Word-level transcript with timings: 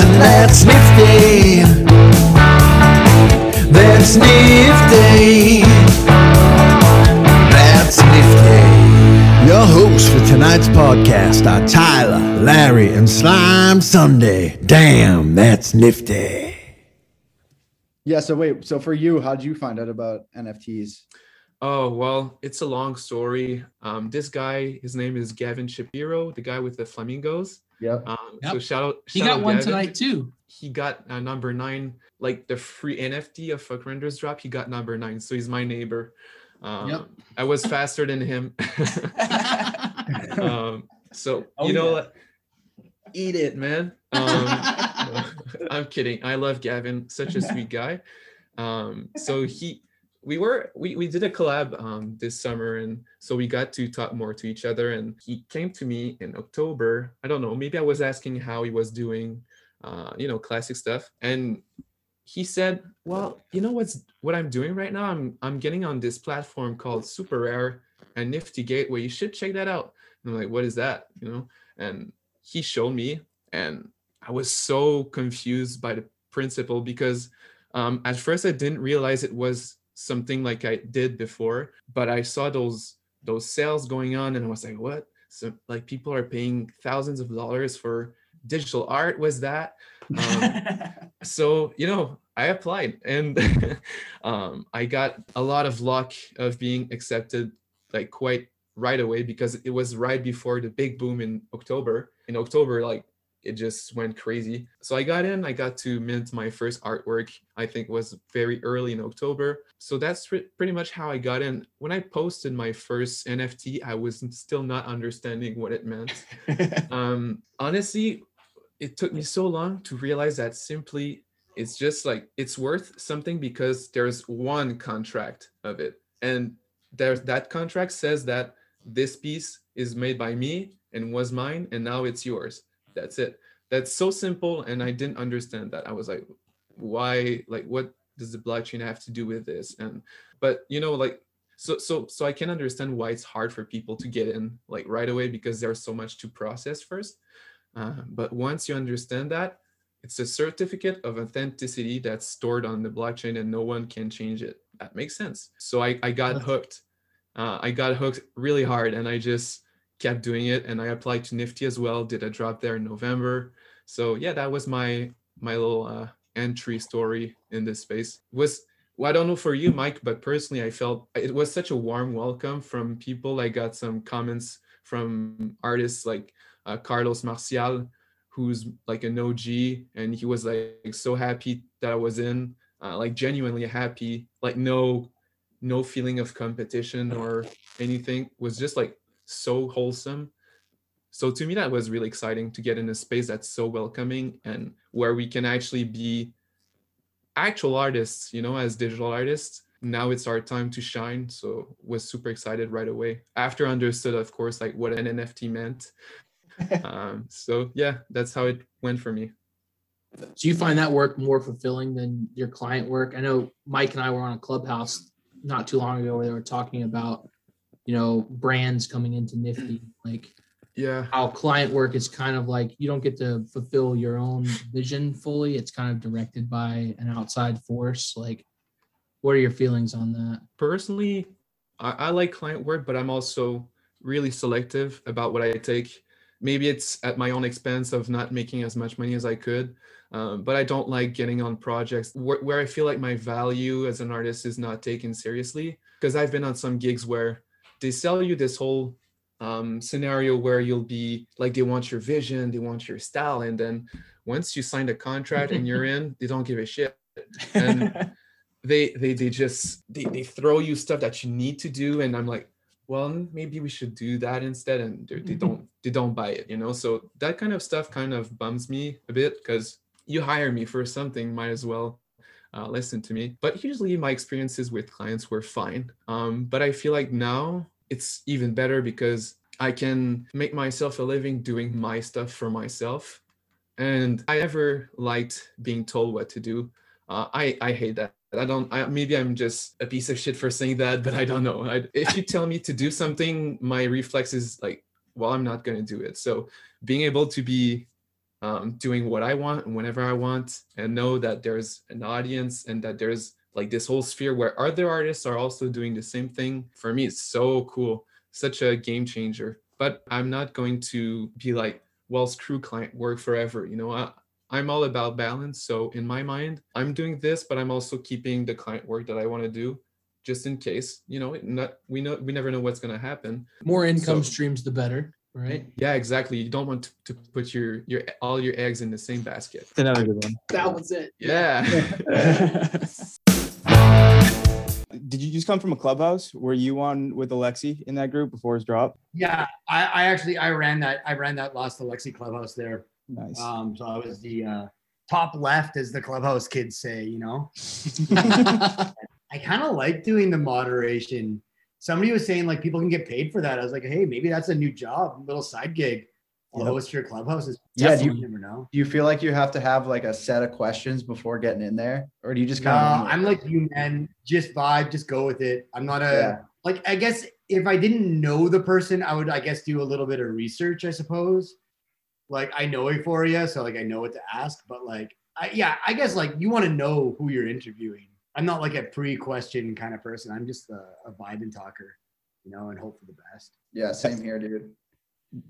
and 0.00 0.14
that's 0.20 0.64
nifty. 0.64 1.62
That's 3.72 4.16
nifty. 4.16 5.62
That's 7.50 7.98
nifty. 8.02 8.88
Your 9.46 9.64
hosts 9.64 10.08
for 10.08 10.24
tonight's 10.26 10.68
podcast 10.68 11.46
are 11.46 11.66
Tyler, 11.66 12.42
Larry, 12.42 12.92
and 12.92 13.08
Slime 13.08 13.80
Sunday. 13.80 14.58
Damn, 14.66 15.34
that's 15.34 15.74
nifty. 15.74 16.54
Yeah. 18.04 18.20
So 18.20 18.34
wait. 18.34 18.64
So 18.66 18.78
for 18.78 18.92
you, 18.92 19.20
how 19.20 19.34
did 19.34 19.44
you 19.44 19.54
find 19.54 19.78
out 19.78 19.88
about 19.88 20.30
NFTs? 20.36 21.02
Oh, 21.60 21.90
well, 21.90 22.38
it's 22.40 22.60
a 22.60 22.66
long 22.66 22.94
story. 22.94 23.64
Um, 23.82 24.10
this 24.10 24.28
guy, 24.28 24.78
his 24.80 24.94
name 24.94 25.16
is 25.16 25.32
Gavin 25.32 25.66
Shapiro, 25.66 26.30
the 26.30 26.40
guy 26.40 26.60
with 26.60 26.76
the 26.76 26.86
flamingos. 26.86 27.62
Yep. 27.80 28.08
Um, 28.08 28.38
Yep. 28.42 28.52
So 28.52 28.58
shout 28.58 28.82
out. 28.82 28.96
He 29.06 29.20
shout 29.20 29.28
got 29.28 29.38
out 29.38 29.44
one 29.44 29.54
Gavin. 29.56 29.70
tonight 29.70 29.94
too. 29.94 30.32
He 30.46 30.68
got 30.70 31.04
uh, 31.10 31.20
number 31.20 31.52
nine, 31.52 31.94
like 32.20 32.46
the 32.48 32.56
free 32.56 32.98
NFT 32.98 33.52
of 33.52 33.62
Fuck 33.62 33.86
Renders 33.86 34.18
drop. 34.18 34.40
He 34.40 34.48
got 34.48 34.68
number 34.70 34.96
nine, 34.98 35.20
so 35.20 35.34
he's 35.34 35.48
my 35.48 35.62
neighbor. 35.64 36.14
Um, 36.62 36.88
Yep. 36.90 37.08
I 37.36 37.44
was 37.44 37.64
faster 37.64 38.04
than 38.06 38.20
him. 38.20 38.54
um, 40.40 40.88
so 41.12 41.46
Oh, 41.56 41.66
you 41.66 41.72
know, 41.72 41.86
yeah. 41.86 41.92
what? 41.92 42.14
eat 43.14 43.34
it, 43.36 43.56
man. 43.56 43.92
Um, 44.12 44.46
I'm 45.70 45.84
kidding. 45.86 46.24
I 46.24 46.34
love 46.34 46.60
Gavin, 46.60 47.08
such 47.08 47.34
a 47.36 47.42
sweet 47.42 47.70
guy. 47.70 48.00
Um, 48.56 49.08
so 49.16 49.44
he, 49.44 49.82
we 50.28 50.36
were, 50.36 50.70
we, 50.74 50.94
we 50.94 51.08
did 51.08 51.22
a 51.22 51.30
collab 51.30 51.80
um, 51.82 52.14
this 52.20 52.38
summer, 52.38 52.76
and 52.76 53.02
so 53.18 53.34
we 53.34 53.46
got 53.46 53.72
to 53.72 53.88
talk 53.88 54.12
more 54.12 54.34
to 54.34 54.46
each 54.46 54.66
other. 54.66 54.92
And 54.92 55.16
he 55.24 55.46
came 55.48 55.70
to 55.70 55.86
me 55.86 56.18
in 56.20 56.36
October. 56.36 57.14
I 57.24 57.28
don't 57.28 57.40
know, 57.40 57.54
maybe 57.54 57.78
I 57.78 57.80
was 57.80 58.02
asking 58.02 58.38
how 58.38 58.62
he 58.62 58.70
was 58.70 58.90
doing, 58.90 59.42
uh, 59.82 60.10
you 60.18 60.28
know, 60.28 60.38
classic 60.38 60.76
stuff, 60.76 61.10
and 61.22 61.62
he 62.24 62.44
said, 62.44 62.82
"Well, 63.06 63.42
you 63.52 63.62
know 63.62 63.72
what's 63.72 64.04
what 64.20 64.34
I'm 64.34 64.50
doing 64.50 64.74
right 64.74 64.92
now? 64.92 65.04
I'm 65.04 65.38
I'm 65.40 65.58
getting 65.58 65.86
on 65.86 65.98
this 65.98 66.18
platform 66.18 66.76
called 66.76 67.06
Super 67.06 67.40
Rare 67.40 67.80
and 68.16 68.30
Nifty 68.30 68.62
Gateway. 68.62 69.00
You 69.00 69.08
should 69.08 69.32
check 69.32 69.54
that 69.54 69.66
out." 69.66 69.94
And 70.22 70.34
I'm 70.34 70.40
like, 70.40 70.50
"What 70.50 70.64
is 70.64 70.74
that?" 70.74 71.06
You 71.22 71.28
know, 71.30 71.48
and 71.78 72.12
he 72.42 72.60
showed 72.60 72.92
me, 72.92 73.20
and 73.54 73.88
I 74.20 74.32
was 74.32 74.52
so 74.52 75.04
confused 75.04 75.80
by 75.80 75.94
the 75.94 76.04
principle 76.30 76.82
because 76.82 77.30
um, 77.72 78.02
at 78.04 78.16
first 78.16 78.44
I 78.44 78.52
didn't 78.52 78.80
realize 78.80 79.24
it 79.24 79.34
was 79.34 79.77
something 79.98 80.42
like 80.42 80.64
I 80.64 80.76
did 80.76 81.18
before, 81.18 81.72
but 81.92 82.08
I 82.08 82.22
saw 82.22 82.50
those 82.50 82.96
those 83.24 83.50
sales 83.50 83.86
going 83.86 84.16
on, 84.16 84.36
and 84.36 84.44
I 84.44 84.48
was 84.48 84.64
like, 84.64 84.78
"What?" 84.78 85.06
So 85.28 85.52
like 85.68 85.86
people 85.86 86.12
are 86.12 86.22
paying 86.22 86.70
thousands 86.82 87.20
of 87.20 87.34
dollars 87.34 87.76
for 87.76 88.14
digital 88.46 88.86
art. 88.88 89.18
Was 89.18 89.40
that? 89.40 89.74
Um, 90.16 90.52
so 91.22 91.72
you 91.76 91.86
know 91.86 92.18
i 92.36 92.46
applied 92.46 93.00
and 93.04 93.38
um, 94.24 94.66
i 94.72 94.84
got 94.84 95.16
a 95.36 95.42
lot 95.42 95.66
of 95.66 95.80
luck 95.80 96.12
of 96.38 96.58
being 96.58 96.88
accepted 96.92 97.50
like 97.92 98.10
quite 98.10 98.48
right 98.76 99.00
away 99.00 99.22
because 99.22 99.56
it 99.56 99.70
was 99.70 99.96
right 99.96 100.22
before 100.22 100.60
the 100.60 100.68
big 100.68 100.98
boom 100.98 101.20
in 101.20 101.42
october 101.52 102.12
in 102.28 102.36
october 102.36 102.84
like 102.84 103.04
it 103.44 103.52
just 103.52 103.94
went 103.94 104.16
crazy. 104.16 104.66
So 104.82 104.96
i 104.96 105.02
got 105.02 105.24
in 105.24 105.44
i 105.44 105.52
got 105.52 105.76
to 105.78 106.00
mint 106.00 106.32
my 106.32 106.50
first 106.50 106.82
artwork 106.82 107.30
i 107.56 107.66
think 107.66 107.88
was 107.88 108.16
very 108.32 108.62
early 108.64 108.92
in 108.92 109.00
october. 109.00 109.64
So 109.78 109.98
that's 109.98 110.26
pre- 110.26 110.46
pretty 110.56 110.72
much 110.72 110.90
how 110.90 111.10
i 111.10 111.18
got 111.18 111.42
in. 111.42 111.66
When 111.78 111.92
i 111.92 112.00
posted 112.00 112.52
my 112.52 112.72
first 112.72 113.26
nft 113.26 113.82
i 113.84 113.94
was 113.94 114.24
still 114.30 114.62
not 114.62 114.86
understanding 114.86 115.58
what 115.58 115.72
it 115.72 115.86
meant. 115.86 116.12
Um 116.90 117.42
honestly 117.58 118.22
it 118.80 118.96
took 118.96 119.12
me 119.12 119.22
so 119.22 119.46
long 119.46 119.80
to 119.82 119.96
realize 119.96 120.36
that 120.36 120.54
simply 120.54 121.24
it's 121.56 121.76
just 121.76 122.06
like 122.06 122.28
it's 122.36 122.56
worth 122.56 123.00
something 123.00 123.38
because 123.38 123.90
there's 123.90 124.22
one 124.28 124.78
contract 124.78 125.50
of 125.64 125.80
it. 125.80 126.00
And 126.22 126.54
there's 126.92 127.22
that 127.22 127.50
contract 127.50 127.92
says 127.92 128.24
that 128.26 128.54
this 128.84 129.16
piece 129.16 129.60
is 129.74 129.96
made 129.96 130.16
by 130.18 130.34
me 130.34 130.78
and 130.92 131.12
was 131.12 131.32
mine 131.32 131.66
and 131.72 131.84
now 131.84 132.04
it's 132.04 132.24
yours 132.24 132.62
that's 133.00 133.18
it 133.18 133.38
that's 133.70 133.92
so 133.92 134.10
simple 134.10 134.62
and 134.62 134.82
i 134.82 134.90
didn't 134.90 135.18
understand 135.18 135.70
that 135.70 135.86
i 135.88 135.92
was 135.92 136.08
like 136.08 136.24
why 136.76 137.42
like 137.48 137.66
what 137.66 137.92
does 138.16 138.32
the 138.32 138.38
blockchain 138.38 138.80
have 138.80 139.00
to 139.00 139.10
do 139.10 139.26
with 139.26 139.46
this 139.46 139.76
and 139.78 140.02
but 140.40 140.60
you 140.68 140.80
know 140.80 140.94
like 140.94 141.20
so 141.56 141.78
so 141.78 142.06
so 142.06 142.26
i 142.26 142.32
can 142.32 142.50
understand 142.50 142.96
why 142.96 143.10
it's 143.10 143.24
hard 143.24 143.52
for 143.52 143.64
people 143.64 143.96
to 143.96 144.08
get 144.08 144.28
in 144.28 144.58
like 144.68 144.86
right 144.88 145.08
away 145.08 145.28
because 145.28 145.60
there's 145.60 145.82
so 145.82 145.94
much 145.94 146.18
to 146.18 146.28
process 146.28 146.82
first 146.82 147.18
uh, 147.76 148.02
but 148.08 148.32
once 148.32 148.68
you 148.68 148.74
understand 148.74 149.30
that, 149.30 149.58
it's 150.02 150.18
a 150.18 150.26
certificate 150.26 151.00
of 151.04 151.18
authenticity 151.18 151.98
that's 151.98 152.26
stored 152.26 152.64
on 152.64 152.82
the 152.82 152.88
blockchain 152.88 153.38
and 153.38 153.50
no 153.50 153.62
one 153.62 153.86
can 153.86 154.10
change 154.10 154.42
it. 154.42 154.58
That 154.80 154.94
makes 154.94 155.16
sense. 155.16 155.50
So 155.58 155.82
I, 155.82 155.98
I 156.02 156.12
got 156.12 156.42
hooked. 156.42 156.82
Uh, 157.36 157.58
I 157.60 157.70
got 157.70 157.96
hooked 157.96 158.20
really 158.36 158.64
hard 158.64 158.94
and 158.94 159.08
I 159.08 159.18
just 159.18 159.62
kept 159.98 160.22
doing 160.22 160.46
it. 160.46 160.66
And 160.66 160.80
I 160.80 160.86
applied 160.86 161.24
to 161.24 161.34
Nifty 161.34 161.66
as 161.66 161.78
well, 161.78 162.04
did 162.04 162.22
a 162.22 162.30
drop 162.30 162.60
there 162.60 162.76
in 162.76 162.84
November. 162.84 163.52
So 163.86 164.14
yeah, 164.14 164.32
that 164.34 164.50
was 164.50 164.66
my 164.66 165.10
my 165.40 165.52
little 165.56 165.86
uh, 165.86 166.08
entry 166.36 166.78
story 166.78 167.36
in 167.50 167.64
this 167.64 167.80
space. 167.80 168.20
Was 168.32 168.62
well, 168.96 169.08
I 169.08 169.12
don't 169.12 169.28
know 169.28 169.36
for 169.36 169.54
you, 169.54 169.70
Mike, 169.70 170.00
but 170.02 170.20
personally, 170.22 170.64
I 170.64 170.70
felt 170.70 171.08
it 171.14 171.32
was 171.32 171.52
such 171.52 171.70
a 171.70 171.76
warm 171.76 172.14
welcome 172.14 172.60
from 172.60 172.96
people. 172.96 173.40
I 173.40 173.48
got 173.48 173.76
some 173.76 174.00
comments 174.00 174.58
from 174.82 175.56
artists 175.62 176.04
like 176.04 176.32
uh, 176.66 176.76
Carlos 176.78 177.22
Marcial, 177.22 177.88
who's 178.30 178.66
like 178.88 179.04
an 179.04 179.18
OG, 179.18 179.46
and 179.94 180.14
he 180.14 180.26
was 180.26 180.44
like 180.44 180.92
so 180.92 181.14
happy 181.14 181.62
that 181.80 181.92
I 181.92 181.94
was 181.94 182.18
in, 182.18 182.56
uh, 182.82 182.96
like 182.96 183.14
genuinely 183.14 183.66
happy, 183.66 184.26
like 184.42 184.56
no, 184.56 185.12
no 185.62 185.84
feeling 185.84 186.18
of 186.18 186.34
competition 186.34 187.12
or 187.12 187.44
anything. 187.78 188.28
Was 188.40 188.58
just 188.58 188.76
like 188.76 188.98
so 189.28 189.68
wholesome. 189.68 190.30
So 191.10 191.30
to 191.30 191.46
me, 191.46 191.54
that 191.54 191.70
was 191.70 191.90
really 191.90 192.08
exciting 192.08 192.50
to 192.52 192.60
get 192.60 192.78
in 192.78 192.88
a 192.88 192.94
space 192.94 193.26
that's 193.26 193.48
so 193.48 193.66
welcoming 193.66 194.40
and 194.44 194.74
where 194.92 195.14
we 195.14 195.26
can 195.26 195.44
actually 195.44 195.84
be 195.84 196.32
actual 197.36 197.76
artists, 197.76 198.32
you 198.32 198.42
know, 198.42 198.56
as 198.56 198.76
digital 198.76 199.06
artists. 199.06 199.62
Now 199.80 200.10
it's 200.10 200.26
our 200.26 200.40
time 200.40 200.70
to 200.70 200.80
shine. 200.80 201.28
So 201.28 201.76
was 201.82 202.08
super 202.08 202.30
excited 202.30 202.70
right 202.70 202.88
away. 202.88 203.22
After 203.36 203.66
I 203.66 203.70
understood, 203.70 204.14
of 204.14 204.32
course, 204.32 204.60
like 204.60 204.74
what 204.74 204.92
an 204.92 205.06
NFT 205.06 205.50
meant 205.50 205.92
um, 206.84 207.26
so 207.28 207.70
yeah, 207.74 207.98
that's 208.10 208.34
how 208.34 208.46
it 208.46 208.62
went 208.82 209.00
for 209.00 209.12
me. 209.12 209.30
Do 210.16 210.48
you 210.48 210.54
find 210.54 210.78
that 210.78 210.90
work 210.90 211.18
more 211.18 211.40
fulfilling 211.40 211.94
than 211.94 212.28
your 212.34 212.48
client 212.48 212.88
work? 212.88 213.14
I 213.16 213.20
know 213.20 213.50
Mike 213.66 213.92
and 213.92 214.02
I 214.02 214.10
were 214.10 214.20
on 214.20 214.32
a 214.32 214.38
clubhouse 214.38 215.10
not 215.42 215.68
too 215.68 215.78
long 215.78 216.00
ago 216.00 216.16
where 216.16 216.26
they 216.26 216.32
were 216.32 216.40
talking 216.40 216.82
about, 216.82 217.28
you 217.88 217.94
know, 217.94 218.26
brands 218.28 218.86
coming 218.86 219.14
into 219.14 219.38
Nifty, 219.38 219.80
like 220.04 220.30
Yeah. 220.76 221.06
how 221.10 221.28
client 221.28 221.72
work 221.72 221.94
is 221.94 222.06
kind 222.06 222.36
of 222.36 222.46
like 222.46 222.74
you 222.76 222.86
don't 222.86 223.02
get 223.02 223.16
to 223.16 223.46
fulfill 223.50 223.96
your 223.96 224.18
own 224.18 224.44
vision 224.70 225.14
fully. 225.14 225.56
It's 225.56 225.70
kind 225.70 225.90
of 225.90 225.98
directed 225.98 226.50
by 226.50 226.94
an 226.98 227.08
outside 227.08 227.58
force. 227.64 228.14
Like, 228.14 228.44
what 229.22 229.32
are 229.32 229.38
your 229.38 229.50
feelings 229.50 229.94
on 229.94 230.12
that? 230.12 230.42
Personally, 230.58 231.28
I, 231.78 231.92
I 231.92 232.10
like 232.10 232.30
client 232.30 232.62
work, 232.62 232.84
but 232.84 232.94
I'm 232.94 233.08
also 233.08 233.66
really 234.02 234.30
selective 234.30 235.00
about 235.06 235.32
what 235.32 235.40
I 235.40 235.52
take. 235.52 236.04
Maybe 236.42 236.68
it's 236.68 236.98
at 237.02 237.16
my 237.16 237.30
own 237.30 237.42
expense 237.42 237.94
of 237.94 238.10
not 238.10 238.32
making 238.32 238.64
as 238.64 238.76
much 238.76 238.98
money 238.98 239.14
as 239.14 239.24
I 239.24 239.34
could. 239.34 239.74
Um, 240.12 240.42
but 240.42 240.56
I 240.56 240.62
don't 240.62 240.90
like 240.90 241.14
getting 241.14 241.40
on 241.40 241.56
projects 241.56 242.14
where, 242.14 242.40
where 242.40 242.60
I 242.60 242.66
feel 242.66 242.84
like 242.84 243.00
my 243.00 243.14
value 243.14 243.86
as 243.86 244.02
an 244.02 244.10
artist 244.10 244.44
is 244.44 244.58
not 244.58 244.82
taken 244.82 245.14
seriously. 245.14 245.78
Because 245.98 246.16
I've 246.16 246.30
been 246.30 246.44
on 246.44 246.54
some 246.54 246.78
gigs 246.78 247.06
where 247.06 247.44
they 247.80 247.90
sell 247.90 248.22
you 248.22 248.36
this 248.36 248.56
whole 248.56 248.96
um, 249.40 249.80
scenario 249.80 250.36
where 250.36 250.60
you'll 250.60 250.82
be 250.82 251.28
like, 251.38 251.54
they 251.54 251.62
want 251.62 251.90
your 251.90 252.00
vision, 252.00 252.50
they 252.50 252.58
want 252.58 252.88
your 252.88 252.98
style. 252.98 253.42
And 253.42 253.58
then 253.58 253.86
once 254.26 254.56
you 254.56 254.62
sign 254.62 254.86
the 254.86 254.94
contract 254.94 255.52
and 255.52 255.66
you're 255.66 255.84
in, 255.84 256.16
they 256.20 256.26
don't 256.26 256.46
give 256.46 256.58
a 256.58 256.66
shit. 256.66 256.96
And 257.54 258.12
they 258.64 258.90
they 258.90 259.14
they 259.14 259.30
just 259.30 259.82
they, 259.88 260.04
they 260.04 260.22
throw 260.22 260.58
you 260.58 260.74
stuff 260.74 261.00
that 261.00 261.22
you 261.22 261.30
need 261.30 261.58
to 261.58 261.68
do 261.68 262.00
and 262.00 262.16
i'm 262.16 262.26
like 262.26 262.48
well 262.88 263.08
maybe 263.32 263.60
we 263.60 263.68
should 263.68 263.94
do 263.94 264.18
that 264.18 264.42
instead 264.42 264.80
and 264.80 265.06
they, 265.08 265.20
they 265.20 265.34
don't 265.34 265.66
they 265.84 265.90
don't 265.90 266.14
buy 266.14 266.30
it 266.30 266.48
you 266.50 266.56
know 266.56 266.72
so 266.72 267.10
that 267.18 267.38
kind 267.38 267.52
of 267.52 267.62
stuff 267.62 267.90
kind 267.90 268.12
of 268.12 268.36
bums 268.38 268.68
me 268.68 268.98
a 269.08 269.12
bit 269.12 269.36
because 269.38 269.78
you 270.06 270.20
hire 270.20 270.50
me 270.50 270.64
for 270.64 270.84
something 270.84 271.34
might 271.34 271.50
as 271.50 271.64
well 271.64 272.00
uh, 272.54 272.66
listen 272.66 273.00
to 273.02 273.12
me 273.12 273.36
but 273.40 273.62
usually 273.62 273.96
my 273.96 274.10
experiences 274.10 274.70
with 274.70 274.90
clients 274.90 275.30
were 275.30 275.42
fine 275.42 275.90
um, 276.08 276.44
but 276.44 276.62
i 276.62 276.72
feel 276.72 276.92
like 276.92 277.12
now 277.12 277.66
it's 277.90 278.22
even 278.26 278.54
better 278.54 278.82
because 278.82 279.34
i 279.60 279.70
can 279.70 280.26
make 280.34 280.54
myself 280.54 280.98
a 280.98 281.02
living 281.02 281.42
doing 281.42 281.76
my 281.76 282.00
stuff 282.00 282.30
for 282.30 282.50
myself 282.50 283.20
and 283.78 284.24
I 284.28 284.38
never 284.40 284.90
liked 284.98 285.50
being 285.62 285.84
told 285.84 286.12
what 286.12 286.28
to 286.30 286.40
do. 286.40 286.70
Uh, 287.08 287.26
I 287.32 287.56
I 287.60 287.72
hate 287.72 287.96
that. 287.96 288.12
I 288.36 288.44
don't. 288.44 288.70
I, 288.72 288.84
maybe 288.86 289.16
I'm 289.16 289.34
just 289.34 289.76
a 289.80 289.86
piece 289.86 290.10
of 290.10 290.18
shit 290.18 290.36
for 290.36 290.50
saying 290.50 290.76
that, 290.78 291.02
but 291.02 291.14
I 291.14 291.24
don't 291.24 291.44
know. 291.44 291.64
I, 291.64 291.84
if 291.94 292.16
you 292.16 292.22
tell 292.22 292.46
me 292.46 292.58
to 292.58 292.72
do 292.72 292.90
something, 292.90 293.56
my 293.62 293.84
reflex 293.84 294.34
is 294.34 294.60
like, 294.60 294.84
well, 295.14 295.32
I'm 295.32 295.44
not 295.44 295.64
gonna 295.64 295.82
do 295.82 296.00
it. 296.02 296.18
So 296.18 296.48
being 296.84 297.02
able 297.02 297.26
to 297.28 297.42
be 297.42 297.86
um, 298.42 298.72
doing 298.78 299.08
what 299.08 299.22
I 299.22 299.34
want 299.34 299.66
whenever 299.66 300.02
I 300.02 300.12
want, 300.12 300.60
and 300.76 300.94
know 300.94 301.18
that 301.18 301.42
there's 301.42 301.82
an 301.90 302.02
audience 302.02 302.66
and 302.66 302.82
that 302.82 302.98
there's 302.98 303.34
like 303.54 303.70
this 303.70 303.86
whole 303.86 304.02
sphere 304.02 304.34
where 304.34 304.58
other 304.60 304.88
artists 304.88 305.26
are 305.26 305.36
also 305.36 305.68
doing 305.68 305.94
the 305.94 306.02
same 306.02 306.28
thing. 306.28 306.64
For 306.76 306.92
me, 306.94 307.06
it's 307.06 307.22
so 307.22 307.64
cool, 307.64 308.06
such 308.30 308.62
a 308.62 308.76
game 308.76 309.04
changer. 309.04 309.60
But 309.78 310.02
I'm 310.10 310.30
not 310.30 310.54
going 310.54 310.80
to 310.92 311.28
be 311.38 311.52
like, 311.52 311.82
well, 312.08 312.26
screw 312.26 312.60
client 312.60 312.94
work 312.94 313.18
forever. 313.18 313.66
You 313.66 313.76
know, 313.76 313.92
I, 313.92 314.10
I'm 314.50 314.70
all 314.70 314.84
about 314.84 315.16
balance. 315.16 315.62
So 315.62 315.90
in 315.90 316.06
my 316.06 316.22
mind, 316.22 316.60
I'm 316.74 316.94
doing 316.94 317.20
this, 317.20 317.44
but 317.44 317.58
I'm 317.58 317.70
also 317.70 317.98
keeping 317.98 318.44
the 318.44 318.54
client 318.54 318.86
work 318.86 319.06
that 319.06 319.18
I 319.18 319.26
want 319.26 319.42
to 319.42 319.48
do 319.48 319.78
just 320.24 320.46
in 320.46 320.58
case, 320.58 321.02
you 321.08 321.20
know, 321.20 321.36
not 321.42 321.78
we 321.88 322.00
know 322.02 322.16
we 322.16 322.32
never 322.32 322.50
know 322.50 322.60
what's 322.60 322.80
gonna 322.80 322.98
happen. 322.98 323.46
More 323.64 323.86
income 323.86 324.22
So- 324.22 324.30
streams, 324.30 324.62
the 324.62 324.70
better, 324.70 325.14
right? 325.38 325.66
Yeah, 325.76 325.94
exactly. 325.94 326.38
You 326.38 326.50
don't 326.50 326.66
want 326.66 326.84
to, 326.84 326.90
to 327.06 327.14
put 327.32 327.54
your 327.54 327.82
your 327.86 328.02
all 328.20 328.40
your 328.40 328.54
eggs 328.56 328.80
in 328.80 328.90
the 328.90 328.98
same 328.98 329.22
basket. 329.22 329.68
It's 329.70 329.78
another 329.78 330.04
good 330.04 330.24
one. 330.24 330.36
That 330.48 330.74
was 330.74 330.90
it. 330.90 331.12
Yeah. 331.18 331.62
Did 335.08 335.22
you 335.22 335.32
just 335.32 335.46
come 335.46 335.60
from 335.60 335.72
a 335.72 335.76
clubhouse? 335.76 336.34
Were 336.34 336.54
you 336.54 336.80
on 336.80 337.14
with 337.14 337.30
Alexi 337.30 337.82
in 337.82 337.94
that 337.94 338.10
group 338.10 338.30
before 338.30 338.54
his 338.54 338.64
drop? 338.64 338.98
Yeah, 339.14 339.46
I, 339.68 339.84
I 339.84 340.04
actually 340.06 340.38
I 340.38 340.50
ran 340.50 340.80
that 340.80 341.00
I 341.06 341.14
ran 341.14 341.36
that 341.36 341.54
Lost 341.54 341.80
Alexi 341.80 342.14
clubhouse 342.14 342.54
there. 342.54 342.86
Nice. 343.08 343.40
Um, 343.40 343.76
so 343.76 343.86
I 343.86 343.98
was 343.98 344.20
the 344.20 344.44
uh, 344.44 344.66
top 345.08 345.34
left, 345.34 345.76
as 345.76 345.92
the 345.92 346.00
clubhouse 346.00 346.48
kids 346.48 346.78
say. 346.78 347.04
You 347.04 347.18
know, 347.18 347.50
I 349.32 349.38
kind 349.42 349.62
of 349.62 349.76
like 349.76 350.04
doing 350.04 350.30
the 350.30 350.38
moderation. 350.38 351.42
Somebody 351.78 352.12
was 352.12 352.26
saying 352.26 352.46
like 352.46 352.60
people 352.62 352.80
can 352.80 352.88
get 352.88 353.06
paid 353.08 353.32
for 353.32 353.40
that. 353.40 353.58
I 353.58 353.62
was 353.62 353.72
like, 353.72 353.84
hey, 353.84 354.04
maybe 354.04 354.28
that's 354.28 354.48
a 354.48 354.54
new 354.54 354.72
job, 354.72 355.24
little 355.26 355.42
side 355.42 355.74
gig. 355.74 356.06
I'll 356.54 356.60
Yep. 356.62 356.68
host 356.68 356.92
your 356.94 357.02
clubhouses. 357.02 357.58
Yeah, 357.76 357.94
do 357.96 358.06
you 358.06 358.12
you- 358.14 358.20
never 358.22 358.38
know. 358.38 358.68
Do 358.72 358.78
you 358.78 358.84
feel 358.84 359.04
like 359.04 359.22
you 359.22 359.32
have 359.32 359.50
to 359.52 359.60
have 359.60 359.86
like 359.86 360.04
a 360.04 360.14
set 360.14 360.42
of 360.42 360.50
questions 360.52 361.02
before 361.02 361.38
getting 361.38 361.62
in 361.62 361.76
there, 361.76 362.08
or 362.22 362.32
do 362.34 362.40
you 362.40 362.46
just 362.46 362.64
No, 362.64 362.70
kind 362.70 363.02
of? 363.06 363.12
I'm 363.12 363.22
like 363.22 363.44
you, 363.44 363.68
man. 363.70 364.08
Just 364.24 364.54
vibe, 364.54 364.90
just 364.90 365.06
go 365.08 365.26
with 365.26 365.40
it. 365.42 365.68
I'm 365.74 365.84
not 365.86 366.00
a 366.02 366.04
Yeah. 366.04 366.38
like. 366.64 366.88
I 366.88 366.96
guess 366.96 367.26
if 367.50 367.66
I 367.66 367.76
didn't 367.76 368.18
know 368.20 368.48
the 368.48 368.60
person, 368.60 369.02
I 369.02 369.14
would, 369.14 369.28
I 369.28 369.40
guess, 369.40 369.62
do 369.62 369.80
a 369.80 369.84
little 369.84 370.06
bit 370.06 370.20
of 370.20 370.28
research. 370.34 370.84
I 370.84 370.90
suppose. 370.90 371.56
Like 372.30 372.50
I 372.56 372.66
know 372.66 372.88
Euphoria, 372.90 373.46
so 373.46 373.62
like 373.62 373.76
I 373.76 373.82
know 373.82 374.00
what 374.00 374.12
to 374.14 374.20
ask. 374.32 374.64
But 374.68 374.84
like, 374.84 375.14
I, 375.36 375.50
yeah, 375.52 375.76
I 375.86 375.92
guess 375.92 376.16
like 376.16 376.34
you 376.38 376.50
want 376.50 376.64
to 376.64 376.70
know 376.70 377.14
who 377.18 377.30
you're 377.30 377.48
interviewing. 377.48 378.08
I'm 378.34 378.44
not 378.44 378.60
like 378.60 378.74
a 378.74 378.84
pre-question 378.84 379.74
kind 379.74 379.94
of 379.94 380.02
person. 380.02 380.32
I'm 380.32 380.46
just 380.46 380.70
a, 380.70 380.80
a 381.08 381.12
vibe 381.12 381.42
and 381.42 381.52
talker, 381.52 381.96
you 382.44 382.50
know, 382.52 382.70
and 382.70 382.78
hope 382.78 382.98
for 383.00 383.06
the 383.06 383.16
best. 383.32 383.56
yeah, 383.72 383.92
same 383.92 384.22
here, 384.22 384.38
dude. 384.38 384.70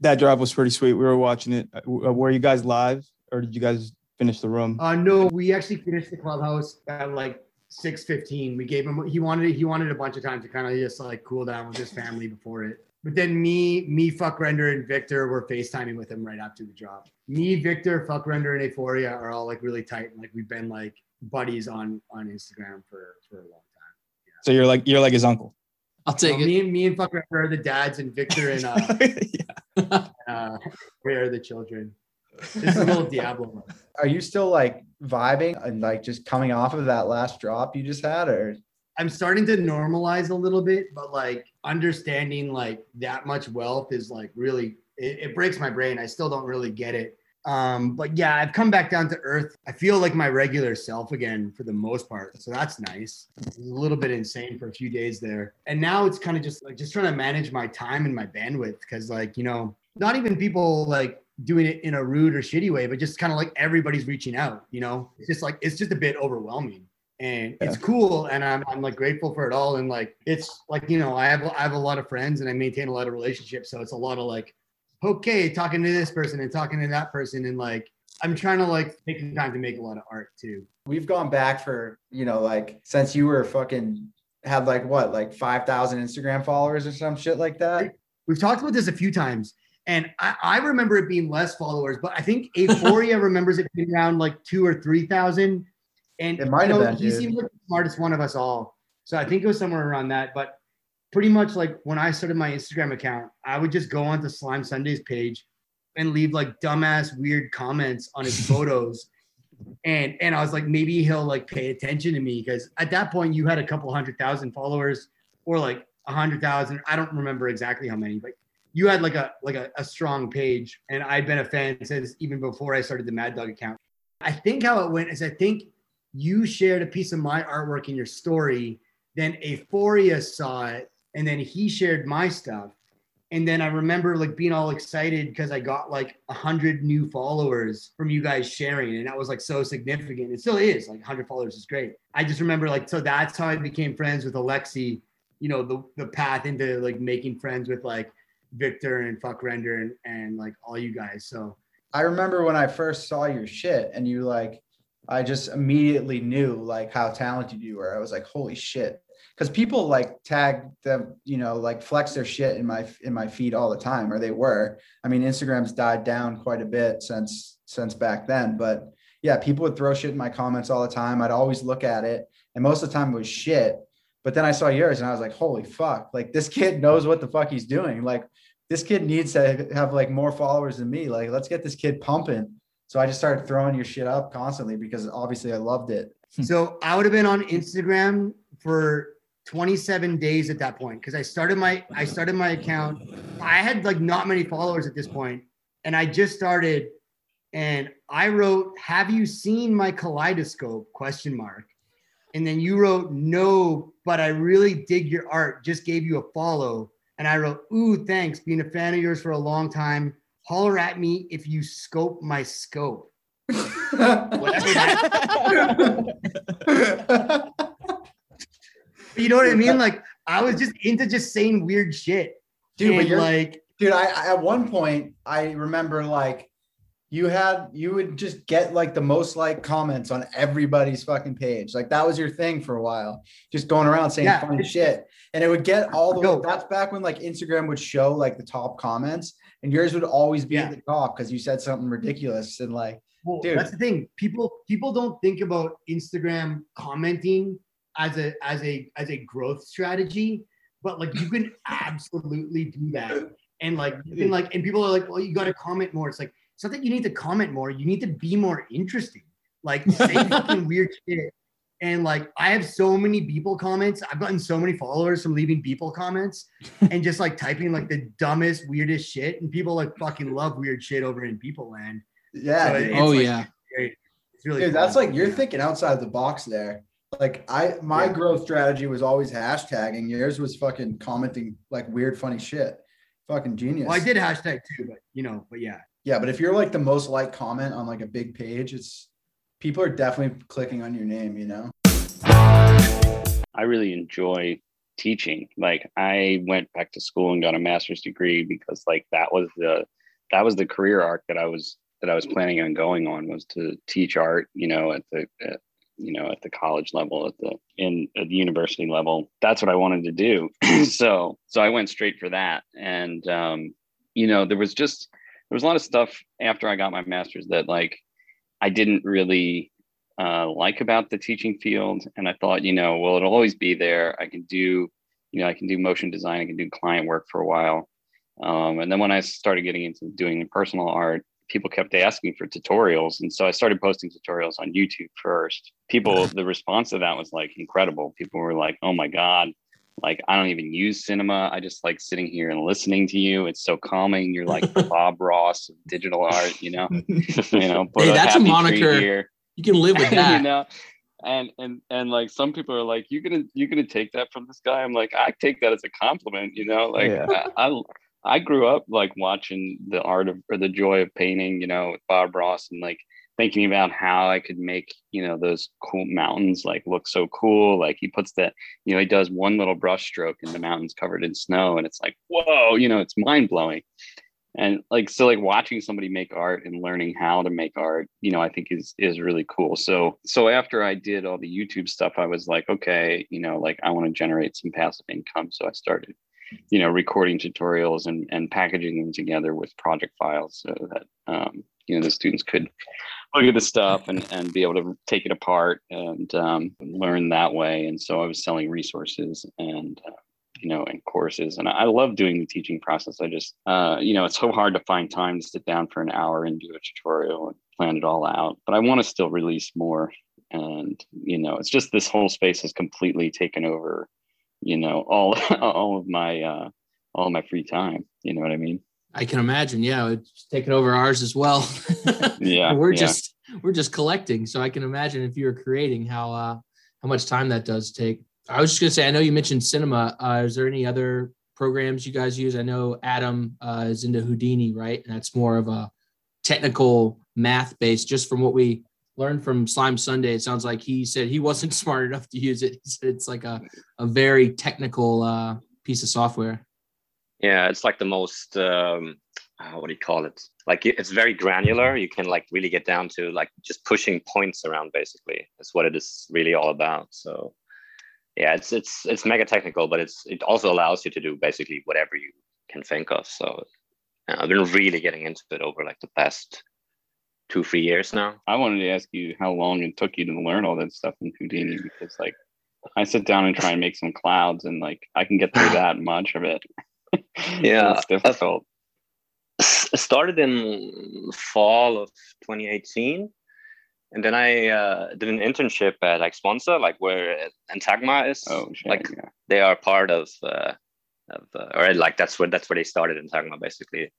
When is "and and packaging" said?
388.07-389.01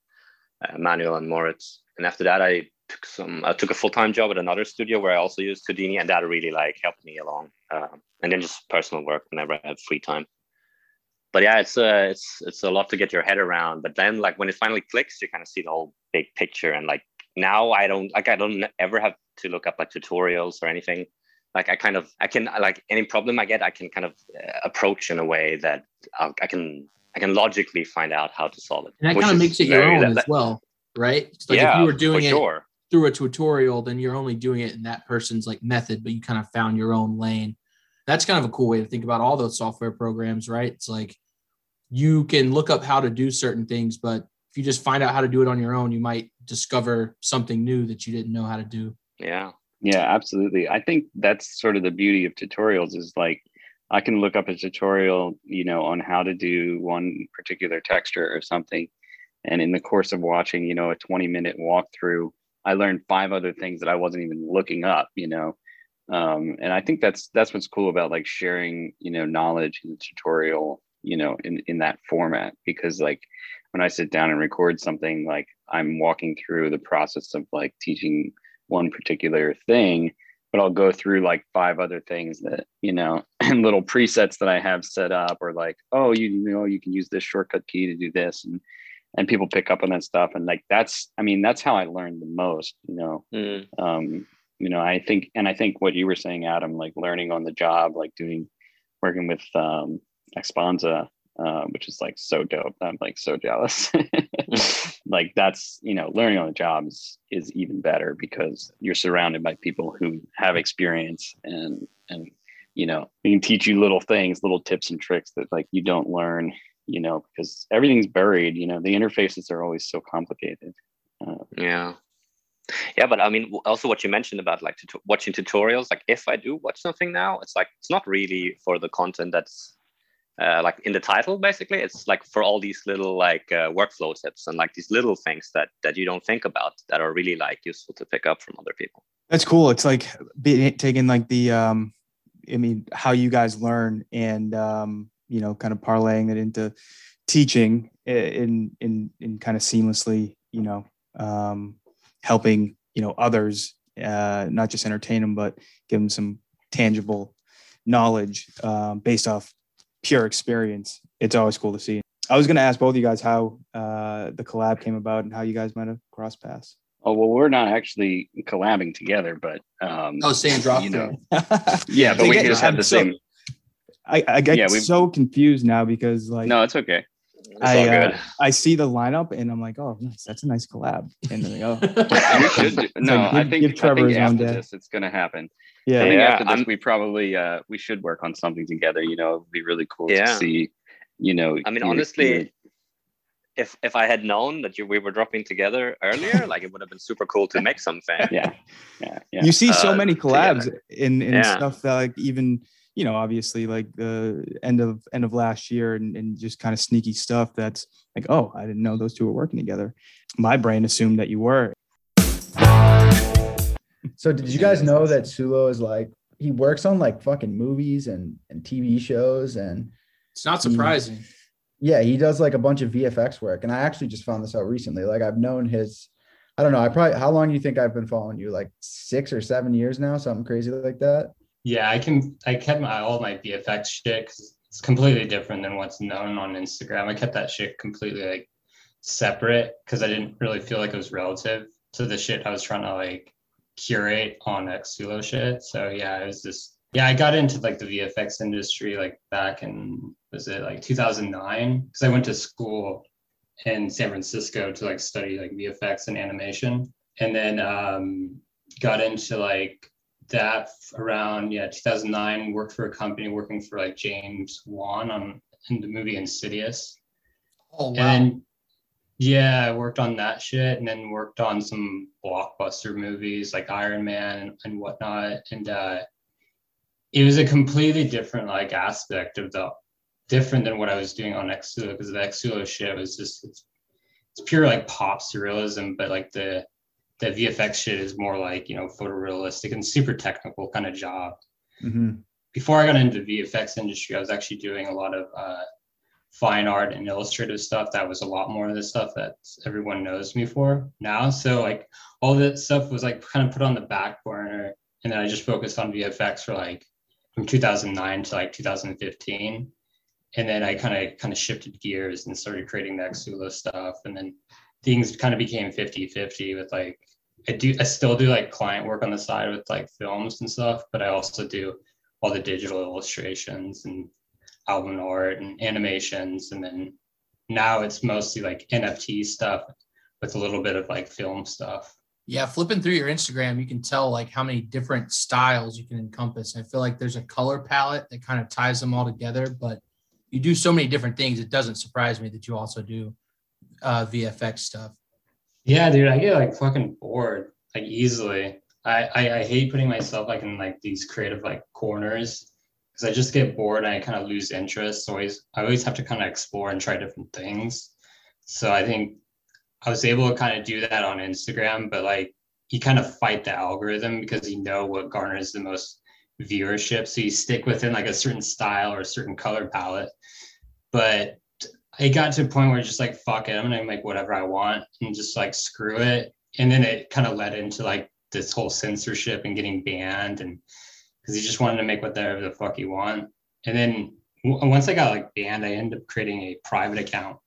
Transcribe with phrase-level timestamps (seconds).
[0.64, 2.54] uh, manuel and moritz and after that i
[2.89, 5.63] took some I took a full time job at another studio where I also used
[5.67, 7.51] Houdini, and that really like helped me along.
[7.72, 10.25] Um, and then just personal work whenever I have free time.
[11.31, 13.84] But yeah, it's uh, it's it's a lot to get your head around.
[13.84, 16.74] But then like when it finally clicks, you kind of see the whole big picture.
[16.74, 17.03] And like
[17.36, 21.05] now I don't like I don't ever have to look up like tutorials or anything.
[21.53, 24.13] Like I kind of I can like any problem I get, I can kind of
[24.36, 25.86] uh, approach in a way that
[26.19, 28.93] I'll, I can I can logically find out how to solve it.
[29.00, 30.62] And that kind of makes it your own that- as well,
[30.98, 31.25] right?
[31.48, 32.65] Like yeah, if you were doing for it sure.
[32.89, 36.22] Through a tutorial, then you're only doing it in that person's like method, but you
[36.22, 37.55] kind of found your own lane.
[38.08, 40.72] That's kind of a cool way to think about all those software programs, right?
[40.72, 41.15] It's like
[41.91, 45.13] you can look up how to do certain things, but if you just find out
[45.13, 48.34] how to do it on your own, you might discover something new that you didn't
[48.34, 48.96] know how to do.
[49.19, 49.51] Yeah.
[49.81, 50.67] Yeah, absolutely.
[50.67, 53.41] I think that's sort of the beauty of tutorials is like
[53.91, 58.29] I can look up a tutorial, you know, on how to do one particular texture
[58.29, 58.88] or something.
[59.46, 62.29] And in the course of watching, you know, a 20 minute walkthrough,
[62.66, 65.56] I learned five other things that I wasn't even looking up, you know.
[66.12, 69.92] Um, and I think that's that's what's cool about like sharing, you know, knowledge in
[69.92, 72.54] the tutorial, you know, in, in that format.
[72.66, 73.22] Because like
[73.72, 77.75] when I sit down and record something, like I'm walking through the process of like
[77.82, 78.34] teaching
[78.68, 80.12] one particular thing,
[80.51, 84.50] but I'll go through like five other things that, you know, and little presets that
[84.50, 87.68] I have set up or like, oh, you, you know, you can use this shortcut
[87.68, 88.46] key to do this.
[88.46, 88.60] And
[89.18, 90.32] and people pick up on that stuff.
[90.36, 93.25] And like that's, I mean, that's how I learned the most, you know.
[93.34, 93.68] Mm.
[93.78, 94.28] Um,
[94.60, 97.44] you know, I think and I think what you were saying, Adam, like learning on
[97.44, 98.50] the job, like doing
[99.01, 100.01] working with um
[100.38, 101.08] Exponza,
[101.44, 102.75] uh, which is like so dope.
[102.82, 103.92] I'm like so jealous.
[105.06, 109.44] like that's you know learning on the job is is even better because you're surrounded
[109.44, 112.30] by people who have experience and and
[112.75, 115.82] you know they can teach you little things little tips and tricks that like you
[115.82, 116.52] don't learn
[116.89, 120.73] you know because everything's buried you know the interfaces are always so complicated
[121.25, 121.93] uh, Yeah.
[122.97, 125.88] Yeah, but I mean, also what you mentioned about like tut- watching tutorials.
[125.89, 129.32] Like, if I do watch something now, it's like it's not really for the content
[129.32, 129.75] that's
[130.39, 131.38] uh, like in the title.
[131.38, 135.15] Basically, it's like for all these little like uh, workflow tips and like these little
[135.15, 138.41] things that that you don't think about that are really like useful to pick up
[138.41, 139.04] from other people.
[139.30, 139.69] That's cool.
[139.69, 140.06] It's like
[140.41, 141.93] being taking like the um
[142.52, 146.74] I mean how you guys learn and um you know kind of parlaying it into
[147.28, 150.86] teaching in in in kind of seamlessly, you know,
[151.18, 151.76] um
[152.24, 155.58] helping, you know, others uh not just entertain them but
[155.89, 156.39] give them some
[156.72, 157.34] tangible
[157.86, 159.54] knowledge um based off
[160.04, 161.02] pure experience.
[161.20, 162.02] It's always cool to see.
[162.30, 165.24] I was going to ask both of you guys how uh the collab came about
[165.26, 166.78] and how you guys might have crossed paths.
[167.04, 171.12] oh well we're not actually collabing together but um Oh, same drop you know
[171.88, 173.13] yeah but we just have the so- same
[174.10, 177.06] I, I get Yeah, so confused now because like no it's okay
[177.38, 178.17] It's I, all uh.
[178.39, 180.24] I see the lineup and I'm like, oh, nice.
[180.28, 181.10] That's a nice collab.
[181.32, 184.17] And then, oh, And we should do- no, like, I think give I think his
[184.17, 184.54] after day.
[184.54, 185.50] this it's gonna happen.
[185.86, 186.02] yeah.
[186.02, 189.02] I think Yeah, after this I'm- we probably uh we should work on something together.
[189.12, 190.26] You know, it'd be really cool Yeah.
[190.26, 190.69] to see.
[191.28, 192.45] You know, I mean, your- honestly, your-
[193.58, 196.82] if if I had known that you we were dropping together earlier, like it would
[196.82, 198.22] have been super cool to make something.
[198.32, 198.52] yeah,
[199.02, 199.43] yeah, yeah.
[199.43, 200.84] You see so uh, many collabs together.
[201.06, 201.58] in, in Yeah.
[201.58, 202.62] stuff that like even,
[203.00, 206.74] you know, obviously like the end of end of last year and, and just kind
[206.74, 209.96] of sneaky stuff that's like, oh, I didn't know those two were working together.
[210.38, 211.72] My brain assumed that you were.
[214.18, 218.08] So did you guys know that Sulo is like he works on like fucking movies
[218.08, 219.90] and and TV shows and
[220.34, 221.20] It's not surprising.
[221.80, 223.64] yeah, he does like a bunch of VFX work.
[223.64, 225.06] And I actually just found this out recently.
[225.06, 226.10] Like I've known his
[226.58, 228.52] I don't know, I probably how long do you think I've been following you?
[228.52, 231.32] Like six or seven years now, something crazy like that.
[231.63, 232.38] Yeah, I can.
[232.45, 236.54] I kept my all my VFX shit 'cause it's completely different than what's known on
[236.54, 237.08] Instagram.
[237.08, 238.50] I kept that shit completely like
[239.02, 242.63] separate because I didn't really feel like it was relative to the shit I was
[242.63, 243.34] trying to like
[243.78, 245.63] curate on Xsullo shit.
[245.63, 247.08] So yeah, it was just yeah.
[247.08, 252.04] I got into like the VFX industry like back in was it like 2009 because
[252.04, 253.04] I went to school
[253.65, 258.39] in San Francisco to like study like VFX and animation, and then um,
[258.82, 259.89] got into like
[260.30, 265.82] that around yeah 2009 worked for a company working for like james wan on in
[265.82, 266.96] the movie insidious
[267.78, 268.04] Oh and wow.
[268.04, 268.42] then
[269.18, 274.04] yeah i worked on that shit and then worked on some blockbuster movies like iron
[274.04, 276.00] man and whatnot and uh
[277.12, 279.70] it was a completely different like aspect of the
[280.28, 283.65] different than what i was doing on Xsullo because the Xsullo shit was just it's,
[284.38, 286.65] it's pure like pop surrealism but like the
[287.19, 291.34] the VFX shit is more like you know photorealistic and super technical kind of job.
[291.84, 292.23] Mhm.
[292.53, 295.63] Before I got into the VFX industry, I was actually doing a lot of uh,
[296.32, 300.03] fine art and illustrative stuff, that was a lot more of the stuff that everyone
[300.03, 301.29] knows me for now.
[301.29, 301.88] So like
[302.21, 305.27] all that stuff was like kind of put on the back burner, and then I
[305.27, 306.86] just focused on VFX for like
[307.34, 309.71] from 2009 to like 2015
[310.36, 313.95] and then I kind of kind of shifted gears and started creating the Xsullo stuff,
[314.05, 314.36] and then
[314.84, 317.00] things kind of became 50-50 with like
[317.48, 320.50] I do I still do like client work on the side with like films and
[320.50, 321.76] stuff, but I also do
[322.22, 324.10] all the digital illustrations and
[324.68, 326.94] album art and animations, and then
[327.48, 329.63] now it's mostly like NFT stuff
[330.22, 331.96] with a little bit of like film stuff.
[332.28, 335.98] Yeah, flipping through your Instagram, you can tell like how many different styles you can
[335.98, 336.56] encompass.
[336.56, 339.80] I feel like there's a color palette that kind of ties them all together, but
[340.30, 341.39] you do so many different things.
[341.39, 343.15] It doesn't surprise me that you also do
[343.82, 344.96] uh, VFX stuff.
[345.65, 348.60] Yeah, dude, I get like fucking bored like easily.
[348.86, 352.52] I, I I hate putting myself like in like these creative like corners
[352.92, 355.06] because I just get bored and I kind of lose interest.
[355.06, 357.92] So always I always have to kind of explore and try different things.
[358.46, 359.18] So I think
[359.86, 362.34] I was able to kind of do that on Instagram, but like
[362.70, 366.02] you kind of fight the algorithm because you know what garners the most
[366.42, 367.08] viewership.
[367.08, 370.10] So you stick within like a certain style or a certain color palette.
[370.92, 371.38] But
[372.00, 374.44] it got to a point where just like fuck it, I'm gonna make whatever I
[374.44, 376.34] want and just like screw it.
[376.58, 380.60] And then it kind of led into like this whole censorship and getting banned and
[381.22, 383.30] because he just wanted to make whatever the fuck he want.
[383.66, 387.38] And then w- once I got like banned, I ended up creating a private account.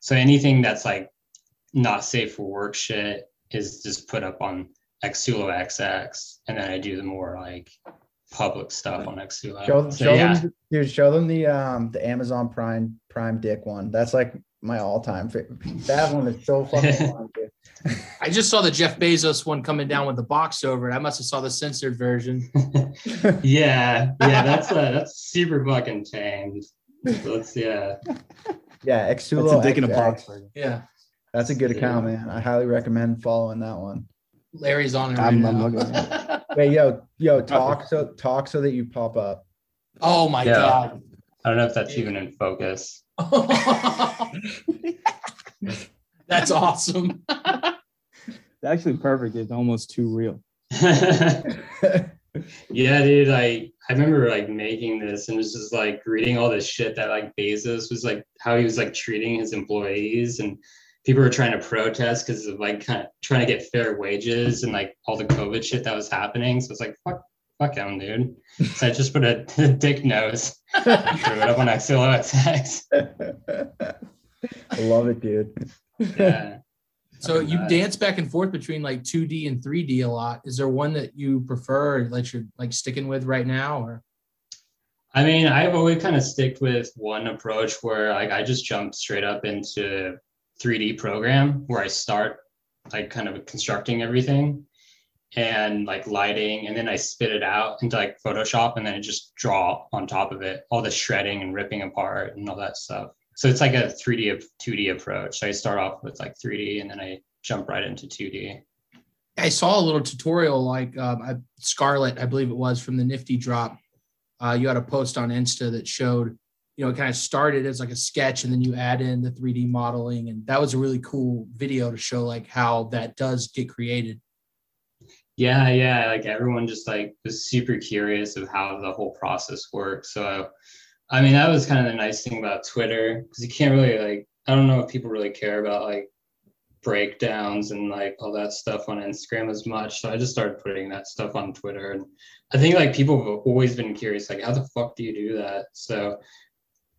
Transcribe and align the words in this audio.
So 0.00 0.14
anything 0.14 0.62
that's 0.62 0.84
like 0.84 1.10
not 1.74 2.04
safe 2.04 2.34
for 2.34 2.48
work 2.48 2.74
shit 2.74 3.24
is 3.50 3.82
just 3.82 4.08
put 4.08 4.22
up 4.22 4.40
on 4.40 4.68
Xsullo 5.04 5.48
XX, 5.52 6.38
and 6.48 6.56
then 6.56 6.70
I 6.70 6.78
do 6.78 6.96
the 6.96 7.02
more 7.02 7.36
like 7.38 7.70
public 8.30 8.70
stuff 8.70 9.06
on 9.06 9.16
Xsullo. 9.16 9.66
Show, 9.66 9.90
So, 9.90 10.04
show 10.04 10.14
yeah. 10.14 10.34
them, 10.34 10.54
dude. 10.70 10.90
Show 10.90 11.10
them 11.10 11.26
the 11.26 11.46
um 11.46 11.90
the 11.90 12.06
Amazon 12.06 12.48
Prime 12.48 12.98
Prime 13.16 13.40
Dick 13.40 13.64
one. 13.64 13.90
That's 13.90 14.12
like 14.12 14.34
my 14.60 14.78
all 14.80 15.00
time 15.00 15.30
favorite. 15.30 15.58
That 15.86 16.12
one 16.14 16.28
is 16.28 16.44
so 16.44 16.66
fucking 16.66 16.92
fun, 17.12 17.28
dude. 17.34 17.96
I 18.20 18.28
just 18.28 18.50
saw 18.50 18.60
the 18.60 18.70
Jeff 18.70 18.98
Bezos 18.98 19.46
one 19.46 19.62
coming 19.62 19.88
down 19.88 20.06
with 20.06 20.16
the 20.16 20.22
box 20.22 20.62
over 20.64 20.90
it. 20.90 20.92
I 20.94 20.98
must 20.98 21.18
have 21.18 21.24
saw 21.24 21.40
the 21.40 21.48
censored 21.48 21.96
version. 21.96 22.46
yeah, 23.42 24.10
yeah, 24.20 24.42
that's 24.42 24.70
uh, 24.70 24.90
that's 24.92 25.16
super 25.16 25.64
fucking 25.64 26.04
tamed. 26.04 26.62
So 27.06 27.12
That's 27.36 27.56
yeah. 27.56 27.94
Yeah, 28.84 29.06
That's 29.08 29.32
a 29.32 29.62
dick 29.62 29.78
in 29.78 29.84
a 29.84 29.88
box. 29.88 30.24
version. 30.26 30.50
Yeah. 30.54 30.82
That's 31.32 31.48
a 31.48 31.54
good 31.54 31.70
account, 31.70 32.04
man. 32.04 32.28
I 32.28 32.40
highly 32.40 32.66
recommend 32.66 33.22
following 33.22 33.60
that 33.60 33.78
one. 33.78 34.08
Larry's 34.52 34.94
on 34.94 35.12
it 35.14 35.18
right 35.18 35.24
I'm- 35.32 35.46
I'm 35.46 35.62
looking 35.62 35.80
at 35.94 36.44
Wait, 36.54 36.72
yo, 36.72 37.00
yo, 37.16 37.40
talk 37.40 37.86
so 37.88 38.12
talk 38.12 38.46
so 38.48 38.60
that 38.60 38.72
you 38.72 38.84
pop 38.86 39.16
up. 39.16 39.46
oh 40.02 40.28
my 40.28 40.42
Yeah. 40.44 40.52
god. 40.54 41.02
I 41.44 41.48
don't 41.48 41.58
know 41.58 41.66
if 41.66 41.74
that's 41.74 41.96
even 41.96 42.16
in 42.16 42.32
focus. 42.32 43.04
That's 46.28 46.50
awesome. 46.50 47.22
It's 48.62 48.64
actually 48.64 48.96
perfect. 48.96 49.36
It's 49.36 49.52
almost 49.52 49.90
too 49.90 50.16
real. 50.16 50.40
yeah, 52.70 52.70
dude. 52.70 53.28
Like 53.28 53.72
I 53.88 53.92
remember 53.92 54.30
like 54.30 54.48
making 54.48 54.98
this 54.98 55.28
and 55.28 55.36
it 55.36 55.38
was 55.38 55.52
just 55.52 55.74
like 55.74 56.02
reading 56.06 56.38
all 56.38 56.48
this 56.48 56.66
shit 56.66 56.96
that 56.96 57.10
like 57.10 57.36
Bezos 57.36 57.90
was 57.90 58.02
like 58.02 58.24
how 58.40 58.56
he 58.56 58.64
was 58.64 58.78
like 58.78 58.94
treating 58.94 59.38
his 59.38 59.52
employees 59.52 60.40
and 60.40 60.56
people 61.04 61.22
were 61.22 61.30
trying 61.30 61.52
to 61.52 61.58
protest 61.58 62.26
because 62.26 62.46
of 62.46 62.58
like 62.58 62.84
kind 62.84 63.02
of 63.02 63.08
trying 63.22 63.40
to 63.40 63.46
get 63.46 63.70
fair 63.70 63.98
wages 63.98 64.62
and 64.62 64.72
like 64.72 64.96
all 65.06 65.18
the 65.18 65.26
COVID 65.26 65.62
shit 65.62 65.84
that 65.84 65.94
was 65.94 66.08
happening. 66.08 66.58
So 66.60 66.72
it's 66.72 66.80
like 66.80 66.96
fuck 67.04 67.20
fuck 67.58 67.74
him, 67.76 67.98
dude. 67.98 68.36
So 68.74 68.86
I 68.86 68.90
just 68.90 69.12
put 69.12 69.24
a 69.24 69.44
dick 69.78 70.04
nose 70.04 70.56
and 70.74 71.20
threw 71.20 71.36
it 71.36 71.48
up 71.48 71.58
on 71.58 71.66
XsulloXX. 71.66 72.82
I 74.70 74.80
love 74.80 75.08
it, 75.08 75.20
dude. 75.20 75.70
Yeah. 75.98 76.58
So 77.18 77.40
you 77.40 77.58
dance 77.68 77.96
back 77.96 78.18
and 78.18 78.30
forth 78.30 78.52
between 78.52 78.82
like 78.82 79.02
2D 79.02 79.48
and 79.48 79.62
3D 79.62 80.04
a 80.04 80.08
lot. 80.08 80.42
Is 80.44 80.58
there 80.58 80.68
one 80.68 80.92
that 80.92 81.16
you 81.16 81.40
prefer 81.40 82.02
or 82.02 82.08
that 82.10 82.32
you're 82.32 82.44
like 82.58 82.72
sticking 82.72 83.08
with 83.08 83.24
right 83.24 83.46
now 83.46 83.82
or 83.82 84.02
I 85.14 85.24
mean, 85.24 85.46
I've 85.46 85.74
always 85.74 86.02
kind 86.02 86.14
of 86.14 86.22
sticked 86.22 86.60
with 86.60 86.92
one 86.94 87.28
approach 87.28 87.76
where 87.80 88.12
like 88.12 88.30
I 88.30 88.42
just 88.42 88.66
jump 88.66 88.94
straight 88.94 89.24
up 89.24 89.46
into 89.46 90.18
3D 90.62 90.98
program 90.98 91.64
where 91.68 91.80
I 91.80 91.86
start 91.86 92.40
like 92.92 93.08
kind 93.08 93.26
of 93.26 93.46
constructing 93.46 94.02
everything 94.02 94.65
and 95.36 95.84
like 95.84 96.06
lighting 96.06 96.66
and 96.66 96.74
then 96.74 96.88
I 96.88 96.96
spit 96.96 97.30
it 97.30 97.42
out 97.42 97.82
into 97.82 97.96
like 97.96 98.16
Photoshop 98.24 98.76
and 98.76 98.86
then 98.86 98.94
I 98.94 99.00
just 99.00 99.34
draw 99.34 99.84
on 99.92 100.06
top 100.06 100.32
of 100.32 100.40
it 100.40 100.62
all 100.70 100.80
the 100.80 100.90
shredding 100.90 101.42
and 101.42 101.54
ripping 101.54 101.82
apart 101.82 102.36
and 102.36 102.48
all 102.48 102.56
that 102.56 102.78
stuff. 102.78 103.10
So 103.36 103.48
it's 103.48 103.60
like 103.60 103.74
a 103.74 103.92
3D 104.02 104.32
of 104.32 104.42
2D 104.62 104.92
approach. 104.92 105.38
So 105.38 105.46
I 105.46 105.50
start 105.50 105.78
off 105.78 106.02
with 106.02 106.18
like 106.18 106.34
3D 106.42 106.80
and 106.80 106.90
then 106.90 107.00
I 107.00 107.20
jump 107.42 107.68
right 107.68 107.84
into 107.84 108.06
2D. 108.06 108.62
I 109.36 109.50
saw 109.50 109.78
a 109.78 109.82
little 109.82 110.00
tutorial 110.00 110.64
like 110.64 110.96
um, 110.96 111.20
I, 111.20 111.34
Scarlett, 111.58 112.18
I 112.18 112.24
believe 112.24 112.48
it 112.48 112.56
was 112.56 112.82
from 112.82 112.96
the 112.96 113.04
Nifty 113.04 113.36
drop. 113.36 113.78
Uh, 114.40 114.56
you 114.58 114.68
had 114.68 114.78
a 114.78 114.82
post 114.82 115.18
on 115.18 115.28
Insta 115.28 115.70
that 115.72 115.86
showed, 115.86 116.38
you 116.78 116.84
know, 116.84 116.90
it 116.90 116.96
kind 116.96 117.10
of 117.10 117.16
started 117.16 117.66
as 117.66 117.78
like 117.78 117.90
a 117.90 117.96
sketch 117.96 118.44
and 118.44 118.52
then 118.52 118.62
you 118.62 118.74
add 118.74 119.02
in 119.02 119.20
the 119.20 119.30
3D 119.30 119.68
modeling. 119.68 120.30
And 120.30 120.46
that 120.46 120.58
was 120.58 120.72
a 120.72 120.78
really 120.78 121.00
cool 121.00 121.46
video 121.52 121.90
to 121.90 121.98
show 121.98 122.24
like 122.24 122.46
how 122.46 122.84
that 122.84 123.16
does 123.16 123.48
get 123.48 123.68
created. 123.68 124.18
Yeah, 125.36 125.68
yeah. 125.68 126.06
Like 126.06 126.24
everyone 126.24 126.66
just 126.66 126.88
like 126.88 127.14
was 127.24 127.50
super 127.50 127.76
curious 127.76 128.36
of 128.36 128.48
how 128.48 128.80
the 128.80 128.92
whole 128.92 129.12
process 129.12 129.64
works. 129.72 130.14
So, 130.14 130.48
I 131.10 131.20
mean, 131.20 131.32
that 131.32 131.50
was 131.50 131.66
kind 131.66 131.86
of 131.86 131.92
the 131.92 131.96
nice 131.96 132.22
thing 132.22 132.38
about 132.38 132.66
Twitter 132.66 133.22
because 133.22 133.44
you 133.44 133.50
can't 133.50 133.74
really 133.74 133.98
like. 133.98 134.28
I 134.48 134.54
don't 134.54 134.66
know 134.66 134.80
if 134.80 134.88
people 134.88 135.10
really 135.10 135.30
care 135.30 135.60
about 135.60 135.82
like 135.82 136.08
breakdowns 136.82 137.72
and 137.72 137.90
like 137.90 138.16
all 138.20 138.32
that 138.32 138.52
stuff 138.52 138.88
on 138.88 138.98
Instagram 138.98 139.50
as 139.50 139.66
much. 139.66 140.00
So 140.00 140.10
I 140.10 140.16
just 140.16 140.32
started 140.32 140.62
putting 140.62 140.88
that 140.90 141.08
stuff 141.08 141.34
on 141.34 141.52
Twitter, 141.52 141.90
and 141.90 142.06
I 142.54 142.58
think 142.58 142.74
like 142.74 142.94
people 142.94 143.18
have 143.18 143.40
always 143.44 143.76
been 143.76 143.94
curious, 143.94 144.30
like 144.30 144.42
how 144.42 144.52
the 144.52 144.68
fuck 144.74 144.96
do 144.96 145.02
you 145.02 145.12
do 145.12 145.36
that? 145.38 145.66
So 145.72 146.18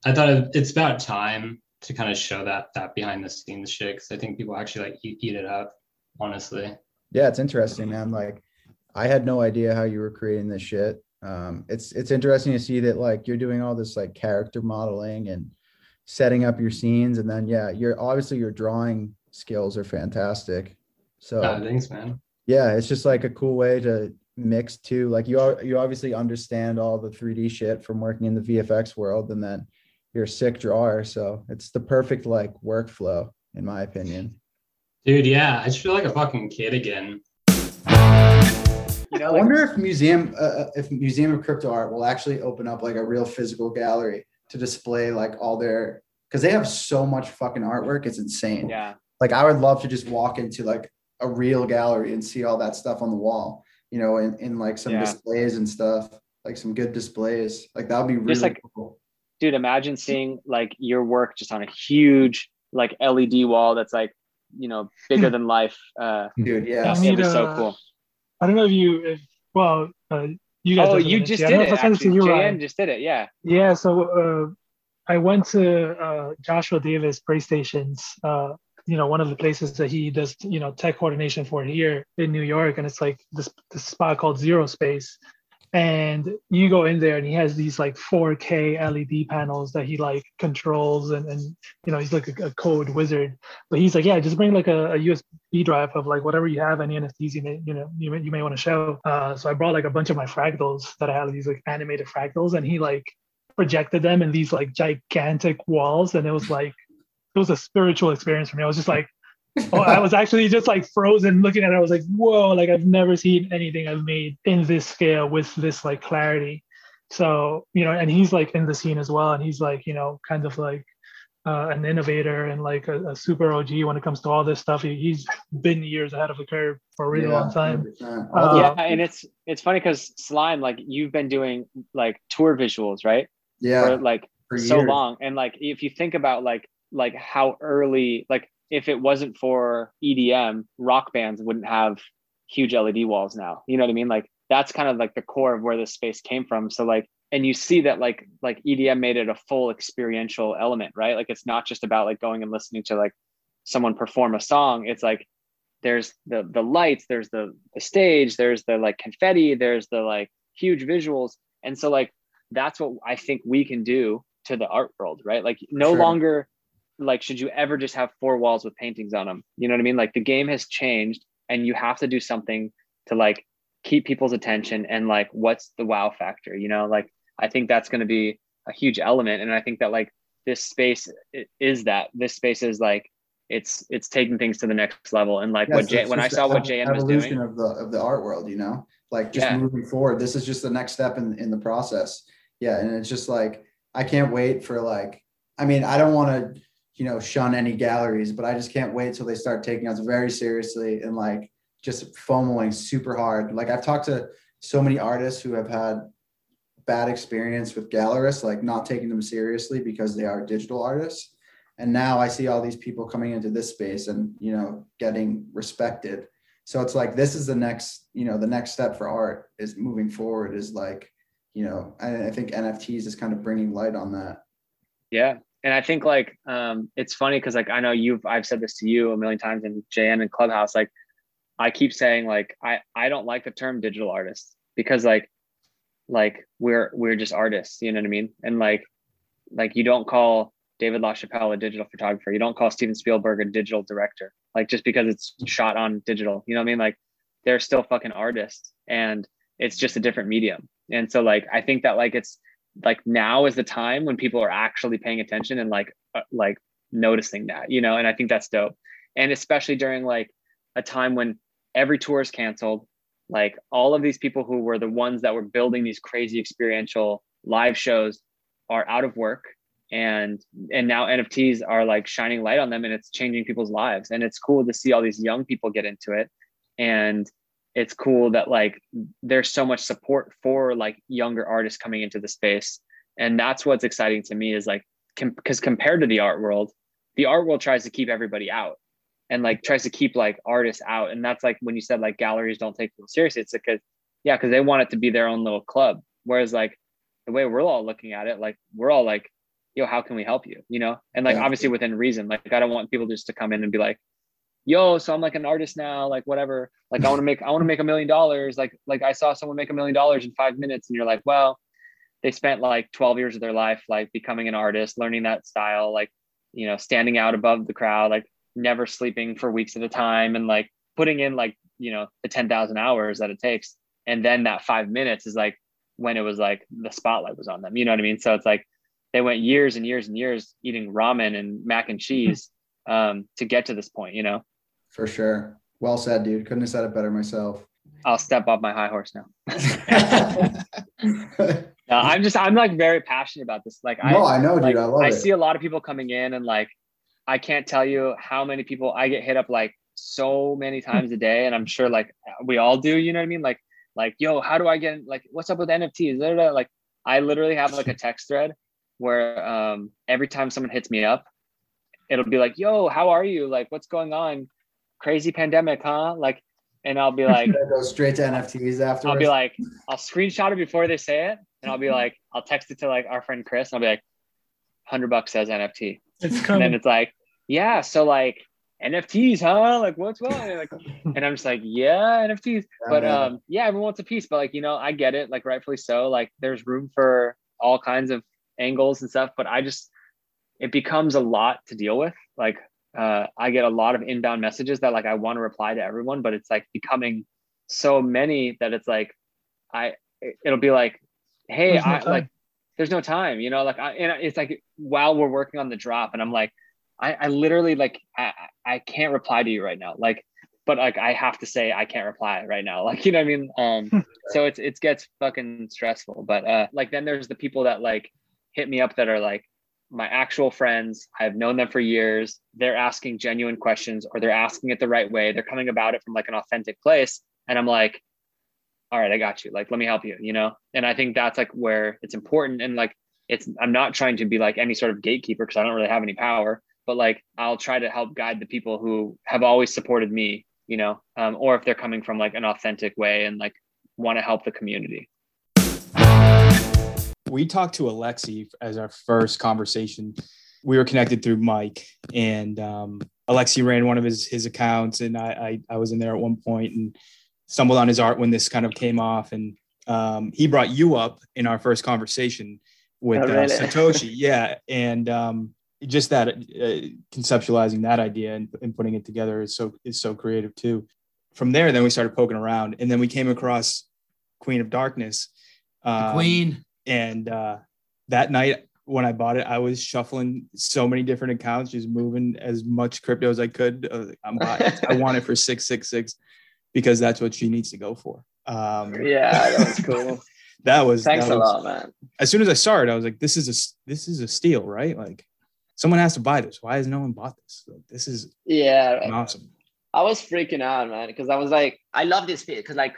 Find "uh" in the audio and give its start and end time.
40.37-40.65, 65.99-66.29, 70.11-70.27, 74.03-75.11, 75.97-76.33, 78.23-78.53, 99.05-99.35, 121.45-121.69, 128.65-128.75, 256.15-256.21, 392.97-393.27, 416.45-416.67, 463.23-463.27, 466.29-466.87, 477.29-477.57, 483.91-484.05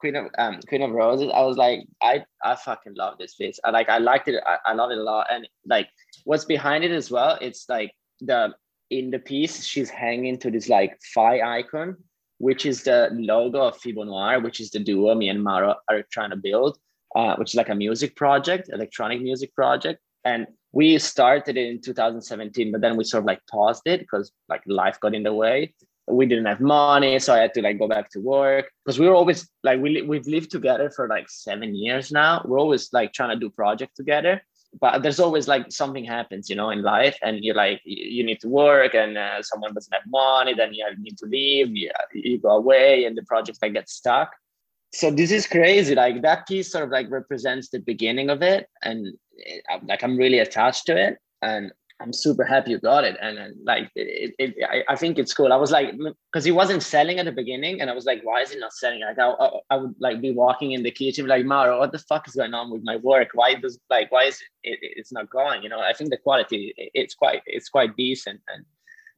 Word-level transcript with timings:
Queen, 0.00 0.16
of 0.16 0.26
um, 0.38 0.60
Queen 0.68 0.82
of 0.82 0.90
Roses, 0.90 1.30
I 1.32 1.42
was 1.42 1.56
like, 1.56 1.80
I, 2.02 2.24
I 2.42 2.56
fucking 2.56 2.94
love 2.96 3.18
this 3.18 3.34
piece. 3.34 3.60
I 3.64 3.70
like, 3.70 3.88
I 3.88 3.98
liked 3.98 4.28
it. 4.28 4.42
I, 4.46 4.56
I 4.70 4.72
love 4.74 4.90
it 4.90 4.98
a 4.98 5.02
lot, 5.02 5.26
and 5.30 5.46
like, 5.66 5.88
what's 6.24 6.44
behind 6.44 6.84
it 6.84 6.90
as 6.90 7.10
well? 7.10 7.38
It's 7.40 7.68
like 7.68 7.92
the 8.20 8.54
in 8.90 9.10
the 9.10 9.18
piece, 9.18 9.64
she's 9.64 9.88
hanging 9.88 10.38
to 10.38 10.50
this 10.50 10.68
like 10.68 10.98
phi 11.14 11.40
icon, 11.58 11.96
which 12.38 12.66
is 12.66 12.82
the 12.82 13.08
logo 13.12 13.60
of 13.68 13.76
Fibo 13.76 14.02
Noir, 14.04 14.40
which 14.40 14.60
is 14.60 14.70
the 14.70 14.80
duo 14.80 15.14
me 15.14 15.28
and 15.28 15.42
Maro 15.42 15.76
are 15.88 16.02
trying 16.10 16.30
to 16.30 16.36
build, 16.36 16.78
uh, 17.14 17.36
which 17.36 17.52
is 17.52 17.54
like 17.54 17.68
a 17.68 17.74
music 17.74 18.16
project, 18.16 18.68
electronic 18.72 19.20
music 19.20 19.54
project, 19.54 20.00
and 20.24 20.46
we 20.72 20.98
started 20.98 21.56
it 21.56 21.68
in 21.68 21.80
2017, 21.80 22.72
but 22.72 22.80
then 22.80 22.96
we 22.96 23.04
sort 23.04 23.22
of 23.22 23.26
like 23.26 23.40
paused 23.50 23.82
it 23.86 24.00
because 24.00 24.32
like 24.48 24.62
life 24.66 24.98
got 25.00 25.14
in 25.14 25.22
the 25.22 25.32
way 25.32 25.74
we 26.12 26.26
didn't 26.26 26.46
have 26.46 26.60
money 26.60 27.18
so 27.18 27.34
i 27.34 27.38
had 27.38 27.54
to 27.54 27.62
like 27.62 27.78
go 27.78 27.88
back 27.88 28.10
to 28.10 28.20
work. 28.20 28.66
Because 28.84 28.98
we 28.98 29.06
were 29.08 29.14
always 29.14 29.48
like 29.62 29.80
we 29.80 30.02
we've 30.02 30.26
lived 30.26 30.50
together 30.50 30.90
for 30.90 31.08
like 31.08 31.28
seven 31.28 31.74
years 31.74 32.10
now. 32.10 32.42
We're 32.44 32.58
always 32.58 32.92
like 32.92 33.12
trying 33.12 33.30
to 33.30 33.40
do 33.44 33.50
project 33.50 33.96
together. 33.96 34.42
But 34.80 35.02
there's 35.02 35.18
always 35.18 35.48
like 35.48 35.72
something 35.72 36.04
happens 36.04 36.48
you 36.48 36.56
know 36.56 36.70
in 36.70 36.82
life 36.82 37.16
and 37.22 37.38
you're 37.44 37.56
like 37.56 37.80
you 37.84 38.22
need 38.24 38.40
to 38.40 38.48
work 38.48 38.94
and 38.94 39.18
uh, 39.18 39.42
someone 39.42 39.74
doesn't 39.74 39.92
have 39.92 40.04
money 40.06 40.54
then 40.54 40.72
you 40.72 40.84
need 40.98 41.18
to 41.18 41.26
leave 41.26 41.70
you, 41.76 41.90
you 42.14 42.38
go 42.38 42.50
away 42.50 43.04
and 43.04 43.16
the 43.16 43.24
project 43.24 43.58
like 43.62 43.72
gets 43.72 43.92
stuck. 43.94 44.30
So 44.92 45.10
this 45.10 45.30
is 45.30 45.46
crazy. 45.46 45.94
Like 45.94 46.22
that 46.22 46.46
piece 46.48 46.70
sort 46.72 46.84
of 46.84 46.90
like 46.90 47.10
represents 47.10 47.68
the 47.68 47.80
beginning 47.80 48.28
of 48.30 48.42
it 48.42 48.68
and 48.82 48.98
it, 49.32 49.62
I'm- 49.70 49.86
like 49.86 50.02
i'm 50.02 50.16
really 50.16 50.40
attached 50.40 50.86
to 50.86 50.96
it. 50.96 51.18
And 51.42 51.72
I'm 52.00 52.12
super 52.12 52.44
happy 52.44 52.70
you 52.70 52.78
got 52.78 53.04
it. 53.04 53.16
And, 53.20 53.38
like, 53.64 53.90
it, 53.94 54.34
it, 54.38 54.54
I, 54.68 54.92
I 54.92 54.96
think 54.96 55.18
it's 55.18 55.34
cool. 55.34 55.52
I 55.52 55.56
was 55.56 55.70
like, 55.70 55.94
because 56.32 56.44
he 56.44 56.50
wasn't 56.50 56.82
selling 56.82 57.18
at 57.18 57.26
the 57.26 57.32
beginning, 57.32 57.80
and 57.80 57.90
I 57.90 57.92
was 57.94 58.06
like, 58.06 58.22
why 58.22 58.40
is 58.40 58.50
he 58.52 58.58
not 58.58 58.72
selling? 58.72 59.00
Like, 59.00 59.18
I, 59.18 59.28
I, 59.30 59.50
I 59.70 59.76
would 59.76 59.94
like 60.00 60.20
be 60.20 60.32
walking 60.32 60.72
in 60.72 60.82
the 60.82 60.90
kitchen, 60.90 61.26
like, 61.26 61.44
Maro, 61.44 61.78
what 61.78 61.92
the 61.92 61.98
fuck 61.98 62.26
is 62.26 62.34
going 62.34 62.54
on 62.54 62.70
with 62.70 62.82
my 62.84 62.96
work? 62.96 63.28
Why 63.34 63.54
does 63.54 63.78
like, 63.90 64.10
why 64.10 64.24
is 64.24 64.40
it, 64.64 64.78
it 64.82 64.92
it's 64.96 65.12
not 65.12 65.28
going? 65.30 65.62
You 65.62 65.68
know, 65.68 65.80
I 65.80 65.92
think 65.92 66.10
the 66.10 66.16
quality, 66.16 66.72
it- 66.76 66.90
it's 66.94 67.14
quite, 67.14 67.42
it's 67.46 67.68
quite 67.68 67.96
decent, 67.96 68.40
and 68.52 68.64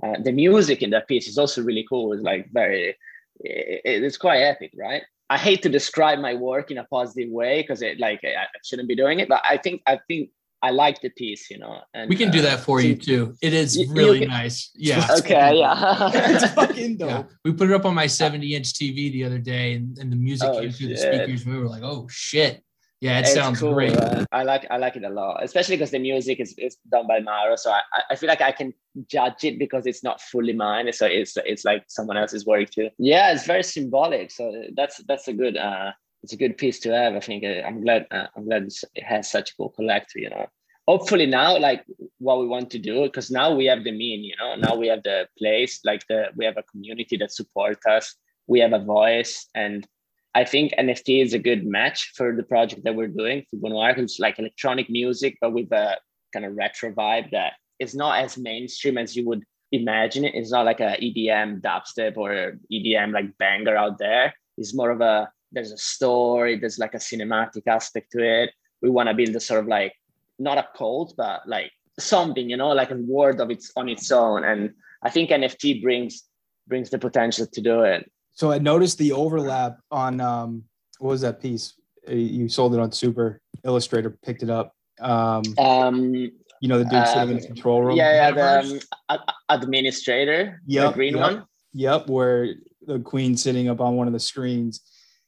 uh, 0.05 0.21
the 0.23 0.33
music 0.33 0.83
in 0.83 0.91
that 0.91 1.07
piece 1.09 1.29
is 1.29 1.39
also 1.39 1.63
really 1.63 1.87
cool. 1.89 2.13
It's 2.13 2.23
like 2.23 2.49
very, 2.53 2.97
it, 3.41 3.81
it's 3.85 4.17
quite 4.17 4.39
epic, 4.39 4.73
right? 4.77 5.03
I 5.31 5.39
hate 5.39 5.63
to 5.63 5.69
describe 5.71 6.19
my 6.19 6.35
work 6.35 6.71
in 6.71 6.79
a 6.79 6.85
positive 6.85 7.31
way 7.31 7.63
because 7.63 7.81
it 7.81 7.99
like 7.99 8.21
I 8.25 8.47
shouldn't 8.65 8.89
be 8.89 8.97
doing 8.97 9.21
it, 9.21 9.29
but 9.29 9.43
I 9.49 9.57
think 9.57 9.81
I 9.87 9.99
think 10.09 10.29
I 10.63 10.71
like 10.71 11.01
the 11.01 11.11
piece, 11.11 11.51
you 11.51 11.59
know. 11.59 11.81
And 11.93 12.09
We 12.09 12.15
can 12.17 12.31
do 12.31 12.39
uh, 12.39 12.43
that 12.43 12.61
for 12.61 12.81
you 12.81 12.95
too. 12.95 13.35
It 13.43 13.53
is 13.53 13.77
You- 13.77 13.87
you 13.89 13.93
really 13.95 14.19
can- 14.21 14.29
nice. 14.29 14.71
Yeah. 14.75 15.07
Okay, 15.19 15.59
yeah. 15.59 16.11
it's 16.15 16.53
fucking 16.55 16.99
dope. 16.99 17.11
Yeah. 17.11 17.23
We 17.45 17.53
put 17.53 17.69
it 17.71 17.75
up 17.75 17.85
on 17.85 17.95
my 17.95 18.07
70 18.07 18.55
inch 18.55 18.73
TV 18.75 19.11
the 19.13 19.25
other 19.25 19.39
day 19.39 19.75
and, 19.75 19.99
and 19.99 20.11
the 20.13 20.17
music 20.17 20.49
Oh, 20.49 20.61
came 20.61 20.71
through 20.71 20.89
the 20.89 20.97
speakers 20.97 21.45
we 21.45 21.59
were 21.59 21.69
like, 21.69 21.83
oh 21.83 22.07
shit. 22.11 22.63
Yeah, 23.01 23.19
it 23.19 23.23
It's 23.23 23.35
sounds 23.35 23.59
cool, 23.59 23.75
great. 23.75 23.97
uh, 23.97 24.25
I 24.31 24.45
like 24.45 24.65
I 24.71 24.77
like 24.77 24.95
it 24.95 25.03
a 25.03 25.09
lot, 25.11 25.43
especially 25.43 25.75
because 25.75 25.91
the 25.91 25.99
music 25.99 26.39
is, 26.39 26.55
is 26.57 26.77
done 26.89 27.09
by 27.09 27.19
Maro. 27.19 27.57
So 27.57 27.73
I, 27.73 27.81
I- 27.93 28.03
I 28.13 28.15
feel 28.15 28.29
like 28.29 28.41
I 28.41 28.53
can 28.53 28.73
judge 29.11 29.43
it 29.43 29.59
because 29.59 29.87
it's 29.87 30.05
not 30.05 30.21
fully 30.21 30.53
mine. 30.53 30.87
So 30.93 31.07
it's 31.07 31.37
it's 31.45 31.65
like 31.65 31.83
someone 31.89 32.17
else's 32.17 32.47
work 32.47 32.71
too. 32.71 32.91
Yeah, 33.01 33.33
it's 33.33 33.45
very 33.45 33.65
symbolic. 33.65 34.31
So 34.31 34.43
that's 34.77 34.99
that's 35.09 35.27
a 35.27 35.33
good 35.33 35.57
uh 35.57 35.91
it's 36.23 36.33
a 36.33 36.37
good 36.37 36.57
piece 36.57 36.79
to 36.81 36.95
have. 36.95 37.15
I 37.15 37.21
think 37.21 37.45
uh, 37.45 37.67
I'm 37.67 37.83
glad 37.83 38.07
uh, 38.11 38.27
I'm 38.37 38.45
glad 38.45 38.69
it 38.95 39.05
has 39.05 39.31
such 39.31 39.51
a 39.51 39.55
cool 39.57 39.71
collector. 39.71 40.19
You 40.19 40.31
know, 40.31 40.47
hopefully 40.87 41.27
now 41.27 41.59
like 41.59 41.85
what 42.19 42.41
we 42.41 42.47
want 42.47 42.71
to 42.71 42.79
do 42.79 43.03
because 43.05 43.31
now 43.31 43.55
we 43.55 43.67
have 43.67 43.85
the 43.85 43.93
mean. 43.93 44.23
You 44.23 44.35
know, 44.39 44.55
now 44.55 44.77
we 44.77 44.89
have 44.89 45.03
the 45.03 45.29
place 45.39 45.81
like 45.85 46.07
the 46.09 46.27
we 46.37 46.45
have 46.45 46.57
a 46.57 46.63
community 46.65 47.17
that 47.19 47.33
supports 47.33 47.87
us. 47.87 48.15
We 48.47 48.61
have 48.61 48.73
a 48.73 48.85
voice 48.85 49.47
and 49.55 49.87
I 50.35 50.45
think 50.45 50.73
NFT 50.79 51.23
is 51.23 51.35
a 51.35 51.39
good 51.39 51.67
match 51.67 52.13
for 52.17 52.35
the 52.35 52.43
project 52.43 52.85
that 52.85 52.95
we're 52.95 53.09
doing 53.09 53.45
for 53.51 53.57
Bonoir, 53.57 53.95
who's 53.95 54.19
like 54.19 54.39
electronic 54.39 54.89
music, 54.89 55.37
but 55.41 55.53
with 55.53 55.71
a 55.73 55.99
kind 56.33 56.47
of 56.47 56.57
retro 56.57 56.91
vibe 56.91 57.31
that 57.33 57.55
is 57.79 57.95
not 57.95 58.19
as 58.19 58.39
mainstream 58.39 58.97
as 58.97 59.15
you 59.15 59.27
would 59.27 59.45
imagine 59.73 60.25
it. 60.25 60.35
It's 60.35 60.51
not 60.51 60.65
like 60.65 60.81
a 60.81 60.97
EDM 61.03 61.61
dubstep 61.61 62.17
or 62.17 62.59
EDM 62.73 63.13
like 63.13 63.37
banger 63.37 63.77
out 63.77 63.99
there. 63.99 64.33
It's 64.57 64.75
more 64.75 64.91
of 64.91 65.03
a 65.03 65.31
there's 65.53 65.73
a 65.73 65.79
story, 65.79 66.59
there's 66.59 66.79
like 66.79 66.95
a 66.95 66.99
cinematic 66.99 67.67
aspect 67.67 68.13
to 68.13 68.23
it. 68.23 68.51
We 68.81 68.91
want 68.91 69.09
to 69.09 69.15
build 69.15 69.37
a 69.37 69.41
sort 69.41 69.61
of 69.61 69.67
like 69.67 69.95
not 70.39 70.59
a 70.59 70.67
cult, 70.77 71.15
but 71.17 71.47
like 71.47 71.71
something, 71.99 72.49
you 72.51 72.57
know, 72.57 72.71
like 72.71 72.91
a 72.91 72.97
word 72.97 73.41
of 73.41 73.51
its 73.51 73.71
on 73.77 73.89
its 73.89 74.11
own. 74.11 74.45
And 74.45 74.75
I 75.03 75.11
think 75.11 75.31
NFT 75.31 75.83
brings 75.83 76.25
brings 76.67 76.91
the 76.91 76.99
potential 76.99 77.47
to 77.47 77.61
do 77.61 77.83
it. 77.83 78.11
So 78.33 78.51
I 78.51 78.59
noticed 78.59 78.99
the 78.99 79.13
overlap 79.13 79.79
on 79.91 80.21
um, 80.21 80.65
what 80.99 81.11
was 81.11 81.21
that 81.21 81.41
piece? 81.41 81.75
Uh, 82.09 82.15
You 82.15 82.49
sold 82.49 82.75
it 82.75 82.81
on 82.81 82.93
Super 82.93 83.41
Illustrator, 83.65 84.17
picked 84.25 84.43
it 84.43 84.51
up. 84.51 84.75
Um, 85.01 85.43
Um, 85.59 86.15
you 86.15 86.69
know, 86.69 86.79
the 86.79 86.85
dude 86.85 87.07
sitting 87.09 87.31
in 87.31 87.37
the 87.37 87.43
um, 87.43 87.47
control 87.47 87.83
room. 87.83 87.97
yeah, 87.97 88.31
yeah, 88.31 88.31
the 88.31 88.81
um, 89.09 89.19
administrator, 89.49 90.63
Yep, 90.67 90.91
the 90.91 90.95
green 90.95 91.17
yep, 91.17 91.23
one. 91.23 91.45
Yep, 91.75 92.09
where 92.09 92.55
the 92.87 93.01
queen 93.01 93.37
sitting 93.37 93.69
up 93.69 93.81
on 93.81 93.97
one 93.97 94.07
of 94.07 94.13
the 94.13 94.21
screens. 94.21 94.81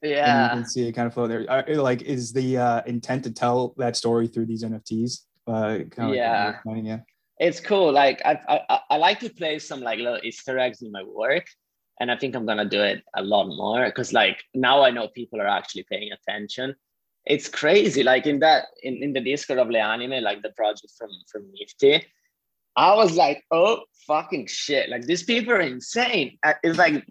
And 0.04 0.12
Yeah. 0.12 0.44
you 0.44 0.50
can 0.62 0.66
see 0.66 0.88
it 0.88 0.92
kind 0.92 1.06
of 1.06 1.14
flow 1.14 1.26
there. 1.26 1.44
Uh, 1.48 1.62
Like, 1.82 2.02
is 2.02 2.32
the 2.32 2.58
uh, 2.58 2.82
intent 2.86 3.24
to 3.24 3.32
tell 3.32 3.74
that 3.78 3.96
story 3.96 4.28
through 4.28 4.46
these 4.46 4.62
NFTs? 4.62 5.20
Uh, 5.46 5.78
kind 5.90 6.10
of 6.10 6.14
Yeah. 6.14 6.58
Like 6.64 6.84
yeah. 6.84 7.00
it's 7.38 7.60
cool. 7.60 7.92
Like 7.92 8.20
I, 8.24 8.38
I, 8.48 8.80
I- 8.90 8.96
like 8.98 9.20
to 9.20 9.30
play 9.30 9.58
some 9.58 9.80
like 9.80 9.98
little 9.98 10.20
Easter 10.22 10.58
eggs 10.58 10.82
in 10.82 10.92
my 10.92 11.02
work, 11.02 11.46
and 12.00 12.10
I 12.10 12.16
think 12.16 12.34
I'm 12.34 12.46
gonna 12.46 12.64
do 12.64 12.82
it 12.82 13.02
a 13.14 13.22
lot 13.22 13.46
more 13.48 13.84
because 13.86 14.12
like 14.12 14.42
now 14.54 14.82
I 14.82 14.90
know 14.90 15.08
people 15.08 15.40
are 15.40 15.46
actually 15.58 15.84
paying 15.90 16.10
attention. 16.12 16.74
It's 17.26 17.48
crazy. 17.48 18.02
Like 18.02 18.26
in 18.26 18.40
that 18.40 18.66
in, 18.82 19.02
in 19.02 19.12
the 19.14 19.20
Discord 19.20 19.58
of 19.58 19.68
Leanime, 19.68 20.20
like 20.22 20.42
the 20.42 20.50
project 20.50 20.92
from 20.98 21.10
from 21.30 21.50
Nifty, 21.52 22.06
I 22.76 22.94
was 22.94 23.16
like, 23.16 23.44
oh 23.50 23.82
fucking 24.06 24.46
shit! 24.46 24.90
Like 24.90 25.02
these 25.02 25.22
people 25.22 25.52
are 25.52 25.60
insane. 25.60 26.38
Uh, 26.42 26.54
It's 26.62 26.78
like 26.78 27.04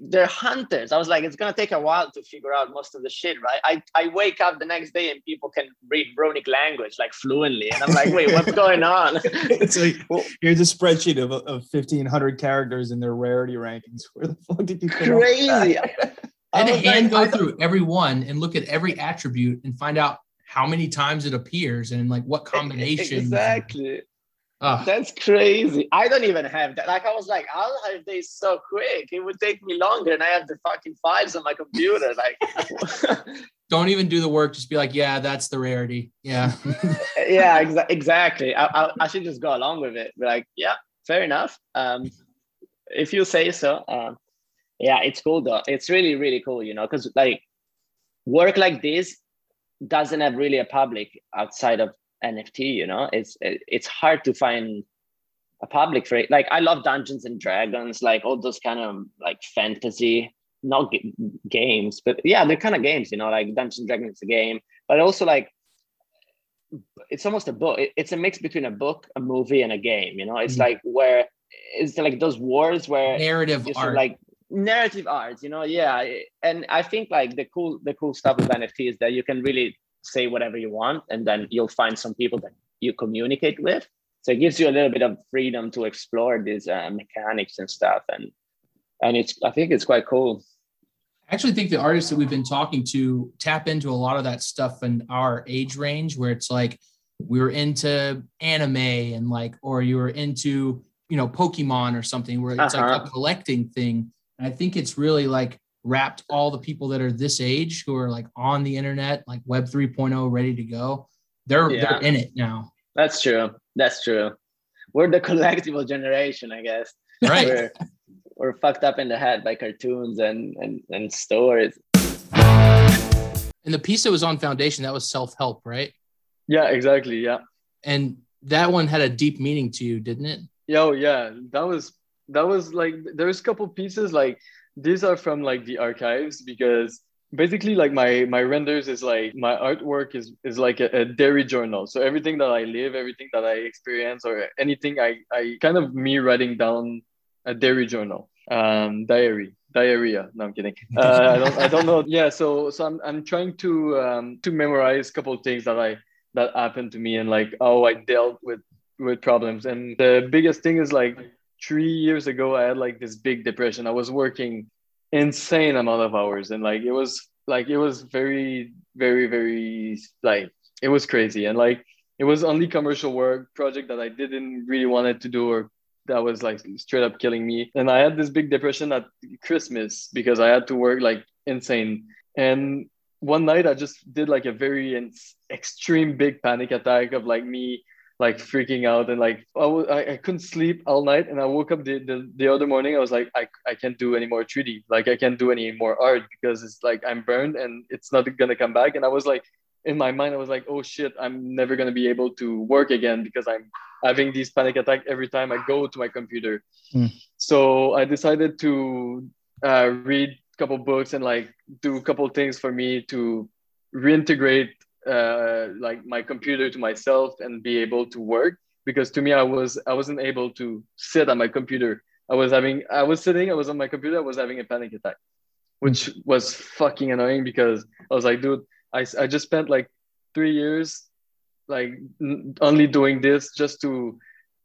they're 0.00 0.26
hunters. 0.26 0.92
I 0.92 0.98
was 0.98 1.08
like, 1.08 1.24
it's 1.24 1.36
gonna 1.36 1.52
take 1.52 1.72
a 1.72 1.80
while 1.80 2.10
to 2.12 2.22
figure 2.22 2.54
out 2.54 2.72
most 2.72 2.94
of 2.94 3.02
the 3.02 3.10
shit, 3.10 3.40
right? 3.42 3.60
I, 3.64 3.82
I 3.94 4.08
wake 4.08 4.40
up 4.40 4.58
the 4.58 4.64
next 4.64 4.92
day 4.92 5.10
and 5.10 5.22
people 5.24 5.50
can 5.50 5.66
read 5.88 6.06
Runic 6.16 6.46
language 6.46 6.96
like 6.98 7.12
fluently, 7.12 7.70
and 7.70 7.82
I'm 7.82 7.92
like, 7.92 8.12
wait, 8.14 8.32
what's 8.32 8.52
going 8.52 8.82
on? 8.82 9.20
it's 9.24 9.76
like 9.76 9.96
here's 10.40 10.60
a 10.60 10.74
spreadsheet 10.74 11.22
of, 11.22 11.32
of 11.32 11.64
1500 11.70 12.38
characters 12.38 12.90
and 12.90 13.02
their 13.02 13.14
rarity 13.14 13.54
rankings. 13.54 14.02
Where 14.14 14.28
the 14.28 14.36
fuck 14.46 14.64
did 14.64 14.82
you 14.82 14.88
come 14.88 15.18
Crazy. 15.18 15.74
that? 15.74 16.18
And 16.52 16.68
I 16.70 16.72
hand 16.72 17.12
like, 17.12 17.30
go 17.30 17.38
through 17.38 17.56
every 17.60 17.82
one 17.82 18.22
and 18.22 18.38
look 18.38 18.56
at 18.56 18.64
every 18.64 18.98
attribute 18.98 19.60
and 19.64 19.78
find 19.78 19.98
out 19.98 20.18
how 20.46 20.66
many 20.66 20.88
times 20.88 21.26
it 21.26 21.34
appears 21.34 21.92
and 21.92 22.08
like 22.08 22.24
what 22.24 22.44
combination. 22.46 23.18
Exactly. 23.18 24.02
Ah. 24.62 24.82
That's 24.84 25.12
crazy. 25.12 25.88
I 25.90 26.06
don't 26.08 26.24
even 26.24 26.44
have 26.44 26.76
that. 26.76 26.86
Like 26.86 27.06
I 27.06 27.14
was 27.14 27.26
like, 27.28 27.46
I'll 27.54 27.80
have 27.90 28.04
this 28.04 28.30
so 28.30 28.60
quick. 28.68 29.08
It 29.10 29.20
would 29.20 29.40
take 29.40 29.62
me 29.62 29.78
longer, 29.78 30.12
and 30.12 30.22
I 30.22 30.26
have 30.26 30.46
the 30.48 30.58
fucking 30.68 30.96
files 31.02 31.34
on 31.36 31.44
my 31.44 31.54
computer. 31.54 32.14
Like, 32.20 33.18
Don't 33.70 33.88
even 33.88 34.08
do 34.08 34.20
the 34.20 34.28
work. 34.28 34.52
Just 34.52 34.68
be 34.68 34.76
like, 34.76 34.94
yeah, 34.94 35.20
that's 35.20 35.48
the 35.48 35.58
rarity. 35.58 36.12
Yeah. 36.22 36.52
yeah, 37.16 37.62
exa- 37.62 37.86
exactly. 37.88 38.54
I, 38.54 38.66
I, 38.66 38.90
I 39.00 39.06
should 39.06 39.22
just 39.22 39.40
go 39.40 39.56
along 39.56 39.80
with 39.80 39.96
it. 39.96 40.12
Be 40.18 40.26
like, 40.26 40.46
yeah, 40.56 40.74
fair 41.06 41.22
enough. 41.22 41.56
Um, 41.76 42.10
if 42.88 43.12
you 43.12 43.24
say 43.24 43.52
so. 43.52 43.84
Um, 43.88 44.18
yeah, 44.80 45.00
it's 45.02 45.22
cool 45.22 45.40
though. 45.40 45.62
It's 45.68 45.88
really, 45.88 46.16
really 46.16 46.42
cool. 46.44 46.62
You 46.62 46.74
know, 46.74 46.82
because 46.86 47.10
like 47.14 47.42
work 48.26 48.56
like 48.56 48.82
this 48.82 49.16
doesn't 49.86 50.20
have 50.20 50.34
really 50.34 50.58
a 50.58 50.64
public 50.64 51.22
outside 51.34 51.80
of 51.80 51.90
NFT. 52.24 52.74
You 52.74 52.86
know, 52.86 53.08
it's 53.12 53.36
it's 53.40 53.86
hard 53.86 54.24
to 54.24 54.34
find 54.34 54.84
a 55.62 55.66
public 55.66 56.06
for 56.06 56.16
it. 56.16 56.30
Like 56.30 56.46
I 56.50 56.60
love 56.60 56.84
Dungeons 56.84 57.24
and 57.24 57.38
Dragons, 57.40 58.02
like 58.02 58.24
all 58.24 58.38
those 58.40 58.58
kind 58.60 58.80
of 58.80 59.04
like 59.20 59.38
fantasy, 59.54 60.34
not 60.62 60.90
g- 60.92 61.12
games, 61.48 62.00
but 62.04 62.20
yeah, 62.24 62.44
they're 62.44 62.56
kind 62.56 62.74
of 62.74 62.82
games. 62.82 63.10
You 63.12 63.18
know, 63.18 63.28
like 63.30 63.54
Dungeons 63.54 63.78
and 63.80 63.88
Dragons 63.88 64.16
is 64.18 64.22
a 64.22 64.26
game, 64.26 64.60
but 64.88 65.00
also 65.00 65.24
like 65.24 65.48
it's 67.10 67.26
almost 67.26 67.48
a 67.48 67.52
book. 67.52 67.78
It- 67.78 67.92
It's 67.96 68.12
a 68.12 68.16
mix 68.16 68.38
between 68.38 68.64
a 68.64 68.70
book, 68.70 69.08
a 69.16 69.20
movie, 69.20 69.62
and 69.62 69.72
a 69.72 69.78
game. 69.78 70.18
You 70.18 70.26
know, 70.26 70.36
it's 70.38 70.56
Mhm. 70.56 70.60
like 70.66 70.80
where 70.84 71.28
it's 71.74 71.98
like 71.98 72.20
those 72.20 72.38
wars 72.38 72.88
where 72.88 73.18
Narrative 73.18 73.66
you 73.66 73.74
sort 73.74 73.86
of 73.86 73.88
art. 73.88 73.96
like 73.96 74.18
narrative 74.50 75.06
arts. 75.08 75.42
You 75.42 75.48
know, 75.48 75.62
yeah, 75.64 76.06
and 76.42 76.64
I 76.68 76.82
think 76.82 77.10
like 77.10 77.34
the 77.36 77.44
cool 77.44 77.80
the 77.82 77.94
cool 77.94 78.14
stuff 78.14 78.36
with 78.36 78.48
NFT 78.50 78.88
is 78.88 78.96
that 78.98 79.12
you 79.12 79.22
can 79.24 79.42
really 79.42 79.76
say 80.02 80.26
whatever 80.26 80.56
you 80.56 80.70
want, 80.70 81.04
and 81.10 81.26
then 81.26 81.46
you'll 81.50 81.68
find 81.68 81.98
some 81.98 82.14
people 82.14 82.38
that 82.40 82.52
you 82.80 82.92
communicate 82.92 83.62
with. 83.62 83.86
So 84.22 84.32
it 84.32 84.36
gives 84.36 84.60
you 84.60 84.68
a 84.68 84.70
little 84.72 84.90
bit 84.90 85.02
of 85.02 85.16
freedom 85.30 85.70
to 85.72 85.84
explore 85.84 86.42
these 86.42 86.68
uh, 86.68 86.90
mechanics 86.90 87.58
and 87.58 87.70
stuff, 87.70 88.02
and 88.08 88.30
and 89.02 89.16
it's 89.16 89.38
I 89.42 89.50
think 89.50 89.70
it's 89.72 89.84
quite 89.84 90.06
cool. 90.06 90.42
I 91.30 91.34
actually 91.34 91.52
think 91.52 91.70
the 91.70 91.76
artists 91.80 92.10
that 92.10 92.16
we've 92.16 92.28
been 92.28 92.44
talking 92.44 92.84
to 92.90 93.32
tap 93.38 93.68
into 93.68 93.88
a 93.90 93.92
lot 93.94 94.16
of 94.16 94.24
that 94.24 94.42
stuff 94.42 94.82
in 94.82 95.06
our 95.08 95.44
age 95.46 95.76
range 95.76 96.16
where 96.18 96.32
it's 96.32 96.50
like 96.50 96.78
we 97.24 97.38
were 97.40 97.50
into 97.50 98.22
anime 98.40 98.76
and 98.76 99.30
like 99.30 99.54
or 99.62 99.80
you 99.80 99.96
were 99.96 100.08
into 100.08 100.82
you 101.08 101.16
know 101.16 101.28
pokemon 101.28 101.96
or 101.96 102.02
something 102.02 102.42
where 102.42 102.52
it's 102.54 102.74
like 102.74 102.82
Uh-huh. 102.82 103.04
a 103.04 103.08
collecting 103.10 103.68
thing 103.68 104.10
and 104.38 104.48
i 104.48 104.50
think 104.50 104.74
it's 104.76 104.96
really 104.96 105.26
like 105.26 105.59
wrapped 105.84 106.24
all 106.28 106.50
the 106.50 106.58
people 106.58 106.88
that 106.88 107.00
are 107.00 107.10
this 107.12 107.40
age 107.40 107.84
who 107.86 107.96
are 107.96 108.10
like 108.10 108.26
on 108.36 108.62
the 108.62 108.76
internet 108.76 109.24
like 109.26 109.40
web 109.46 109.64
3.0 109.64 110.30
ready 110.30 110.54
to 110.54 110.62
go 110.64 111.08
they're 111.46 111.70
Yeah. 111.70 111.80
they're 111.92 112.00
in 112.02 112.16
it 112.16 112.30
now 112.36 112.70
That's 112.94 113.22
true. 113.22 113.50
That's 113.76 114.02
true. 114.04 114.32
We're 114.92 115.10
the 115.10 115.20
collectible 115.30 115.86
generation, 115.86 116.50
I 116.52 116.60
guess. 116.62 116.92
Right. 117.22 117.46
We're, 117.48 117.72
we're 118.36 118.56
fucked 118.58 118.82
up 118.84 118.98
in 118.98 119.08
the 119.08 119.16
head 119.16 119.44
by 119.44 119.54
cartoons 119.54 120.18
and 120.18 120.56
and, 120.62 120.82
and 120.90 121.10
stories. 121.12 121.78
and 123.64 123.74
the 123.74 123.78
piece 123.78 124.02
that 124.04 124.10
was 124.10 124.22
on 124.22 124.38
foundation 124.38 124.82
that 124.84 124.92
was 124.92 125.08
self-help 125.10 125.62
right 125.64 125.92
Yeah, 126.48 126.66
exactly. 126.68 127.18
Yeah. 127.20 127.38
and 127.84 128.18
that 128.42 128.72
one 128.72 128.86
had 128.86 129.00
a 129.02 129.08
deep 129.08 129.38
meaning 129.40 129.70
to 129.76 129.84
you 129.84 130.00
didn't 130.00 130.26
it 130.26 130.40
Yo, 130.66 130.92
yeah, 130.92 131.30
that 131.52 131.66
was 131.66 131.92
that 132.28 132.46
was 132.46 132.72
like 132.72 132.94
there's 133.16 133.40
a 133.40 133.42
couple 133.42 133.66
pieces 133.68 134.12
like 134.12 134.38
these 134.76 135.04
are 135.04 135.16
from 135.16 135.42
like 135.42 135.64
the 135.64 135.78
archives 135.78 136.42
because 136.42 137.00
basically 137.34 137.74
like 137.74 137.92
my 137.92 138.24
my 138.28 138.42
renders 138.42 138.88
is 138.88 139.02
like 139.02 139.34
my 139.34 139.54
artwork 139.56 140.14
is 140.14 140.32
is 140.44 140.58
like 140.58 140.80
a, 140.80 140.86
a 140.86 141.04
dairy 141.04 141.44
journal. 141.44 141.86
So 141.86 142.02
everything 142.02 142.38
that 142.38 142.50
I 142.50 142.64
live, 142.64 142.94
everything 142.94 143.28
that 143.32 143.44
I 143.44 143.54
experience, 143.54 144.24
or 144.24 144.46
anything 144.58 144.98
I 144.98 145.18
I 145.32 145.56
kind 145.60 145.76
of 145.76 145.94
me 145.94 146.18
writing 146.18 146.56
down 146.56 147.02
a 147.44 147.54
dairy 147.54 147.86
journal, 147.86 148.28
um, 148.50 149.06
diary, 149.06 149.54
diarrhea. 149.72 150.28
No, 150.34 150.46
I'm 150.46 150.52
kidding. 150.52 150.74
Uh, 150.96 151.34
I 151.34 151.38
don't 151.38 151.58
I 151.58 151.68
don't 151.68 151.86
know. 151.86 152.04
Yeah, 152.06 152.28
so 152.28 152.70
so 152.70 152.86
I'm 152.86 153.00
I'm 153.04 153.24
trying 153.24 153.56
to 153.58 154.00
um 154.00 154.38
to 154.42 154.50
memorize 154.50 155.10
a 155.10 155.12
couple 155.12 155.32
of 155.32 155.42
things 155.42 155.64
that 155.64 155.78
I 155.78 155.98
that 156.34 156.54
happened 156.54 156.92
to 156.92 156.98
me 156.98 157.16
and 157.16 157.28
like 157.28 157.54
how 157.60 157.84
I 157.84 157.94
dealt 157.94 158.38
with 158.42 158.60
with 158.98 159.22
problems. 159.22 159.66
And 159.66 159.96
the 159.98 160.28
biggest 160.30 160.62
thing 160.62 160.78
is 160.78 160.92
like 160.92 161.16
three 161.62 161.92
years 161.92 162.26
ago, 162.26 162.56
I 162.56 162.62
had 162.62 162.76
like 162.76 163.00
this 163.00 163.16
big 163.16 163.44
depression. 163.44 163.86
I 163.86 163.90
was 163.90 164.10
working 164.10 164.70
insane 165.12 165.76
amount 165.76 166.02
of 166.02 166.14
hours, 166.14 166.50
and 166.50 166.62
like 166.62 166.82
it 166.82 166.92
was 166.92 167.28
like 167.46 167.68
it 167.68 167.78
was 167.78 168.02
very, 168.02 168.72
very, 168.96 169.26
very 169.26 169.98
like 170.22 170.50
it 170.82 170.88
was 170.88 171.06
crazy. 171.06 171.46
And 171.46 171.58
like 171.58 171.84
it 172.18 172.24
was 172.24 172.44
only 172.44 172.68
commercial 172.68 173.12
work 173.12 173.54
project 173.54 173.88
that 173.88 174.00
I 174.00 174.08
didn't 174.08 174.66
really 174.66 174.86
wanted 174.86 175.22
to 175.22 175.28
do 175.28 175.50
or 175.50 175.70
that 176.06 176.22
was 176.22 176.42
like 176.42 176.60
straight 176.76 177.02
up 177.02 177.18
killing 177.18 177.46
me. 177.46 177.70
And 177.74 177.90
I 177.90 177.98
had 177.98 178.16
this 178.16 178.30
big 178.30 178.50
depression 178.50 178.92
at 178.92 179.06
Christmas 179.42 180.08
because 180.12 180.40
I 180.40 180.48
had 180.48 180.66
to 180.68 180.74
work 180.74 181.00
like 181.00 181.24
insane. 181.46 182.08
And 182.36 182.90
one 183.20 183.44
night 183.44 183.66
I 183.66 183.74
just 183.74 184.12
did 184.12 184.28
like 184.28 184.46
a 184.46 184.52
very 184.52 184.96
in- 184.96 185.12
extreme 185.50 186.16
big 186.16 186.42
panic 186.42 186.70
attack 186.72 187.12
of 187.12 187.24
like 187.24 187.44
me 187.44 187.84
like 188.20 188.36
freaking 188.36 188.86
out 188.86 189.08
and 189.08 189.18
like 189.18 189.38
I, 189.56 189.60
w- 189.60 189.86
I, 189.88 190.12
I 190.12 190.16
couldn't 190.18 190.40
sleep 190.40 190.82
all 190.86 191.02
night 191.02 191.30
and 191.30 191.40
I 191.40 191.46
woke 191.46 191.72
up 191.72 191.84
the, 191.84 191.98
the, 191.98 192.30
the 192.36 192.48
other 192.52 192.66
morning 192.66 192.94
I 192.94 192.98
was 192.98 193.10
like 193.10 193.30
I, 193.34 193.48
I 193.66 193.74
can't 193.74 193.98
do 193.98 194.14
any 194.14 194.26
more 194.26 194.44
3D 194.44 194.84
like 194.90 195.08
I 195.08 195.16
can't 195.16 195.38
do 195.38 195.50
any 195.50 195.72
more 195.72 196.00
art 196.00 196.24
because 196.30 196.62
it's 196.62 196.80
like 196.82 197.02
I'm 197.08 197.22
burned 197.22 197.56
and 197.56 197.86
it's 197.88 198.12
not 198.12 198.24
gonna 198.36 198.54
come 198.54 198.74
back. 198.74 198.94
And 198.94 199.06
I 199.06 199.08
was 199.08 199.24
like 199.24 199.42
in 199.86 199.96
my 199.96 200.12
mind 200.12 200.34
I 200.34 200.36
was 200.36 200.50
like 200.50 200.66
oh 200.68 200.82
shit 200.82 201.14
I'm 201.18 201.54
never 201.54 201.76
gonna 201.76 201.96
be 202.02 202.08
able 202.08 202.30
to 202.34 202.60
work 202.74 202.90
again 202.90 203.24
because 203.24 203.48
I'm 203.48 203.70
having 204.04 204.34
these 204.34 204.50
panic 204.50 204.76
attack 204.76 205.00
every 205.08 205.28
time 205.28 205.50
I 205.50 205.58
go 205.66 205.86
to 205.86 205.98
my 205.98 206.08
computer. 206.08 206.62
Hmm. 206.92 207.06
so 207.38 207.94
I 207.94 208.04
decided 208.04 208.58
to 208.60 209.26
uh, 209.64 209.88
read 210.10 210.28
a 210.30 210.56
couple 210.58 210.76
books 210.76 211.14
and 211.14 211.24
like 211.24 211.54
do 211.80 211.96
a 211.96 212.02
couple 212.02 212.28
things 212.28 212.58
for 212.58 212.70
me 212.70 213.00
to 213.12 213.48
reintegrate 213.94 214.70
uh, 215.06 215.68
like 215.78 216.04
my 216.04 216.22
computer 216.22 216.70
to 216.70 216.78
myself 216.78 217.34
and 217.40 217.62
be 217.62 217.78
able 217.78 218.06
to 218.06 218.20
work 218.20 218.58
because 218.84 219.10
to 219.12 219.22
me 219.22 219.32
I 219.32 219.42
was 219.42 219.78
I 219.86 219.94
wasn't 219.94 220.20
able 220.20 220.50
to 220.60 220.82
sit 220.96 221.28
on 221.28 221.38
my 221.38 221.48
computer. 221.48 222.02
I 222.30 222.34
was 222.34 222.52
having 222.52 222.82
I 222.90 223.02
was 223.02 223.22
sitting 223.22 223.50
I 223.50 223.54
was 223.54 223.68
on 223.68 223.76
my 223.76 223.88
computer 223.88 224.18
I 224.18 224.20
was 224.20 224.36
having 224.36 224.60
a 224.60 224.64
panic 224.64 224.92
attack, 224.92 225.16
which 225.80 226.10
was 226.24 226.54
fucking 226.54 227.12
annoying 227.12 227.44
because 227.44 227.84
I 228.10 228.14
was 228.14 228.24
like, 228.24 228.40
dude, 228.40 228.64
I 228.92 229.06
I 229.18 229.26
just 229.26 229.46
spent 229.46 229.70
like 229.70 229.88
three 230.34 230.52
years 230.52 231.08
like 231.68 231.92
n- 232.20 232.54
only 232.60 232.86
doing 232.86 233.20
this 233.20 233.52
just 233.54 233.80
to 233.82 234.18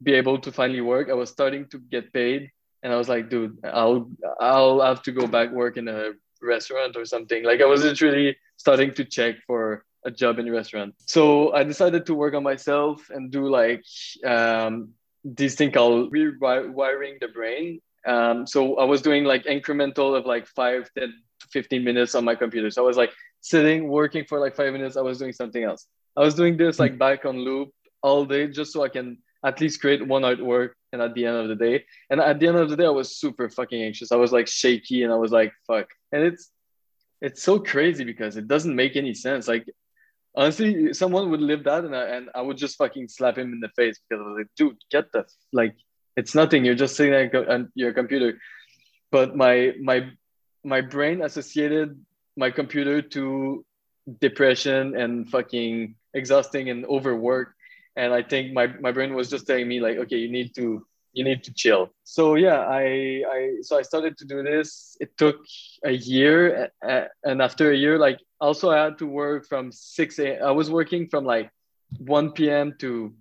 be 0.04 0.14
able 0.14 0.38
to 0.40 0.52
finally 0.52 0.82
work. 0.82 1.10
I 1.10 1.14
was 1.14 1.30
starting 1.30 1.68
to 1.70 1.80
get 1.80 2.12
paid 2.14 2.50
and 2.84 2.92
I 2.94 2.98
was 2.98 3.10
like, 3.10 3.30
dude, 3.30 3.58
I'll 3.64 4.10
I'll 4.40 4.82
have 4.82 5.02
to 5.04 5.12
go 5.12 5.28
back 5.28 5.52
work 5.52 5.78
in 5.78 5.88
a 5.88 6.12
restaurant 6.42 6.96
or 6.96 7.06
something. 7.06 7.44
Like 7.44 7.62
I 7.62 7.66
was 7.66 7.84
literally 7.84 8.38
starting 8.58 8.94
to 8.96 9.06
check 9.06 9.36
for 9.48 9.86
a 10.06 10.12
job 10.12 10.40
in 10.40 10.48
a 10.48 10.52
restaurant. 10.52 10.94
So 11.06 11.54
I 11.54 11.64
decided 11.64 12.06
to 12.06 12.14
work 12.14 12.34
on 12.34 12.44
myself 12.44 13.10
and 13.10 13.32
do 13.32 13.50
like 13.50 13.84
um, 14.26 14.94
this 15.24 15.56
thing 15.56 15.72
called 15.72 16.14
rewiring 16.14 17.20
the 17.20 17.28
brain. 17.34 17.82
Um, 18.06 18.46
so 18.46 18.78
I 18.78 18.86
was 18.86 19.02
doing 19.02 19.24
like 19.24 19.46
incremental 19.46 20.16
of 20.16 20.26
like 20.26 20.46
five, 20.48 20.90
10 20.98 21.14
15 21.52 21.84
minutes 21.84 22.16
on 22.16 22.24
my 22.24 22.36
computer. 22.36 22.70
So 22.72 22.84
I 22.84 22.88
was 22.88 22.98
like 22.98 23.12
sitting, 23.42 23.88
working 23.88 24.26
for 24.26 24.40
like 24.40 24.56
five 24.56 24.74
minutes. 24.74 24.98
I 24.98 25.02
was 25.02 25.18
doing 25.18 25.34
something 25.34 25.64
else. 25.64 25.86
I 26.16 26.22
was 26.22 26.36
doing 26.36 26.58
this 26.58 26.80
like 26.80 26.98
back 26.98 27.26
on 27.26 27.38
loop 27.40 27.70
all 28.02 28.26
day 28.26 28.48
just 28.48 28.72
so 28.74 28.84
I 28.84 28.90
can 28.90 29.18
at 29.44 29.60
least 29.62 29.82
create 29.82 30.06
one 30.06 30.24
artwork. 30.24 30.72
And 30.94 31.02
at 31.02 31.14
the 31.14 31.26
end 31.26 31.36
of 31.36 31.50
the 31.50 31.56
day, 31.56 31.84
and 32.10 32.22
at 32.22 32.40
the 32.40 32.48
end 32.48 32.56
of 32.56 32.70
the 32.70 32.78
day, 32.78 32.86
I 32.86 32.90
was 32.90 33.18
super 33.18 33.50
fucking 33.50 33.82
anxious. 33.82 34.14
I 34.14 34.16
was 34.16 34.32
like 34.32 34.48
shaky, 34.48 35.04
and 35.04 35.12
I 35.12 35.18
was 35.18 35.30
like, 35.30 35.52
"Fuck!" 35.68 35.88
And 36.14 36.24
it's 36.24 36.50
it's 37.20 37.44
so 37.44 37.60
crazy 37.60 38.06
because 38.06 38.38
it 38.38 38.48
doesn't 38.48 38.74
make 38.74 38.96
any 38.96 39.14
sense. 39.14 39.46
Like 39.46 39.66
honestly, 40.36 40.94
someone 40.94 41.30
would 41.32 41.42
live 41.42 41.64
that, 41.64 41.86
and 41.86 41.96
I, 41.96 42.04
and 42.16 42.30
I 42.36 42.42
would 42.42 42.58
just 42.58 42.78
fucking 42.78 43.08
slap 43.10 43.38
him 43.38 43.54
in 43.54 43.60
the 43.60 43.70
face 43.70 44.00
because 44.00 44.24
I 44.24 44.28
was 44.28 44.38
like, 44.38 44.48
"Dude, 44.56 44.78
get 44.92 45.12
the 45.12 45.26
like." 45.52 45.76
It's 46.18 46.34
nothing. 46.34 46.64
You're 46.64 46.76
just 46.76 46.96
sitting 46.96 47.12
there 47.12 47.52
on 47.52 47.72
your 47.76 47.92
computer. 47.92 48.40
But 49.12 49.36
my 49.36 49.74
my 49.82 50.12
my 50.64 50.82
brain 50.82 51.22
associated 51.22 52.00
my 52.38 52.52
computer 52.52 53.02
to 53.02 53.66
depression 54.20 54.96
and 54.96 55.30
fucking 55.30 55.96
exhausting 56.14 56.70
and 56.70 56.86
overwork 56.86 57.54
and 57.96 58.14
i 58.14 58.22
think 58.22 58.54
my, 58.54 58.68
my 58.80 58.92
brain 58.92 59.14
was 59.14 59.30
just 59.30 59.48
telling 59.48 59.68
me 59.68 59.80
like 59.80 59.98
okay 59.98 60.18
you 60.18 60.32
need 60.32 60.54
to 60.56 60.86
you 61.16 61.24
need 61.24 61.44
to 61.46 61.54
chill. 61.54 61.90
So 62.04 62.36
yeah 62.36 62.60
i 62.68 63.24
i 63.36 63.40
so 63.62 63.80
i 63.80 63.82
started 63.82 64.18
to 64.20 64.26
do 64.26 64.44
this. 64.44 64.98
It 65.00 65.18
took 65.18 65.38
a 65.84 65.92
year 65.92 66.70
and 67.24 67.42
after 67.42 67.72
a 67.72 67.76
year 67.76 67.98
like 67.98 68.20
also 68.40 68.70
i 68.70 68.78
had 68.84 68.98
to 69.00 69.08
work 69.08 69.48
from 69.48 69.72
6 69.72 70.20
a 70.20 70.40
i 70.40 70.52
was 70.52 70.70
working 70.70 71.08
from 71.08 71.24
like 71.26 71.50
1 72.00 72.32
p.m 72.32 72.76
to 72.80 73.14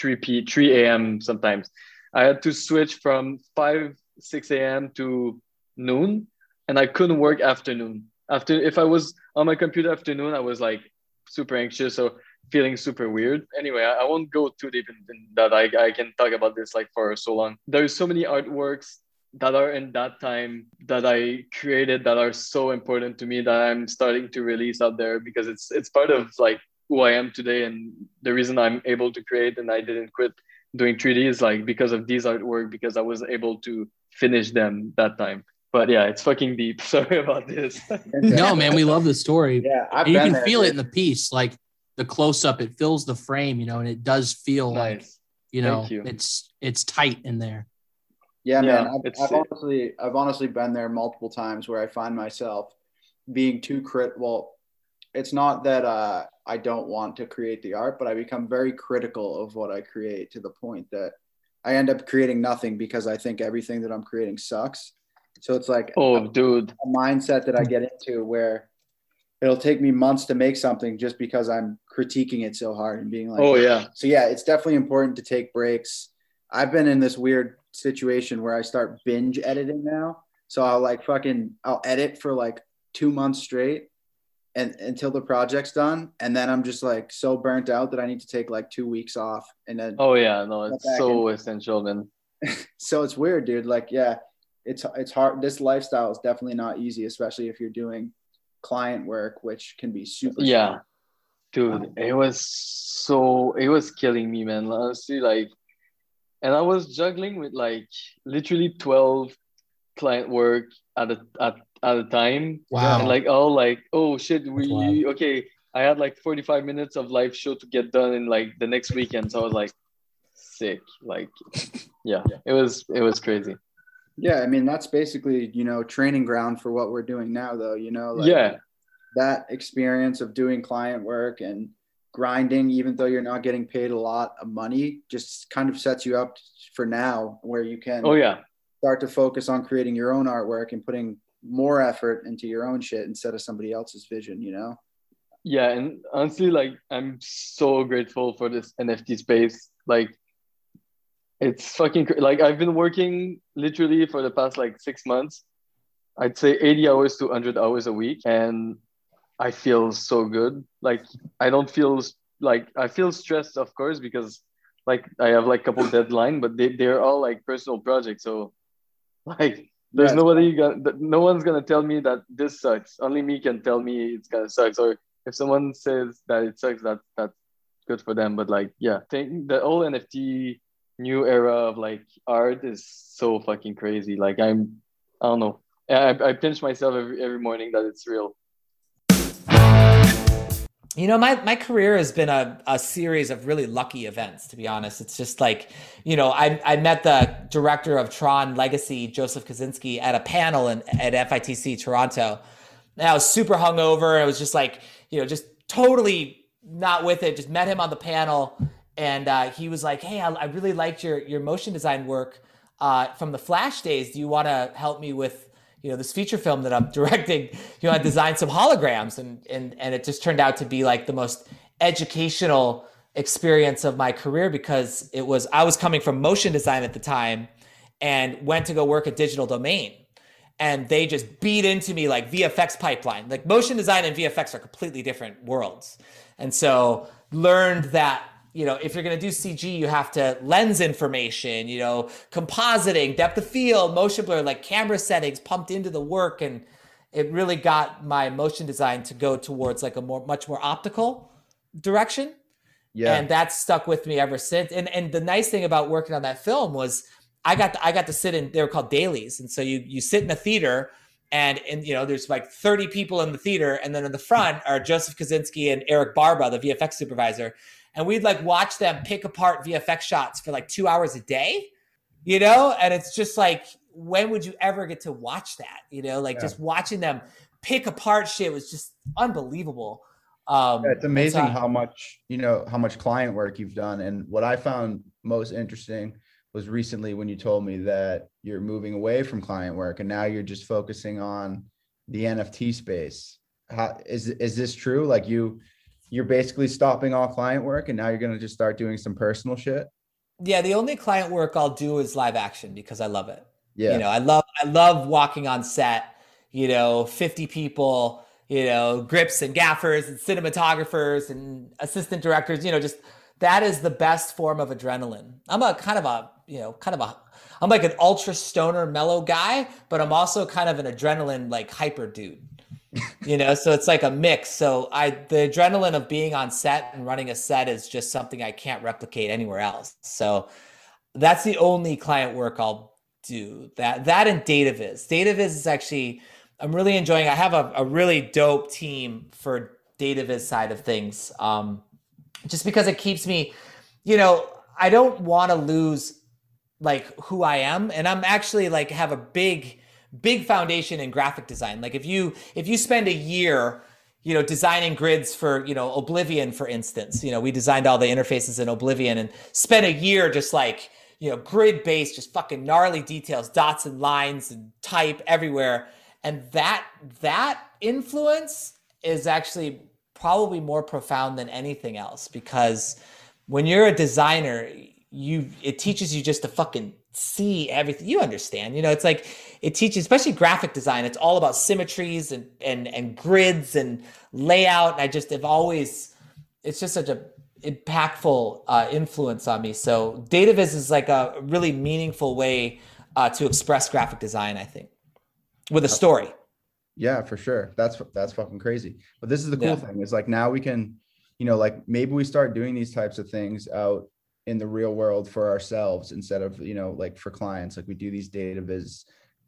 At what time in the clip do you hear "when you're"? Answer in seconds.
373.46-373.86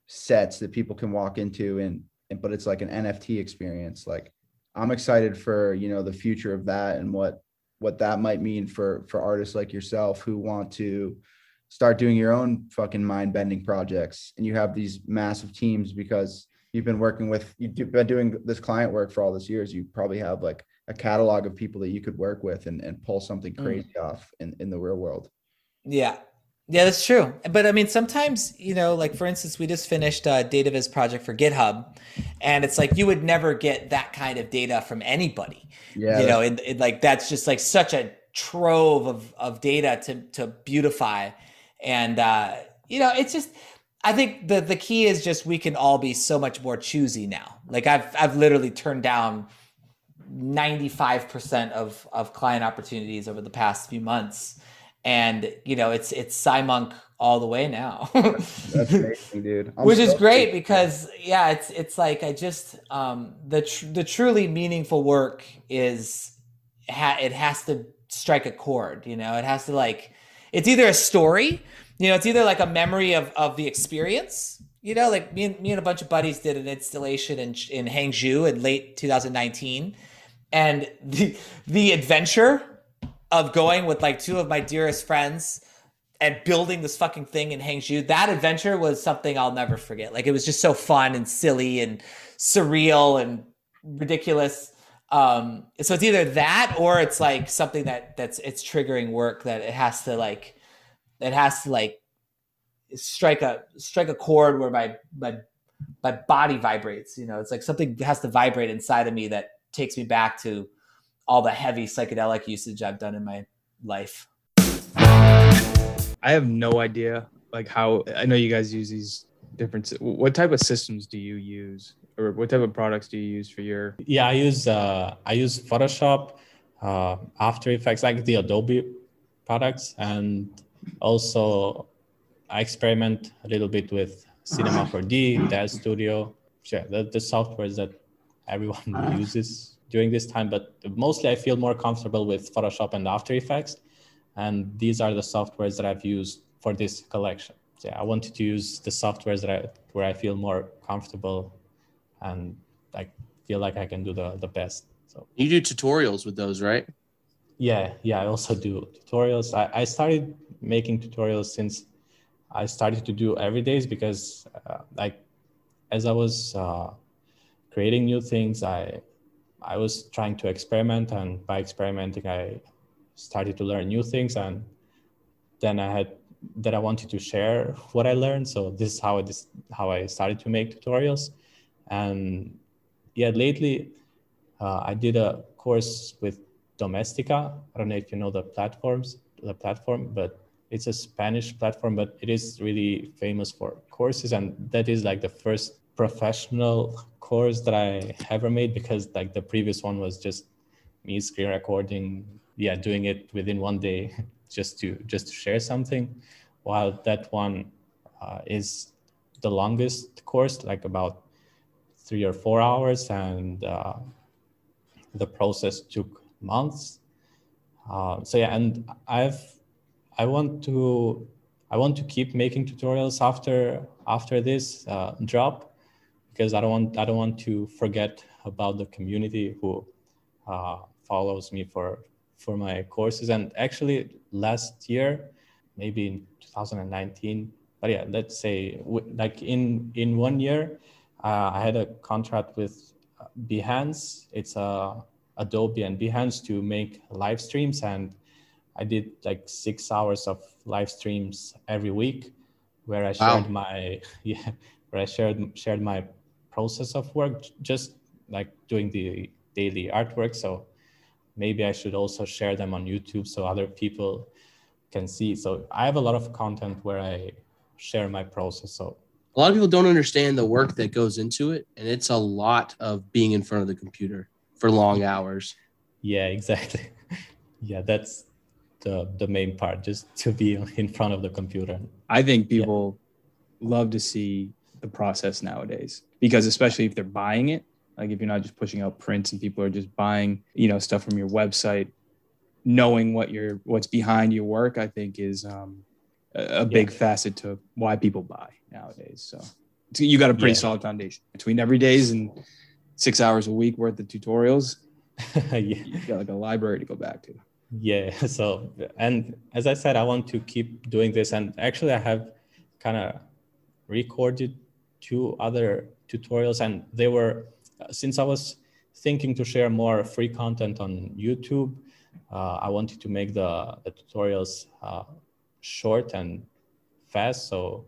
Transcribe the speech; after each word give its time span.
sets 0.09 0.59
that 0.59 0.73
people 0.73 0.97
can 0.97 1.13
walk 1.13 1.39
into 1.39 1.79
and 1.79 2.03
and 2.31 2.43
but 2.43 2.53
it's 2.53 2.67
like 2.67 2.83
an 2.83 2.89
NFT 2.91 3.39
experience. 3.39 4.07
Like 4.07 4.33
I'm 4.75 4.91
excited 4.91 5.37
for, 5.39 5.73
you 5.75 5.89
know, 5.89 6.03
the 6.03 6.13
future 6.13 6.53
of 6.53 6.67
that 6.67 6.97
and 6.97 7.13
what 7.13 7.41
what 7.79 7.99
that 7.99 8.21
might 8.21 8.43
mean 8.43 8.67
for 8.67 9.05
for 9.09 9.23
artists 9.23 9.55
like 9.55 9.73
yourself 9.73 10.21
who 10.23 10.37
want 10.37 10.73
to 10.73 11.17
start 11.69 11.99
doing 11.99 12.17
your 12.17 12.33
own 12.33 12.67
fucking 12.71 13.05
mind 13.05 13.33
bending 13.33 13.63
projects 13.65 14.33
and 14.37 14.45
you 14.47 14.55
have 14.55 14.75
these 14.75 15.01
massive 15.07 15.53
teams 15.53 15.93
because 15.93 16.47
you've 16.73 16.85
been 16.85 16.99
working 16.99 17.29
with 17.29 17.55
you've 17.59 17.93
been 17.93 18.07
doing 18.07 18.35
this 18.45 18.59
client 18.59 18.91
work 18.93 19.13
for 19.13 19.23
all 19.23 19.33
these 19.33 19.49
years 19.51 19.73
you 19.73 19.85
probably 19.93 20.19
have 20.19 20.43
like 20.43 20.65
a 20.89 20.95
catalog 20.95 21.47
of 21.47 21.55
people 21.55 21.81
that 21.81 21.91
you 21.91 22.01
could 22.01 22.17
work 22.19 22.43
with 22.43 22.67
and, 22.67 22.81
and 22.81 23.03
pull 23.05 23.21
something 23.21 23.53
Mm. 23.55 23.63
crazy 23.63 23.97
off 24.03 24.29
in, 24.41 24.57
in 24.61 24.71
the 24.71 24.79
real 24.79 24.97
world 24.97 25.29
Yeah. 25.85 26.17
Yeah, 26.71 26.85
that's 26.85 27.05
true. 27.05 27.33
But 27.51 27.67
I 27.67 27.73
mean, 27.73 27.89
sometimes, 27.89 28.55
you 28.59 28.75
know, 28.75 28.95
like 28.95 29.15
for 29.15 29.27
instance, 29.27 29.59
we 29.59 29.67
just 29.67 29.89
finished 29.89 30.27
a 30.27 30.47
DataViz 30.51 30.93
project 30.93 31.25
for 31.25 31.35
GitHub, 31.35 31.97
and 32.43 32.63
it's 32.63 32.77
like 32.77 32.97
you 32.97 33.07
would 33.07 33.25
never 33.25 33.55
get 33.55 33.91
that 33.91 34.13
kind 34.13 34.39
of 34.39 34.51
data 34.51 34.83
from 34.83 35.01
anybody. 35.03 35.67
Yeah, 35.97 36.21
You 36.21 36.27
know, 36.27 36.41
it, 36.41 36.61
it 36.65 36.79
like 36.79 37.01
that's 37.01 37.31
just 37.31 37.47
like 37.47 37.59
such 37.59 37.95
a 37.95 38.13
trove 38.35 39.07
of 39.07 39.33
of 39.39 39.63
data 39.63 39.99
to 40.05 40.21
to 40.33 40.47
beautify. 40.47 41.31
And 41.83 42.19
uh, 42.19 42.57
you 42.87 43.01
know, 43.01 43.13
it's 43.17 43.33
just 43.33 43.49
I 44.05 44.13
think 44.13 44.49
the 44.49 44.61
the 44.61 44.77
key 44.77 45.07
is 45.07 45.25
just 45.25 45.47
we 45.47 45.57
can 45.57 45.75
all 45.75 45.97
be 45.97 46.13
so 46.13 46.39
much 46.39 46.63
more 46.63 46.77
choosy 46.77 47.27
now. 47.27 47.61
Like 47.67 47.87
I've 47.87 48.15
I've 48.19 48.37
literally 48.37 48.71
turned 48.71 49.03
down 49.03 49.47
95% 50.31 51.73
of 51.73 52.07
of 52.13 52.35
client 52.35 52.63
opportunities 52.63 53.27
over 53.27 53.41
the 53.41 53.49
past 53.49 53.89
few 53.89 54.03
months 54.03 54.61
and 55.05 55.53
you 55.65 55.77
know 55.77 55.91
it's 55.91 56.13
it's 56.13 56.37
GMUNK 56.45 56.93
all 57.21 57.41
the 57.41 57.47
way 57.47 57.67
now. 57.67 58.09
That's 58.15 58.93
amazing 58.93 59.43
dude. 59.43 59.73
I'm 59.77 59.85
which 59.85 59.99
is 59.99 60.15
great 60.15 60.53
because 60.53 61.09
yeah 61.21 61.51
it's 61.51 61.71
it's 61.71 61.99
like 61.99 62.23
i 62.23 62.33
just 62.33 62.77
um 62.91 63.35
the 63.47 63.63
tr- 63.63 63.87
the 63.87 64.05
truly 64.05 64.47
meaningful 64.47 65.03
work 65.03 65.45
is 65.69 66.39
ha- 66.89 67.19
it 67.21 67.33
has 67.33 67.65
to 67.65 67.87
strike 68.09 68.47
a 68.47 68.53
chord 68.53 69.07
you 69.07 69.17
know? 69.17 69.35
It 69.35 69.45
has 69.45 69.67
to 69.67 69.73
like 69.73 70.13
it's 70.53 70.69
either 70.69 70.87
a 70.87 70.95
story 70.95 71.63
you 71.99 72.09
know 72.09 72.15
it's 72.15 72.27
either 72.27 72.45
like 72.45 72.61
a 72.61 72.67
memory 72.67 73.15
of 73.15 73.31
of 73.37 73.57
the 73.57 73.67
experience 73.67 74.63
you 74.81 74.95
know? 74.95 75.11
Like 75.11 75.35
me 75.35 75.45
and 75.45 75.61
me 75.61 75.73
and 75.73 75.79
a 75.79 75.83
bunch 75.83 76.03
of 76.03 76.09
buddies 76.09 76.39
did 76.39 76.57
an 76.57 76.69
installation 76.69 77.39
in 77.39 77.55
in 77.71 77.87
hangzhou 77.87 78.49
in 78.49 78.63
late 78.63 78.97
2019 78.97 79.97
and 80.53 80.89
the 81.03 81.37
the 81.67 81.93
adventure 81.93 82.63
of 83.31 83.53
going 83.53 83.87
with 83.87 84.03
like 84.03 84.19
two 84.19 84.39
of 84.39 84.49
my 84.49 84.61
dearest 84.61 85.07
friends 85.07 85.65
and 86.21 86.41
building 86.45 86.81
this 86.81 86.97
fucking 86.97 87.27
thing 87.27 87.53
in 87.53 87.61
Hangzhou, 87.61 88.07
that 88.09 88.29
adventure 88.29 88.77
was 88.77 89.03
something 89.03 89.39
I'll 89.39 89.53
never 89.53 89.77
forget. 89.77 90.13
Like 90.13 90.27
it 90.27 90.33
was 90.33 90.45
just 90.45 90.61
so 90.61 90.75
fun 90.75 91.15
and 91.15 91.29
silly 91.29 91.81
and 91.81 92.03
surreal 92.39 93.23
and 93.23 93.45
ridiculous. 93.85 94.73
Um, 95.11 95.67
so 95.81 95.95
it's 95.95 96.03
either 96.03 96.25
that 96.25 96.77
or 96.79 97.01
it's 97.01 97.21
like 97.21 97.49
something 97.49 97.85
that 97.85 98.17
that's 98.17 98.39
it's 98.41 98.65
triggering 98.65 99.11
work 99.11 99.45
that 99.45 99.63
it 99.63 99.73
has 99.73 100.03
to 100.05 100.17
like 100.17 100.57
it 101.21 101.33
has 101.33 101.63
to 101.63 101.71
like 101.71 102.01
strike 102.95 103.43
a 103.43 103.63
strike 103.77 104.09
a 104.09 104.15
chord 104.15 104.59
where 104.59 104.71
my 104.71 104.97
my 105.17 105.39
my 106.03 106.13
body 106.29 106.59
vibrates. 106.59 107.17
You 107.17 107.27
know, 107.27 107.41
it's 107.41 107.51
like 107.51 107.63
something 107.63 107.97
has 108.01 108.21
to 108.21 108.29
vibrate 108.29 108.71
inside 108.71 109.07
of 109.07 109.15
me 109.15 109.29
that 109.29 109.51
takes 109.73 109.97
me 109.97 110.05
back 110.05 110.41
to 110.43 110.69
all 111.29 111.43
the 111.43 111.51
heavy 111.51 111.87
psychedelic 111.87 112.49
usage 112.49 112.83
I've 112.83 112.99
done 112.99 113.15
in 113.15 113.25
my 113.25 113.47
life. 113.85 114.27
I 114.97 116.33
have 116.33 116.49
no 116.49 116.81
idea 116.81 117.29
like 117.53 117.69
how 117.69 118.05
I 118.17 118.27
know 118.27 118.35
you 118.35 118.51
guys 118.51 118.75
use 118.75 118.91
these 118.91 119.27
different 119.57 119.91
what 120.01 120.35
type 120.35 120.53
of 120.53 120.61
systems 120.61 121.07
do 121.07 121.19
you 121.19 121.37
use 121.37 121.95
or 122.17 122.33
what 122.33 122.51
type 122.51 122.61
of 122.61 122.73
products 122.73 123.09
do 123.09 123.17
you 123.17 123.37
use 123.37 123.49
for 123.49 123.63
your 123.63 123.97
Yeah, 123.99 124.27
I 124.27 124.33
use 124.33 124.67
uh, 124.67 125.17
I 125.25 125.33
use 125.35 125.59
Photoshop, 125.59 126.39
uh, 126.83 127.17
After 127.39 127.71
Effects, 127.71 128.03
like 128.03 128.25
the 128.25 128.37
Adobe 128.37 128.95
products, 129.47 129.95
and 129.99 130.63
also 131.01 131.87
I 132.51 132.61
experiment 132.61 133.33
a 133.45 133.49
little 133.49 133.69
bit 133.69 133.93
with 133.93 134.27
Cinema 134.45 134.87
4D, 134.87 135.49
Daz 135.49 135.73
Studio. 135.73 136.35
Yeah, 136.65 136.85
the, 136.91 137.05
the 137.05 137.19
softwares 137.19 137.77
that 137.77 137.91
everyone 138.47 139.17
uses. 139.19 139.78
During 139.91 140.11
this 140.11 140.27
time, 140.27 140.49
but 140.51 140.75
mostly 140.97 141.31
I 141.31 141.35
feel 141.37 141.57
more 141.57 141.75
comfortable 141.75 142.27
with 142.27 142.53
Photoshop 142.55 142.95
and 142.95 143.09
After 143.09 143.35
Effects. 143.35 143.77
And 144.37 144.79
these 144.79 145.01
are 145.01 145.15
the 145.15 145.21
softwares 145.21 145.77
that 145.77 145.87
I've 145.87 146.05
used 146.05 146.43
for 146.61 146.73
this 146.75 147.03
collection. 147.03 147.55
So 147.79 147.89
yeah, 147.89 147.99
I 147.99 148.03
wanted 148.03 148.35
to 148.35 148.45
use 148.45 148.81
the 148.81 148.91
softwares 148.91 149.41
that 149.43 149.51
I 149.51 149.69
where 149.93 150.05
I 150.05 150.13
feel 150.13 150.37
more 150.37 150.69
comfortable 150.87 151.55
and 152.23 152.57
I 152.95 153.09
feel 153.47 153.59
like 153.59 153.77
I 153.77 153.87
can 153.87 154.05
do 154.05 154.13
the, 154.13 154.37
the 154.37 154.49
best. 154.49 154.87
So 155.07 155.27
You 155.37 155.49
do 155.49 155.61
tutorials 155.61 156.27
with 156.27 156.37
those, 156.37 156.61
right? 156.61 156.87
yeah, 157.59 157.95
yeah, 158.03 158.23
I 158.23 158.27
also 158.27 158.55
do 158.55 158.87
tutorials. 158.95 159.55
I, 159.55 159.71
I 159.81 159.85
started 159.85 160.35
making 160.61 161.01
tutorials 161.01 161.47
since 161.47 161.85
I 162.53 162.67
started 162.67 163.05
to 163.07 163.13
do 163.13 163.37
every 163.37 163.63
days 163.63 163.87
because 163.87 164.47
uh, 164.67 164.79
like 164.97 165.21
as 165.91 166.07
I 166.07 166.13
was 166.13 166.55
uh, 166.55 166.91
creating 167.73 168.07
new 168.07 168.21
things, 168.21 168.63
I 168.63 169.01
I 169.63 169.77
was 169.77 170.05
trying 170.11 170.37
to 170.39 170.49
experiment, 170.49 171.13
and 171.13 171.45
by 171.47 171.61
experimenting, 171.61 172.27
I 172.27 172.61
started 173.15 173.57
to 173.59 173.65
learn 173.65 173.89
new 173.89 174.03
things, 174.03 174.37
and 174.37 174.65
then 175.61 175.81
I 175.81 175.91
had 175.91 176.13
that 176.57 176.73
I 176.73 176.79
wanted 176.79 177.11
to 177.11 177.19
share 177.19 177.75
what 177.93 178.07
I 178.07 178.13
learned. 178.13 178.49
So 178.49 178.71
this 178.71 178.95
is 178.95 179.01
how 179.01 179.19
I 179.19 179.25
how 179.73 179.91
I 179.91 180.07
started 180.07 180.39
to 180.41 180.49
make 180.49 180.81
tutorials, 180.81 181.31
and 181.89 182.57
yeah, 183.15 183.31
lately 183.31 183.91
uh, 184.61 184.81
I 184.85 184.95
did 184.95 185.17
a 185.17 185.43
course 185.57 186.15
with 186.21 186.39
Domestika. 186.79 187.53
I 187.75 187.79
don't 187.79 187.89
know 187.89 187.97
if 187.97 188.13
you 188.13 188.19
know 188.19 188.31
the 188.31 188.43
platforms, 188.43 189.19
the 189.43 189.55
platform, 189.55 190.13
but 190.15 190.41
it's 190.71 190.87
a 190.87 190.93
Spanish 190.93 191.59
platform, 191.59 191.97
but 191.97 192.17
it 192.21 192.29
is 192.29 192.61
really 192.61 193.13
famous 193.17 193.51
for 193.51 193.77
courses, 193.91 194.33
and 194.33 194.55
that 194.71 194.89
is 194.89 195.03
like 195.03 195.21
the 195.21 195.29
first 195.29 195.81
professional 195.99 196.97
course 197.19 197.61
that 197.63 197.75
I 197.75 198.15
ever 198.31 198.49
made 198.49 198.73
because 198.73 199.09
like 199.17 199.35
the 199.35 199.43
previous 199.43 199.83
one 199.83 199.99
was 199.99 200.17
just 200.17 200.47
me 201.05 201.19
screen 201.19 201.49
recording, 201.49 202.25
yeah, 202.57 202.77
doing 202.77 203.07
it 203.07 203.29
within 203.35 203.59
one 203.59 203.81
day 203.81 204.15
just 204.49 204.79
to 204.79 204.95
just 205.07 205.27
to 205.27 205.33
share 205.33 205.59
something, 205.59 206.15
while 206.63 207.03
that 207.05 207.31
one 207.33 207.73
uh, 208.23 208.39
is 208.47 208.93
the 209.43 209.51
longest 209.51 210.25
course, 210.25 210.63
like 210.63 210.85
about 210.85 211.25
three 211.97 212.23
or 212.23 212.33
four 212.33 212.61
hours, 212.61 213.11
and 213.11 213.65
uh, 213.65 213.95
the 215.17 215.27
process 215.27 215.81
took 215.81 216.23
months. 216.41 217.01
Uh, 217.91 218.23
so 218.23 218.39
yeah, 218.39 218.55
and 218.55 218.89
I've 219.09 219.41
I 220.17 220.27
want 220.27 220.63
to 220.65 221.27
I 221.73 221.77
want 221.77 221.97
to 221.97 222.05
keep 222.05 222.37
making 222.37 222.67
tutorials 222.67 223.21
after 223.21 223.83
after 224.07 224.41
this 224.41 224.87
uh, 224.87 225.17
drop 225.25 225.68
because 226.39 226.55
I 226.55 226.63
don't 226.63 226.71
want 226.71 226.99
I 226.99 227.05
don't 227.07 227.19
want 227.19 227.41
to 227.41 227.67
forget 227.67 228.25
about 228.47 228.79
the 228.79 228.87
community 228.87 229.57
who 229.61 229.87
uh, 230.49 230.79
follows 231.03 231.53
me 231.53 231.65
for 231.65 232.01
for 232.39 232.57
my 232.57 232.85
courses. 232.85 233.31
And 233.31 233.53
actually, 233.59 234.11
last 234.33 234.89
year, 234.89 235.31
maybe 235.77 236.07
in 236.09 236.27
2019, 236.41 237.53
but 237.81 237.91
yeah, 237.91 238.05
let's 238.09 238.39
say 238.41 238.81
like 239.17 239.43
in 239.43 239.93
in 239.97 240.17
one 240.17 240.41
year, 240.41 240.79
uh, 241.25 241.51
I 241.55 241.61
had 241.63 241.77
a 241.77 241.87
contract 242.03 242.57
with 242.57 242.95
Behance. 243.49 244.27
It's 244.33 244.57
a 244.57 245.05
Adobe 245.39 245.83
and 245.83 245.99
Behance 245.99 246.45
to 246.47 246.63
make 246.63 247.03
live 247.11 247.41
streams 247.41 247.83
and 247.83 248.15
I 248.77 248.85
did 248.85 249.13
like 249.25 249.49
six 249.49 249.91
hours 249.91 250.27
of 250.29 250.43
live 250.65 250.91
streams 250.91 251.55
every 251.69 251.91
week 251.91 252.33
where 252.87 253.05
I 253.05 253.13
shared 253.13 253.49
Wow. 253.49 253.51
my 253.51 254.01
yeah 254.25 254.53
where 254.91 255.03
I 255.03 255.07
shared 255.07 255.59
shared 255.59 255.83
my 255.83 256.05
process 256.51 256.95
of 256.95 257.15
work 257.15 257.45
just 257.63 257.93
like 258.29 258.49
doing 258.69 258.91
the 258.91 259.31
daily 259.55 259.91
artwork. 259.93 260.35
So 260.35 260.67
maybe 261.37 261.65
I 261.65 261.73
should 261.73 261.95
also 261.95 262.25
share 262.25 262.57
them 262.57 262.75
on 262.75 262.85
YouTube 262.85 263.27
so 263.27 263.47
other 263.47 263.67
people 263.67 264.29
can 264.91 265.07
see. 265.07 265.35
So 265.35 265.67
I 265.71 265.87
have 265.87 265.97
a 265.97 266.01
lot 266.01 266.15
of 266.15 266.33
content 266.33 266.79
where 266.83 267.01
I 267.01 267.33
share 267.77 268.09
my 268.09 268.25
process. 268.25 268.73
So 268.73 268.97
A 269.37 269.41
lot 269.41 269.51
of 269.51 269.55
people 269.55 269.69
don't 269.69 269.87
understand 269.87 270.37
the 270.37 270.45
work 270.45 270.75
that 270.77 270.93
goes 270.93 271.19
into 271.19 271.53
it, 271.53 271.67
and 271.77 271.87
it's 271.87 272.11
a 272.11 272.17
lot 272.17 272.75
of 272.81 273.13
being 273.13 273.33
in 273.33 273.43
front 273.43 273.63
of 273.63 273.69
the 273.69 273.75
computer 273.75 274.29
for 274.59 274.71
long 274.71 275.03
hours. 275.03 275.55
yeah 276.03 276.27
exactly. 276.27 276.85
Yeah 277.71 277.83
that's 277.83 278.13
the 278.85 278.95
the 279.19 279.27
main 279.27 279.57
part 279.57 279.83
just 279.83 280.03
to 280.23 280.31
be 280.33 280.49
in 280.77 280.89
front 280.97 281.13
of 281.17 281.21
the 281.23 281.29
computer. 281.41 281.77
I 282.09 282.23
think 282.23 282.49
people 282.49 282.99
love 283.61 283.91
to 283.91 284.01
see 284.01 284.53
the 284.81 284.89
process 284.89 285.43
nowadays 285.43 286.03
because 286.21 286.47
especially 286.47 286.85
if 286.85 286.95
they're 286.95 287.05
buying 287.05 287.49
it, 287.51 287.65
like 287.97 288.11
if 288.11 288.21
you're 288.21 288.29
not 288.29 288.43
just 288.43 288.57
pushing 288.57 288.81
out 288.81 288.99
prints 288.99 289.33
and 289.33 289.41
people 289.41 289.63
are 289.65 289.71
just 289.71 289.95
buying, 289.97 290.43
you 290.55 290.69
know, 290.69 290.79
stuff 290.79 291.03
from 291.05 291.19
your 291.19 291.29
website, 291.29 291.89
knowing 292.65 293.15
what 293.15 293.31
your 293.31 293.61
what's 293.65 293.87
behind 293.87 294.33
your 294.33 294.45
work, 294.45 294.79
I 294.79 294.87
think 294.87 295.19
is 295.19 295.45
um, 295.45 295.83
a, 296.35 296.61
a 296.63 296.65
big 296.65 296.93
facet 296.93 297.37
to 297.37 297.59
why 297.75 297.97
people 297.97 298.23
buy 298.23 298.51
nowadays. 298.71 299.23
So 299.23 299.41
you 300.05 300.19
got 300.19 300.31
a 300.31 300.35
pretty 300.35 300.53
Yeah. 300.53 300.59
solid 300.61 300.83
foundation 300.83 301.23
between 301.33 301.59
every 301.59 301.79
days 301.79 302.11
and 302.11 302.31
six 302.97 303.21
hours 303.21 303.47
a 303.47 303.53
week 303.53 303.79
worth 303.79 303.99
of 303.99 304.07
tutorials. 304.07 304.77
yeah. 305.53 305.57
You 305.57 305.99
got 306.07 306.19
like 306.19 306.29
a 306.29 306.35
library 306.35 306.79
to 306.79 306.85
go 306.85 306.95
back 306.95 307.23
to. 307.25 307.35
Yeah. 307.81 308.11
So, 308.29 308.73
and 308.99 309.35
as 309.55 309.67
I 309.67 309.75
said, 309.75 309.97
I 309.97 310.03
want 310.05 310.27
to 310.29 310.41
keep 310.41 310.89
doing 310.91 311.13
this. 311.13 311.33
And 311.33 311.55
actually, 311.59 311.93
I 311.93 311.99
have 311.99 312.31
kind 312.81 312.97
of 312.97 313.21
recorded 313.89 314.57
two 315.01 315.37
other 315.39 315.89
tutorials, 316.09 316.61
and 316.61 316.85
they 316.93 317.09
were, 317.09 317.47
uh, 317.81 317.93
since 317.93 318.19
I 318.19 318.25
was 318.25 318.57
thinking 318.95 319.35
to 319.37 319.45
share 319.45 319.71
more 319.71 320.05
free 320.05 320.29
content 320.29 320.81
on 320.81 321.11
YouTube, 321.17 321.75
uh, 322.33 322.57
I 322.57 322.69
wanted 322.69 323.01
to 323.01 323.09
make 323.09 323.35
the, 323.35 323.77
the 323.85 323.93
tutorials 323.93 324.67
uh, 324.83 325.05
short 325.61 326.13
and 326.15 326.43
fast. 327.07 327.49
So 327.49 327.87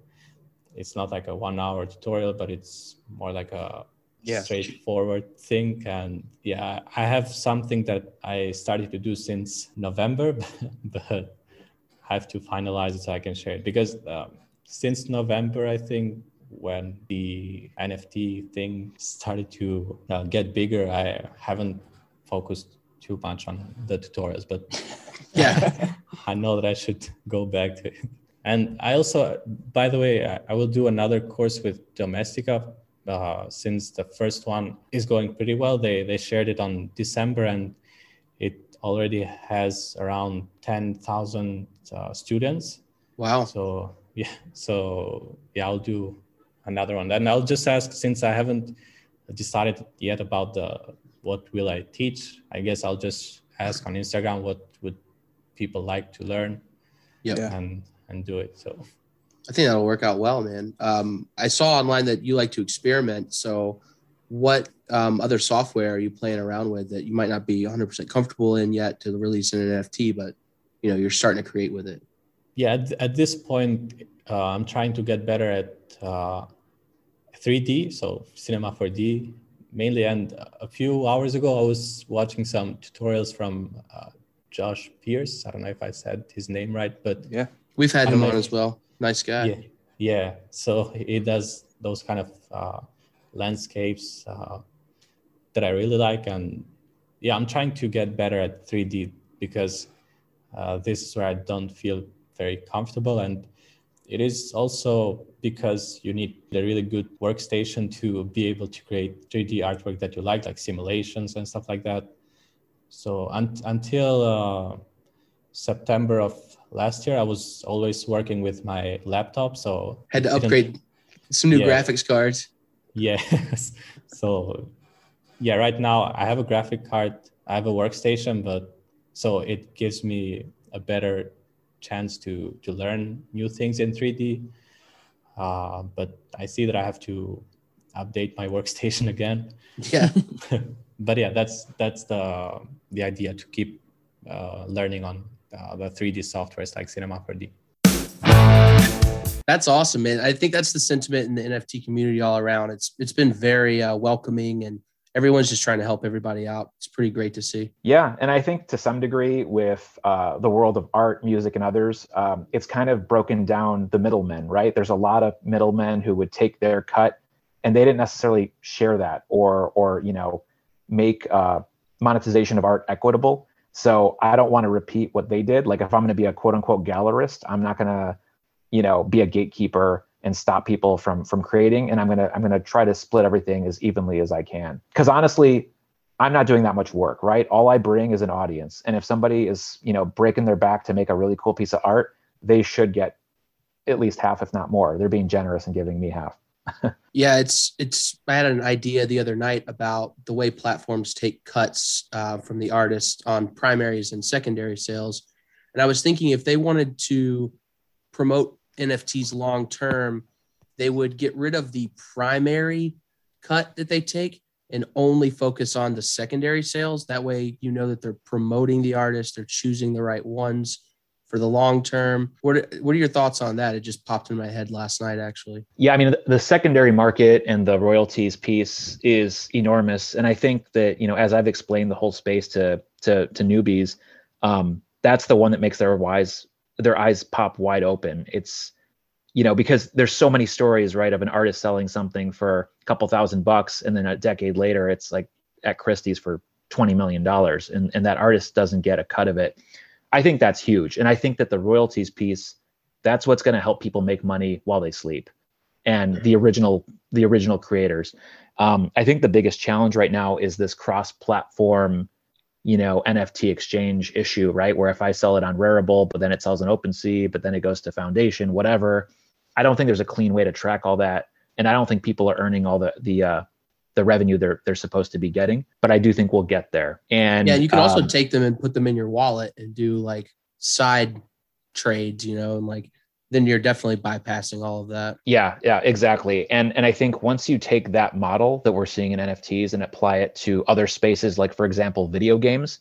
it's 0.74 0.96
not 0.96 1.10
like 1.10 1.28
a 1.28 1.34
one 1.34 1.58
hour 1.58 1.86
tutorial, 1.86 2.32
but 2.32 2.50
it's 2.50 2.96
more 3.08 3.32
like 3.32 3.52
a 3.52 3.86
Yeah. 4.22 4.40
straightforward 4.42 5.38
thing. 5.38 5.82
And 5.86 6.24
yeah, 6.42 6.80
I 6.96 7.04
have 7.04 7.28
something 7.28 7.84
that 7.84 8.14
I 8.22 8.52
started 8.52 8.90
to 8.92 8.98
do 8.98 9.14
since 9.14 9.70
November, 9.76 10.36
but 10.84 11.36
I 12.08 12.14
have 12.14 12.28
to 12.28 12.40
finalize 12.40 12.94
it 12.94 13.02
so 13.02 13.12
I 13.12 13.18
can 13.18 13.34
share 13.34 13.56
it 13.56 13.64
because 13.64 13.96
um, 14.06 14.32
since 14.64 15.08
November, 15.08 15.66
I 15.66 15.76
think 15.76 16.18
when 16.50 16.98
the 17.08 17.70
NFT 17.80 18.52
thing 18.52 18.92
started 18.98 19.50
to 19.52 19.98
uh, 20.10 20.24
get 20.24 20.52
bigger, 20.52 20.90
I 20.90 21.28
haven't 21.38 21.80
focused 22.26 22.76
too 23.00 23.18
much 23.22 23.48
on 23.48 23.74
the 23.86 23.98
tutorials, 23.98 24.46
but 24.46 24.62
Yeah. 25.32 25.92
I 26.26 26.34
know 26.34 26.56
that 26.56 26.64
I 26.64 26.74
should 26.74 27.08
go 27.28 27.46
back 27.46 27.76
to 27.76 27.88
it. 27.88 27.94
And 28.44 28.78
I 28.80 28.94
also, 28.94 29.40
by 29.72 29.88
the 29.88 29.98
way, 29.98 30.26
I, 30.26 30.40
I 30.48 30.54
will 30.54 30.66
do 30.66 30.86
another 30.86 31.20
course 31.20 31.60
with 31.60 31.94
Domestika 31.94 32.72
uh, 33.06 33.48
since 33.50 33.90
the 33.90 34.04
first 34.04 34.46
one 34.46 34.76
is 34.92 35.04
going 35.04 35.34
pretty 35.34 35.54
well. 35.54 35.76
They 35.78 36.02
they 36.02 36.16
shared 36.16 36.48
it 36.48 36.60
on 36.60 36.90
December 36.94 37.44
and 37.44 37.74
it 38.38 38.76
already 38.82 39.22
has 39.24 39.96
around 40.00 40.48
ten 40.62 40.94
thousand 40.94 41.66
uh, 41.92 42.14
students. 42.14 42.80
Wow. 43.16 43.44
So 43.44 43.96
yeah, 44.14 44.32
so 44.52 45.38
yeah, 45.54 45.66
I'll 45.66 45.78
do 45.78 46.16
another 46.70 46.96
one. 46.96 47.10
And 47.10 47.28
I'll 47.28 47.42
just 47.54 47.66
ask 47.68 47.92
since 47.92 48.22
I 48.22 48.32
haven't 48.32 48.76
decided 49.34 49.84
yet 49.98 50.20
about 50.20 50.54
the 50.54 50.94
what 51.22 51.52
will 51.52 51.68
I 51.68 51.82
teach. 51.92 52.40
I 52.52 52.60
guess 52.60 52.84
I'll 52.84 52.96
just 52.96 53.42
ask 53.58 53.86
on 53.86 53.94
Instagram 53.94 54.42
what 54.42 54.68
would 54.82 54.96
people 55.54 55.82
like 55.82 56.12
to 56.14 56.24
learn. 56.24 56.60
Yep. 57.22 57.38
And 57.38 57.82
and 58.08 58.24
do 58.24 58.38
it. 58.38 58.58
So 58.58 58.70
I 59.48 59.52
think 59.52 59.68
that'll 59.68 59.84
work 59.84 60.02
out 60.02 60.18
well, 60.18 60.40
man. 60.42 60.74
Um, 60.80 61.28
I 61.36 61.48
saw 61.48 61.78
online 61.78 62.04
that 62.06 62.22
you 62.22 62.34
like 62.34 62.52
to 62.52 62.62
experiment. 62.62 63.34
So, 63.34 63.80
what 64.28 64.68
um, 64.90 65.20
other 65.20 65.38
software 65.38 65.92
are 65.94 65.98
you 65.98 66.10
playing 66.10 66.38
around 66.38 66.70
with 66.70 66.88
that 66.90 67.04
you 67.04 67.12
might 67.12 67.28
not 67.28 67.46
be 67.46 67.64
100% 67.64 68.08
comfortable 68.08 68.56
in 68.56 68.72
yet 68.72 69.00
to 69.00 69.16
release 69.18 69.52
an 69.52 69.60
NFT, 69.60 70.16
but 70.16 70.34
you 70.82 70.90
know 70.90 70.96
you're 70.96 71.10
starting 71.10 71.42
to 71.42 71.48
create 71.48 71.72
with 71.72 71.86
it? 71.86 72.02
yeah, 72.60 72.74
at, 72.74 72.92
at 73.00 73.14
this 73.14 73.34
point, 73.34 74.02
uh, 74.28 74.48
I'm 74.54 74.64
trying 74.64 74.92
to 74.94 75.02
get 75.02 75.24
better 75.24 75.50
at 75.50 75.96
uh, 76.02 76.46
3D, 77.42 77.92
so 77.92 78.24
Cinema 78.34 78.72
4D 78.72 79.32
mainly. 79.72 80.04
And 80.04 80.34
a 80.60 80.68
few 80.68 81.06
hours 81.06 81.34
ago, 81.34 81.58
I 81.58 81.62
was 81.62 82.04
watching 82.08 82.44
some 82.44 82.74
tutorials 82.76 83.34
from 83.34 83.74
uh, 83.94 84.10
Josh 84.50 84.90
Pierce. 85.02 85.46
I 85.46 85.50
don't 85.50 85.62
know 85.62 85.68
if 85.68 85.82
I 85.82 85.90
said 85.90 86.24
his 86.34 86.48
name 86.48 86.74
right, 86.74 87.02
but 87.02 87.24
yeah, 87.30 87.46
We've 87.76 87.92
had 87.92 88.08
him 88.08 88.22
on 88.22 88.32
as 88.32 88.52
well. 88.52 88.78
Nice 88.98 89.22
guy. 89.22 89.44
Yeah, 89.46 89.60
yeah. 89.96 90.34
So 90.50 90.92
he 90.94 91.18
does 91.18 91.64
those 91.80 92.02
kind 92.02 92.20
of 92.20 92.30
uh, 92.52 92.80
landscapes 93.32 94.24
uh, 94.26 94.58
that 95.54 95.64
I 95.64 95.70
really 95.70 95.96
like, 95.96 96.26
and 96.26 96.62
yeah, 97.20 97.34
I'm 97.34 97.46
trying 97.46 97.72
to 97.72 97.88
get 97.88 98.18
better 98.18 98.38
at 98.38 98.66
3D 98.66 99.12
because 99.38 99.86
uh, 100.54 100.76
this 100.78 101.02
is 101.02 101.16
where 101.16 101.26
I 101.26 101.34
don't 101.34 101.70
feel 101.70 102.04
very 102.36 102.58
comfortable, 102.70 103.20
and 103.20 103.46
it 104.10 104.20
is 104.20 104.52
also 104.52 105.24
because 105.40 106.00
you 106.02 106.12
need 106.12 106.42
a 106.52 106.60
really 106.60 106.82
good 106.82 107.08
workstation 107.20 107.88
to 108.02 108.24
be 108.24 108.46
able 108.48 108.66
to 108.66 108.84
create 108.84 109.30
3D 109.30 109.62
artwork 109.62 110.00
that 110.00 110.16
you 110.16 110.22
like, 110.22 110.44
like 110.44 110.58
simulations 110.58 111.36
and 111.36 111.46
stuff 111.46 111.68
like 111.68 111.84
that. 111.84 112.04
So 112.88 113.28
un- 113.28 113.54
until 113.64 114.14
uh, 114.22 114.76
September 115.52 116.20
of 116.20 116.34
last 116.72 117.06
year, 117.06 117.16
I 117.16 117.22
was 117.22 117.62
always 117.66 118.08
working 118.08 118.42
with 118.42 118.64
my 118.64 118.98
laptop. 119.04 119.56
So 119.56 120.04
Had 120.08 120.24
to 120.24 120.34
upgrade 120.34 120.80
some 121.30 121.50
new 121.50 121.60
Yeah. 121.60 121.68
graphics 121.68 122.06
cards. 122.06 122.48
Yes. 122.94 123.72
so 124.08 124.68
yeah, 125.38 125.54
right 125.54 125.78
now 125.78 126.12
I 126.16 126.26
have 126.26 126.40
a 126.40 126.44
graphic 126.44 126.82
card, 126.90 127.14
I 127.46 127.54
have 127.54 127.66
a 127.66 127.72
workstation, 127.72 128.42
but 128.44 128.76
so 129.14 129.38
it 129.40 129.74
gives 129.76 130.02
me 130.02 130.46
a 130.72 130.80
better 130.80 131.32
chance 131.80 132.18
to 132.18 132.56
to 132.62 132.72
learn 132.72 133.22
new 133.32 133.48
things 133.48 133.80
in 133.80 133.92
3D. 133.92 134.46
Uh, 135.36 135.82
but 135.96 136.18
I 136.38 136.46
see 136.46 136.66
that 136.66 136.76
I 136.76 136.82
have 136.82 137.00
to 137.00 137.42
update 137.96 138.36
my 138.36 138.46
workstation 138.56 139.08
again. 139.08 139.52
Yeah. 139.76 140.10
but 141.00 141.16
yeah, 141.16 141.30
that's 141.30 141.64
that's 141.78 142.04
the 142.04 142.60
the 142.92 143.02
idea 143.02 143.34
to 143.34 143.46
keep 143.48 143.80
uh, 144.28 144.64
learning 144.68 145.04
on 145.04 145.24
uh, 145.56 145.76
the 145.76 145.90
3D 145.90 146.18
softwares 146.18 146.76
like 146.76 146.88
Cinema 146.88 147.24
4D. 147.28 147.50
That's 149.46 149.66
awesome, 149.66 150.02
man. 150.04 150.20
I 150.20 150.32
think 150.32 150.52
that's 150.52 150.72
the 150.72 150.78
sentiment 150.78 151.26
in 151.26 151.34
the 151.34 151.42
NFT 151.42 151.84
community 151.84 152.20
all 152.20 152.38
around. 152.38 152.70
It's 152.70 152.94
it's 152.98 153.12
been 153.12 153.32
very 153.32 153.82
uh, 153.82 153.96
welcoming, 153.96 154.64
and 154.64 154.80
everyone's 155.14 155.48
just 155.48 155.62
trying 155.62 155.78
to 155.78 155.84
help 155.84 156.04
everybody 156.04 156.46
out. 156.46 156.72
It's 156.76 156.86
pretty 156.86 157.10
great 157.10 157.34
to 157.34 157.42
see. 157.42 157.72
Yeah, 157.82 158.16
and 158.20 158.30
I 158.30 158.40
think 158.40 158.68
to 158.68 158.78
some 158.78 159.00
degree 159.00 159.44
with 159.44 159.98
uh, 160.04 160.38
the 160.38 160.50
world 160.50 160.76
of 160.76 160.88
art, 160.94 161.24
music, 161.24 161.54
and 161.56 161.64
others, 161.64 162.06
um, 162.14 162.46
it's 162.52 162.66
kind 162.66 162.90
of 162.90 163.08
broken 163.08 163.44
down 163.44 163.88
the 163.90 163.98
middlemen, 163.98 164.46
right? 164.48 164.74
There's 164.74 164.90
a 164.90 164.94
lot 164.94 165.22
of 165.22 165.34
middlemen 165.44 166.00
who 166.00 166.14
would 166.14 166.32
take 166.32 166.60
their 166.60 166.82
cut, 166.82 167.18
and 167.64 167.74
they 167.74 167.84
didn't 167.84 167.98
necessarily 167.98 168.52
share 168.60 168.98
that 168.98 169.24
or 169.28 169.70
or 169.74 170.02
you 170.04 170.12
know 170.12 170.44
make 170.88 171.26
uh, 171.30 171.60
monetization 172.00 172.58
of 172.58 172.64
art 172.64 172.84
equitable. 172.88 173.48
So 173.72 174.16
I 174.20 174.34
don't 174.34 174.50
want 174.50 174.64
to 174.64 174.68
repeat 174.68 175.10
what 175.12 175.28
they 175.28 175.42
did. 175.42 175.66
Like 175.66 175.80
if 175.80 175.94
I'm 175.94 176.00
going 176.00 176.08
to 176.08 176.14
be 176.14 176.24
a 176.26 176.32
quote 176.32 176.54
unquote 176.54 176.84
gallerist, 176.84 177.42
I'm 177.48 177.62
not 177.62 177.78
going 177.78 177.88
to 177.88 178.18
you 178.70 178.82
know 178.82 179.04
be 179.04 179.20
a 179.20 179.26
gatekeeper 179.26 180.06
and 180.22 180.36
stop 180.36 180.66
people 180.66 180.98
from 180.98 181.24
from 181.24 181.42
creating. 181.42 181.90
And 181.90 182.00
i'm 182.00 182.06
going 182.06 182.18
to 182.18 182.32
i'm 182.34 182.40
going 182.40 182.52
to 182.52 182.60
try 182.60 182.84
to 182.84 182.94
split 182.94 183.24
everything 183.24 183.66
as 183.66 183.82
evenly 183.82 184.20
as 184.20 184.32
i 184.32 184.42
can. 184.42 184.80
Because 184.90 185.08
honestly 185.08 185.70
i'm 186.18 186.32
not 186.32 186.46
doing 186.46 186.62
that 186.64 186.74
much 186.74 186.92
work 186.92 187.22
right? 187.22 187.46
All 187.48 187.68
i 187.68 187.78
bring 187.78 188.12
is 188.12 188.22
an 188.22 188.30
audience. 188.30 188.82
And 188.84 188.96
if 188.96 189.04
somebody 189.04 189.48
is 189.48 189.78
you 189.82 189.92
know 189.92 190.04
breaking 190.04 190.44
their 190.44 190.56
back 190.56 190.84
to 190.84 190.94
make 190.94 191.10
a 191.10 191.14
really 191.14 191.36
cool 191.36 191.54
piece 191.54 191.72
of 191.72 191.80
art 191.84 192.14
they 192.42 192.62
should 192.62 192.92
get 192.92 193.16
at 193.86 193.98
least 193.98 194.20
half 194.20 194.42
if 194.42 194.52
not 194.52 194.70
more. 194.70 194.96
They're 194.98 195.08
being 195.08 195.28
generous 195.28 195.66
and 195.66 195.74
giving 195.74 196.00
me 196.00 196.10
half. 196.10 196.36
Yeah, 197.12 197.38
it's 197.38 197.72
it's. 197.76 198.16
I 198.28 198.36
had 198.36 198.46
an 198.46 198.62
idea 198.62 199.04
the 199.04 199.18
other 199.18 199.34
night 199.34 199.64
about 199.66 200.14
the 200.26 200.32
way 200.32 200.48
platforms 200.48 201.12
take 201.12 201.44
cuts 201.44 202.04
uh, 202.12 202.38
from 202.38 202.60
the 202.60 202.70
artist 202.70 203.24
on 203.26 203.48
primaries 203.48 204.12
and 204.12 204.24
secondary 204.24 204.76
sales, 204.76 205.22
and 205.74 205.82
I 205.82 205.86
was 205.86 206.02
thinking 206.02 206.30
if 206.30 206.44
they 206.44 206.56
wanted 206.56 206.98
to 207.08 207.52
promote 208.12 208.59
NFTs 208.80 209.34
long 209.34 209.68
term, 209.68 210.24
they 210.78 210.90
would 210.90 211.16
get 211.16 211.36
rid 211.36 211.54
of 211.54 211.72
the 211.72 211.90
primary 212.14 212.96
cut 213.42 213.76
that 213.76 213.88
they 213.88 214.00
take 214.00 214.42
and 214.70 214.84
only 214.94 215.30
focus 215.30 215.76
on 215.76 215.94
the 215.94 216.02
secondary 216.02 216.62
sales. 216.62 217.06
That 217.06 217.22
way, 217.22 217.58
you 217.60 217.72
know 217.72 217.88
that 217.88 218.00
they're 218.00 218.16
promoting 218.24 218.82
the 218.82 218.94
artist, 218.94 219.36
they're 219.36 219.44
choosing 219.44 219.92
the 219.92 220.02
right 220.02 220.24
ones 220.24 220.80
for 221.30 221.38
the 221.38 221.46
long 221.46 221.82
term. 221.82 222.32
What 222.42 222.74
what 222.80 222.94
are 222.94 222.98
your 222.98 223.08
thoughts 223.08 223.40
on 223.40 223.56
that? 223.56 223.74
It 223.74 223.80
just 223.80 224.04
popped 224.04 224.30
in 224.30 224.36
my 224.36 224.48
head 224.48 224.70
last 224.70 225.00
night, 225.00 225.18
actually. 225.18 225.64
Yeah, 225.76 225.94
I 225.94 225.96
mean 225.96 226.10
the, 226.10 226.22
the 226.26 226.38
secondary 226.38 226.90
market 226.90 227.44
and 227.46 227.66
the 227.66 227.78
royalties 227.78 228.34
piece 228.36 228.98
is 229.02 229.48
enormous, 229.54 230.14
and 230.14 230.26
I 230.26 230.34
think 230.34 230.72
that 230.72 231.00
you 231.00 231.06
know 231.06 231.14
as 231.14 231.32
I've 231.32 231.46
explained 231.46 231.90
the 231.90 231.94
whole 231.94 232.12
space 232.12 232.48
to 232.48 232.82
to 233.02 233.28
to 233.28 233.44
newbies, 233.44 233.96
um, 234.42 234.82
that's 235.02 235.26
the 235.26 235.36
one 235.36 235.52
that 235.52 235.60
makes 235.60 235.78
their 235.78 235.96
wise 235.96 236.46
their 236.80 236.98
eyes 236.98 237.22
pop 237.22 237.58
wide 237.58 237.82
open. 237.82 238.26
It's 238.32 238.72
you 239.34 239.44
know 239.44 239.54
because 239.54 239.90
there's 239.92 240.12
so 240.12 240.30
many 240.30 240.46
stories 240.46 240.96
right 240.96 241.12
of 241.12 241.22
an 241.22 241.28
artist 241.28 241.60
selling 241.60 241.88
something 241.88 242.32
for 242.32 242.70
a 242.82 242.84
couple 242.84 243.06
thousand 243.08 243.44
bucks, 243.44 243.82
and 243.82 243.96
then 243.96 244.06
a 244.06 244.16
decade 244.16 244.56
later 244.56 244.88
it's 244.88 245.12
like 245.12 245.28
at 245.64 245.78
Christie's 245.78 246.18
for 246.18 246.40
twenty 246.68 246.94
million 246.94 247.22
dollars, 247.22 247.70
and 247.70 247.90
and 247.94 248.04
that 248.06 248.18
artist 248.18 248.54
doesn't 248.54 248.82
get 248.82 248.98
a 248.98 249.04
cut 249.04 249.28
of 249.28 249.38
it. 249.38 249.58
I 250.12 250.22
think 250.22 250.40
that's 250.40 250.60
huge, 250.60 250.96
and 250.98 251.08
I 251.08 251.14
think 251.14 251.38
that 251.38 251.50
the 251.50 251.58
royalties 251.58 252.10
piece 252.10 252.56
that's 253.02 253.26
what's 253.26 253.42
going 253.42 253.54
to 253.54 253.60
help 253.60 253.80
people 253.80 254.00
make 254.00 254.22
money 254.22 254.60
while 254.64 254.80
they 254.80 254.90
sleep 254.90 255.30
and 255.86 256.22
the 256.22 256.36
original 256.36 256.84
the 257.12 257.24
original 257.24 257.58
creators 257.58 258.14
um, 258.58 258.90
i 258.96 259.04
think 259.04 259.22
the 259.22 259.28
biggest 259.28 259.60
challenge 259.60 259.96
right 259.96 260.12
now 260.12 260.36
is 260.36 260.56
this 260.56 260.74
cross 260.74 261.12
platform 261.12 262.08
you 262.62 262.76
know 262.76 263.02
nft 263.06 263.50
exchange 263.50 264.12
issue 264.14 264.50
right? 264.50 264.76
Where 264.76 264.90
if 264.90 265.02
i 265.02 265.12
sell 265.12 265.36
it 265.36 265.44
on 265.44 265.56
rarible 265.56 266.08
but 266.10 266.20
then 266.20 266.32
it 266.32 266.42
sells 266.42 266.62
on 266.62 266.68
OpenSea, 266.68 267.30
but 267.32 267.42
then 267.42 267.54
it 267.54 267.60
goes 267.60 267.80
to 267.82 267.92
foundation 267.92 268.52
whatever 268.52 269.08
i 269.56 269.62
don't 269.62 269.76
think 269.76 269.86
there's 269.86 270.00
a 270.00 270.04
clean 270.04 270.34
way 270.34 270.44
to 270.44 270.52
track 270.52 270.82
all 270.84 270.96
that. 270.98 271.28
And 271.58 271.68
i 271.68 271.72
don't 271.72 271.88
think 271.88 272.02
people 272.02 272.30
are 272.30 272.36
earning 272.36 272.66
all 272.66 272.78
the 272.78 272.92
the 273.00 273.22
uh 273.22 273.42
the 273.96 274.04
revenue 274.04 274.38
they're 274.38 274.62
they're 274.64 274.74
supposed 274.74 275.12
to 275.12 275.18
be 275.18 275.30
getting 275.30 275.64
but 275.80 275.90
i 275.90 275.98
do 275.98 276.12
think 276.12 276.32
we'll 276.32 276.42
get 276.42 276.70
there. 276.72 277.00
And 277.10 277.48
yeah, 277.48 277.56
you 277.56 277.68
can 277.68 277.78
also 277.78 278.02
um, 278.02 278.08
take 278.08 278.30
them 278.30 278.42
and 278.42 278.58
put 278.58 278.74
them 278.74 278.86
in 278.86 278.96
your 278.96 279.08
wallet 279.08 279.52
and 279.56 279.74
do 279.74 279.96
like 279.96 280.30
side 280.58 281.20
trades, 281.74 282.24
you 282.24 282.36
know, 282.36 282.58
and 282.58 282.66
like 282.66 282.90
then 283.30 283.46
you're 283.46 283.60
definitely 283.60 283.96
bypassing 283.96 284.64
all 284.64 284.80
of 284.80 284.88
that. 284.88 285.18
Yeah, 285.24 285.58
yeah, 285.62 285.80
exactly. 285.82 286.50
And 286.50 286.76
and 286.76 286.84
I 286.84 286.92
think 286.92 287.22
once 287.22 287.48
you 287.48 287.58
take 287.58 287.92
that 287.92 288.16
model 288.16 288.60
that 288.64 288.72
we're 288.72 288.86
seeing 288.86 289.12
in 289.12 289.20
NFTs 289.20 289.72
and 289.72 289.82
apply 289.82 290.18
it 290.18 290.34
to 290.36 290.64
other 290.66 290.86
spaces, 290.86 291.38
like 291.38 291.54
for 291.54 291.64
example, 291.64 292.08
video 292.08 292.38
games, 292.38 292.80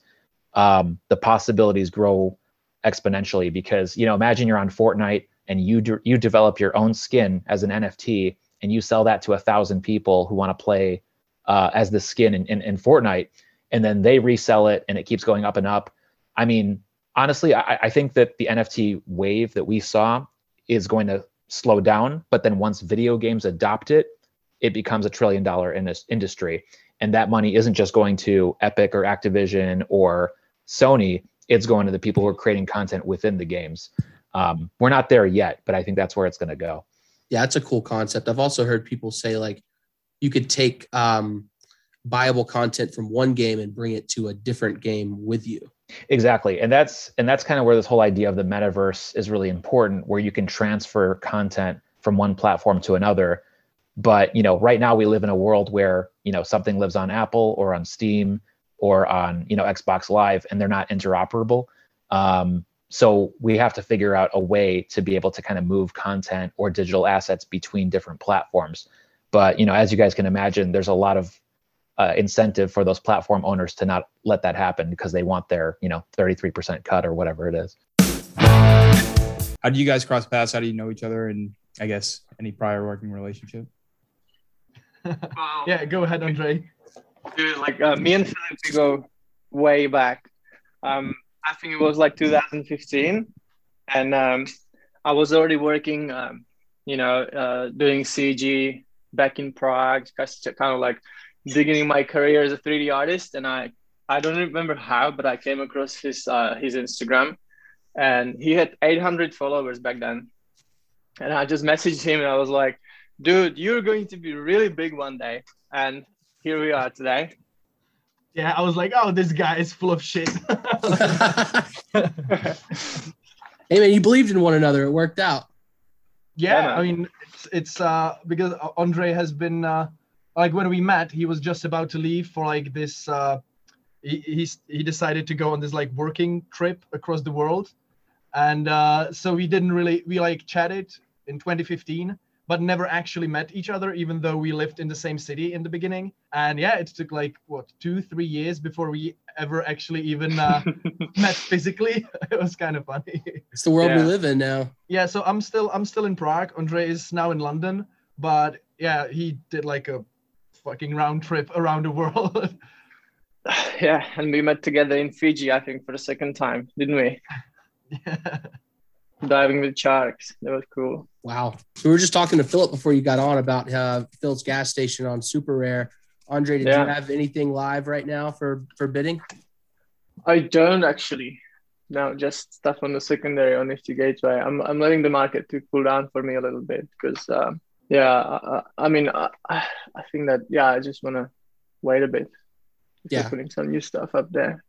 um, 0.55 0.99
the 1.09 1.17
possibilities 1.17 1.89
grow 1.89 2.37
exponentially. 2.83 3.53
Because 3.53 3.95
you 3.95 4.05
know, 4.05 4.15
imagine 4.15 4.47
you're 4.47 4.57
on 4.57 4.69
Fortnite 4.69 5.27
and 5.47 5.61
you 5.61 5.81
de- 5.81 5.99
you 6.03 6.17
develop 6.17 6.59
your 6.59 6.75
own 6.75 6.93
skin 6.93 7.43
as 7.45 7.61
an 7.61 7.69
NFT 7.69 8.35
and 8.61 8.73
you 8.73 8.81
sell 8.81 9.03
that 9.03 9.21
to 9.23 9.33
a 9.33 9.39
thousand 9.39 9.81
people 9.81 10.25
who 10.25 10.35
want 10.35 10.57
to 10.57 10.63
play 10.63 11.03
uh, 11.45 11.69
as 11.73 11.91
the 11.91 11.99
skin 11.99 12.33
in, 12.33 12.47
in 12.47 12.63
in 12.63 12.75
Fortnite, 12.75 13.29
and 13.71 13.85
then 13.85 14.01
they 14.01 14.17
resell 14.17 14.67
it 14.67 14.83
and 14.89 14.97
it 14.97 15.05
keeps 15.05 15.23
going 15.23 15.45
up 15.45 15.57
and 15.57 15.67
up. 15.67 15.93
I 16.35 16.45
mean, 16.45 16.81
honestly, 17.15 17.53
I, 17.53 17.77
I 17.83 17.89
think 17.91 18.13
that 18.13 18.37
the 18.37 18.47
NFT 18.47 19.03
wave 19.05 19.53
that 19.53 19.65
we 19.65 19.79
saw 19.79 20.25
is 20.69 20.87
going 20.87 21.07
to 21.07 21.25
slow 21.49 21.81
down. 21.81 22.23
But 22.29 22.43
then 22.43 22.57
once 22.57 22.79
video 22.79 23.17
games 23.17 23.43
adopt 23.43 23.91
it, 23.91 24.07
it 24.61 24.73
becomes 24.73 25.05
a 25.05 25.09
trillion 25.09 25.43
dollar 25.43 25.73
in 25.73 25.91
industry. 26.07 26.63
And 27.01 27.13
that 27.13 27.29
money 27.29 27.55
isn't 27.55 27.73
just 27.73 27.93
going 27.93 28.15
to 28.17 28.55
Epic 28.61 28.93
or 28.93 29.03
Activision 29.03 29.85
or 29.89 30.33
Sony, 30.67 31.23
it's 31.47 31.65
going 31.65 31.85
to 31.87 31.91
the 31.91 31.99
people 31.99 32.21
who 32.21 32.29
are 32.29 32.35
creating 32.35 32.65
content 32.65 33.05
within 33.05 33.37
the 33.37 33.45
games. 33.45 33.89
Um, 34.33 34.69
we're 34.79 34.89
not 34.89 35.09
there 35.09 35.25
yet, 35.25 35.61
but 35.65 35.73
I 35.73 35.83
think 35.83 35.97
that's 35.97 36.15
where 36.15 36.27
it's 36.27 36.37
going 36.37 36.49
to 36.49 36.55
go. 36.55 36.85
Yeah, 37.29 37.43
it's 37.43 37.55
a 37.55 37.61
cool 37.61 37.81
concept. 37.81 38.29
I've 38.29 38.39
also 38.39 38.65
heard 38.65 38.85
people 38.85 39.11
say 39.11 39.37
like 39.37 39.63
you 40.21 40.29
could 40.29 40.49
take 40.49 40.87
um, 40.93 41.45
buyable 42.07 42.47
content 42.47 42.93
from 42.93 43.09
one 43.09 43.33
game 43.33 43.59
and 43.59 43.73
bring 43.73 43.93
it 43.93 44.07
to 44.09 44.27
a 44.27 44.33
different 44.33 44.81
game 44.81 45.25
with 45.25 45.47
you. 45.47 45.71
Exactly. 46.09 46.59
And 46.61 46.71
that's 46.71 47.11
and 47.17 47.27
that's 47.27 47.43
kind 47.43 47.59
of 47.59 47.65
where 47.65 47.75
this 47.75 47.85
whole 47.85 48.01
idea 48.01 48.29
of 48.29 48.35
the 48.35 48.43
metaverse 48.43 49.15
is 49.15 49.29
really 49.29 49.49
important 49.49 50.07
where 50.07 50.19
you 50.19 50.31
can 50.31 50.45
transfer 50.45 51.15
content 51.15 51.79
from 52.01 52.17
one 52.17 52.35
platform 52.35 52.79
to 52.81 52.95
another. 52.95 53.43
But, 53.97 54.33
you 54.35 54.43
know, 54.43 54.57
right 54.59 54.79
now 54.79 54.95
we 54.95 55.05
live 55.05 55.23
in 55.23 55.29
a 55.29 55.35
world 55.35 55.71
where, 55.71 56.09
you 56.23 56.31
know, 56.31 56.43
something 56.43 56.79
lives 56.79 56.95
on 56.95 57.11
Apple 57.11 57.55
or 57.57 57.73
on 57.73 57.83
Steam 57.83 58.39
or 58.77 59.05
on, 59.07 59.45
you 59.49 59.57
know, 59.57 59.63
Xbox 59.63 60.09
Live 60.09 60.45
and 60.49 60.61
they're 60.61 60.69
not 60.69 60.87
interoperable. 60.89 61.65
Um, 62.09 62.65
so 62.89 63.33
we 63.41 63.57
have 63.57 63.73
to 63.73 63.83
figure 63.83 64.15
out 64.15 64.29
a 64.33 64.39
way 64.39 64.83
to 64.89 65.01
be 65.01 65.15
able 65.15 65.31
to 65.31 65.41
kind 65.41 65.57
of 65.59 65.65
move 65.65 65.93
content 65.93 66.53
or 66.55 66.69
digital 66.69 67.05
assets 67.05 67.43
between 67.43 67.89
different 67.89 68.19
platforms. 68.19 68.87
But, 69.31 69.59
you 69.59 69.65
know, 69.65 69.73
as 69.73 69.91
you 69.91 69.97
guys 69.97 70.13
can 70.13 70.25
imagine, 70.25 70.71
there's 70.71 70.87
a 70.87 70.93
lot 70.93 71.17
of 71.17 71.39
uh, 71.99 72.13
incentive 72.15 72.71
for 72.71 72.83
those 72.83 72.99
platform 72.99 73.43
owners 73.45 73.75
to 73.75 73.85
not 73.85 74.07
let 74.23 74.41
that 74.41 74.55
happen 74.55 74.89
because 74.89 75.11
they 75.11 75.23
want 75.23 75.47
their 75.49 75.77
you 75.81 75.89
know 75.89 76.03
33% 76.17 76.83
cut 76.83 77.05
or 77.05 77.13
whatever 77.13 77.47
it 77.47 77.55
is 77.55 77.75
How 79.61 79.69
do 79.69 79.77
you 79.77 79.85
guys 79.85 80.05
cross 80.05 80.25
paths? 80.25 80.53
How 80.53 80.61
do 80.61 80.67
you 80.67 80.73
know 80.73 80.89
each 80.89 81.03
other? 81.03 81.27
And 81.27 81.53
I 81.79 81.87
guess 81.87 82.21
any 82.39 82.51
prior 82.51 82.85
working 82.85 83.11
relationship? 83.11 83.67
yeah, 85.67 85.83
go 85.85 86.03
ahead, 86.03 86.23
Andre. 86.23 86.69
Dude, 87.35 87.57
like 87.57 87.81
uh, 87.81 87.97
me 87.97 88.13
and 88.13 88.25
Philip, 88.25 88.59
we 88.63 88.71
go 88.71 89.05
way 89.51 89.87
back. 89.87 90.29
Um, 90.81 91.13
I 91.45 91.53
think 91.55 91.73
it 91.73 91.81
was 91.81 91.97
like 91.97 92.15
2015, 92.15 93.27
and 93.93 94.15
um, 94.15 94.45
I 95.03 95.11
was 95.11 95.33
already 95.33 95.57
working, 95.57 96.11
um, 96.11 96.45
you 96.85 96.95
know, 96.95 97.23
uh, 97.23 97.69
doing 97.75 98.03
CG 98.03 98.85
back 99.11 99.39
in 99.39 99.51
Prague, 99.51 100.07
kind 100.17 100.73
of 100.73 100.79
like 100.79 101.01
beginning 101.45 101.87
my 101.87 102.03
career 102.03 102.43
as 102.43 102.51
a 102.51 102.57
3D 102.57 102.93
artist. 102.93 103.35
And 103.35 103.45
I, 103.47 103.71
I 104.07 104.19
don't 104.19 104.37
remember 104.37 104.75
how, 104.75 105.11
but 105.11 105.25
I 105.25 105.37
came 105.37 105.59
across 105.61 105.95
his 105.95 106.27
uh, 106.27 106.55
his 106.55 106.75
Instagram, 106.75 107.37
and 107.95 108.35
he 108.41 108.51
had 108.53 108.75
800 108.81 109.33
followers 109.33 109.79
back 109.79 109.99
then. 109.99 110.27
and 111.19 111.33
I 111.33 111.45
just 111.45 111.63
messaged 111.63 112.01
him 112.03 112.19
and 112.21 112.29
I 112.29 112.35
was 112.35 112.49
like, 112.49 112.79
dude, 113.21 113.57
you're 113.57 113.81
going 113.81 114.07
to 114.07 114.17
be 114.17 114.33
really 114.33 114.69
big 114.69 114.93
one 114.93 115.17
day. 115.17 115.43
And 115.71 116.05
here 116.43 116.59
we 116.61 116.71
are 116.71 116.89
today. 116.89 117.33
Yeah, 118.33 118.53
I 118.55 118.61
was 118.61 118.75
like, 118.77 118.93
oh, 118.95 119.11
this 119.11 119.31
guy 119.33 119.57
is 119.57 119.73
full 119.73 119.91
of 119.91 120.01
shit. 120.01 120.29
Hey 123.69 123.79
man, 123.79 123.91
you 123.91 124.01
believed 124.01 124.31
in 124.31 124.41
one 124.41 124.55
another. 124.55 124.83
It 124.85 124.91
worked 124.91 125.19
out. 125.19 125.45
yeah, 126.35 126.61
man. 126.61 126.79
I 126.79 126.81
mean, 126.81 127.07
it's, 127.27 127.47
it's 127.51 127.81
uh 127.81 128.15
because 128.25 128.53
Andre 128.77 129.11
has 129.13 129.31
been 129.31 129.63
uh 129.63 129.89
like 130.39 130.53
when 130.53 130.69
we 130.69 130.79
met, 130.79 131.11
he 131.11 131.25
was 131.25 131.39
just 131.41 131.65
about 131.65 131.89
to 131.89 131.97
leave 131.97 132.27
for 132.35 132.45
like 132.45 132.67
this 132.73 132.93
uh 133.09 133.35
he 134.01 134.15
he's, 134.35 134.53
he 134.67 134.81
decided 134.83 135.27
to 135.27 135.35
go 135.41 135.47
on 135.53 135.59
this 135.59 135.73
like 135.73 135.91
working 136.05 136.31
trip 136.57 136.79
across 136.93 137.21
the 137.21 137.31
world. 137.39 137.67
And 138.33 138.65
uh 138.67 139.11
so 139.11 139.27
we 139.41 139.47
didn't 139.53 139.73
really 139.79 139.97
we 140.11 140.17
like 140.29 140.41
chatted 140.45 140.87
in 141.27 141.35
2015 141.39 142.17
but 142.51 142.61
never 142.61 142.87
actually 142.87 143.27
met 143.27 143.47
each 143.59 143.69
other 143.69 143.89
even 143.93 144.15
though 144.23 144.35
we 144.45 144.51
lived 144.63 144.79
in 144.79 144.87
the 144.87 144.99
same 145.05 145.17
city 145.29 145.47
in 145.55 145.61
the 145.65 145.69
beginning. 145.77 146.05
And 146.33 146.55
yeah 146.65 146.75
it 146.81 146.87
took 146.99 147.11
like 147.21 147.35
what 147.51 147.65
two 147.83 147.97
three 148.11 148.29
years 148.37 148.57
before 148.69 148.89
we 148.95 149.01
ever 149.43 149.59
actually 149.73 150.01
even 150.13 150.31
uh, 150.39 150.61
met 151.25 151.35
physically. 151.51 151.95
It 152.31 152.39
was 152.45 152.55
kind 152.55 152.75
of 152.77 152.85
funny. 152.85 153.17
It's 153.53 153.63
the 153.63 153.71
world 153.77 153.91
we 153.91 154.03
live 154.13 154.23
in 154.31 154.37
now. 154.51 154.61
yeah 154.97 155.05
so 155.13 155.19
i'm 155.29 155.41
still 155.49 155.67
i'm 155.75 155.85
still 155.93 156.05
in 156.09 156.15
prague. 156.23 156.51
Andre 156.61 156.81
is 156.95 157.01
now 157.21 157.27
in 157.35 157.39
london 157.49 157.75
but 158.27 158.51
yeah 158.87 159.01
he 159.17 159.25
did 159.53 159.65
like 159.73 159.87
a 159.95 159.97
fucking 160.63 160.95
round 160.95 161.23
trip 161.23 161.49
around 161.55 161.85
the 161.85 161.91
world 161.91 162.55
Yeah, 163.81 164.05
and 164.17 164.31
we 164.31 164.41
met 164.41 164.61
together 164.61 164.97
in 164.97 165.11
Fiji, 165.11 165.51
I 165.51 165.59
think, 165.61 165.85
for 165.85 165.93
the 165.93 165.97
second 165.97 166.35
time, 166.35 166.67
didn't 166.77 166.95
we? 166.97 167.21
yeah. 168.05 168.39
Diving 169.25 169.61
with 169.61 169.77
sharks. 169.77 170.35
That 170.41 170.51
was 170.51 170.63
cool. 170.73 171.07
Wow. 171.23 171.55
We 171.83 171.89
were 171.89 171.97
just 171.97 172.13
talking 172.13 172.37
to 172.37 172.43
Philip 172.43 172.71
before 172.71 172.93
you 172.93 173.01
got 173.01 173.17
on 173.19 173.37
about 173.37 173.71
uh, 173.71 174.05
Phil's 174.21 174.43
gas 174.43 174.69
station 174.69 175.05
on 175.05 175.21
Super 175.21 175.57
Rare. 175.57 175.89
Andre, 176.27 176.57
did 176.59 176.67
Yeah. 176.67 176.83
you 176.83 176.89
have 176.89 177.09
anything 177.09 177.51
live 177.51 177.87
right 177.87 178.05
now 178.05 178.29
for 178.31 178.65
for 178.77 178.87
bidding? 178.87 179.19
I 180.27 180.39
don't 180.39 180.83
actually. 180.83 181.39
No, 181.89 182.13
just 182.13 182.53
stuff 182.53 182.77
on 182.83 182.93
the 182.93 183.01
secondary 183.01 183.55
on 183.55 183.67
Nifty 183.69 183.95
Gateway. 183.95 184.35
I'm 184.39 184.61
I'm 184.61 184.79
letting 184.79 185.01
the 185.01 185.09
market 185.09 185.49
to 185.49 185.61
cool 185.71 185.83
down 185.83 186.07
for 186.13 186.21
me 186.21 186.35
a 186.35 186.41
little 186.41 186.61
bit 186.61 186.87
because 187.01 187.27
um, 187.29 187.59
yeah, 187.89 188.09
I, 188.09 188.61
I 188.77 188.87
mean 188.89 189.09
I, 189.09 189.29
I 189.49 190.03
think 190.11 190.27
that 190.27 190.41
yeah 190.49 190.67
I 190.67 190.79
just 190.79 191.03
wanna 191.03 191.29
wait 191.81 192.03
a 192.03 192.07
bit. 192.07 192.29
Yeah. 193.09 193.29
putting 193.29 193.49
some 193.49 193.71
new 193.71 193.81
stuff 193.81 194.13
up 194.13 194.29
there. 194.29 194.63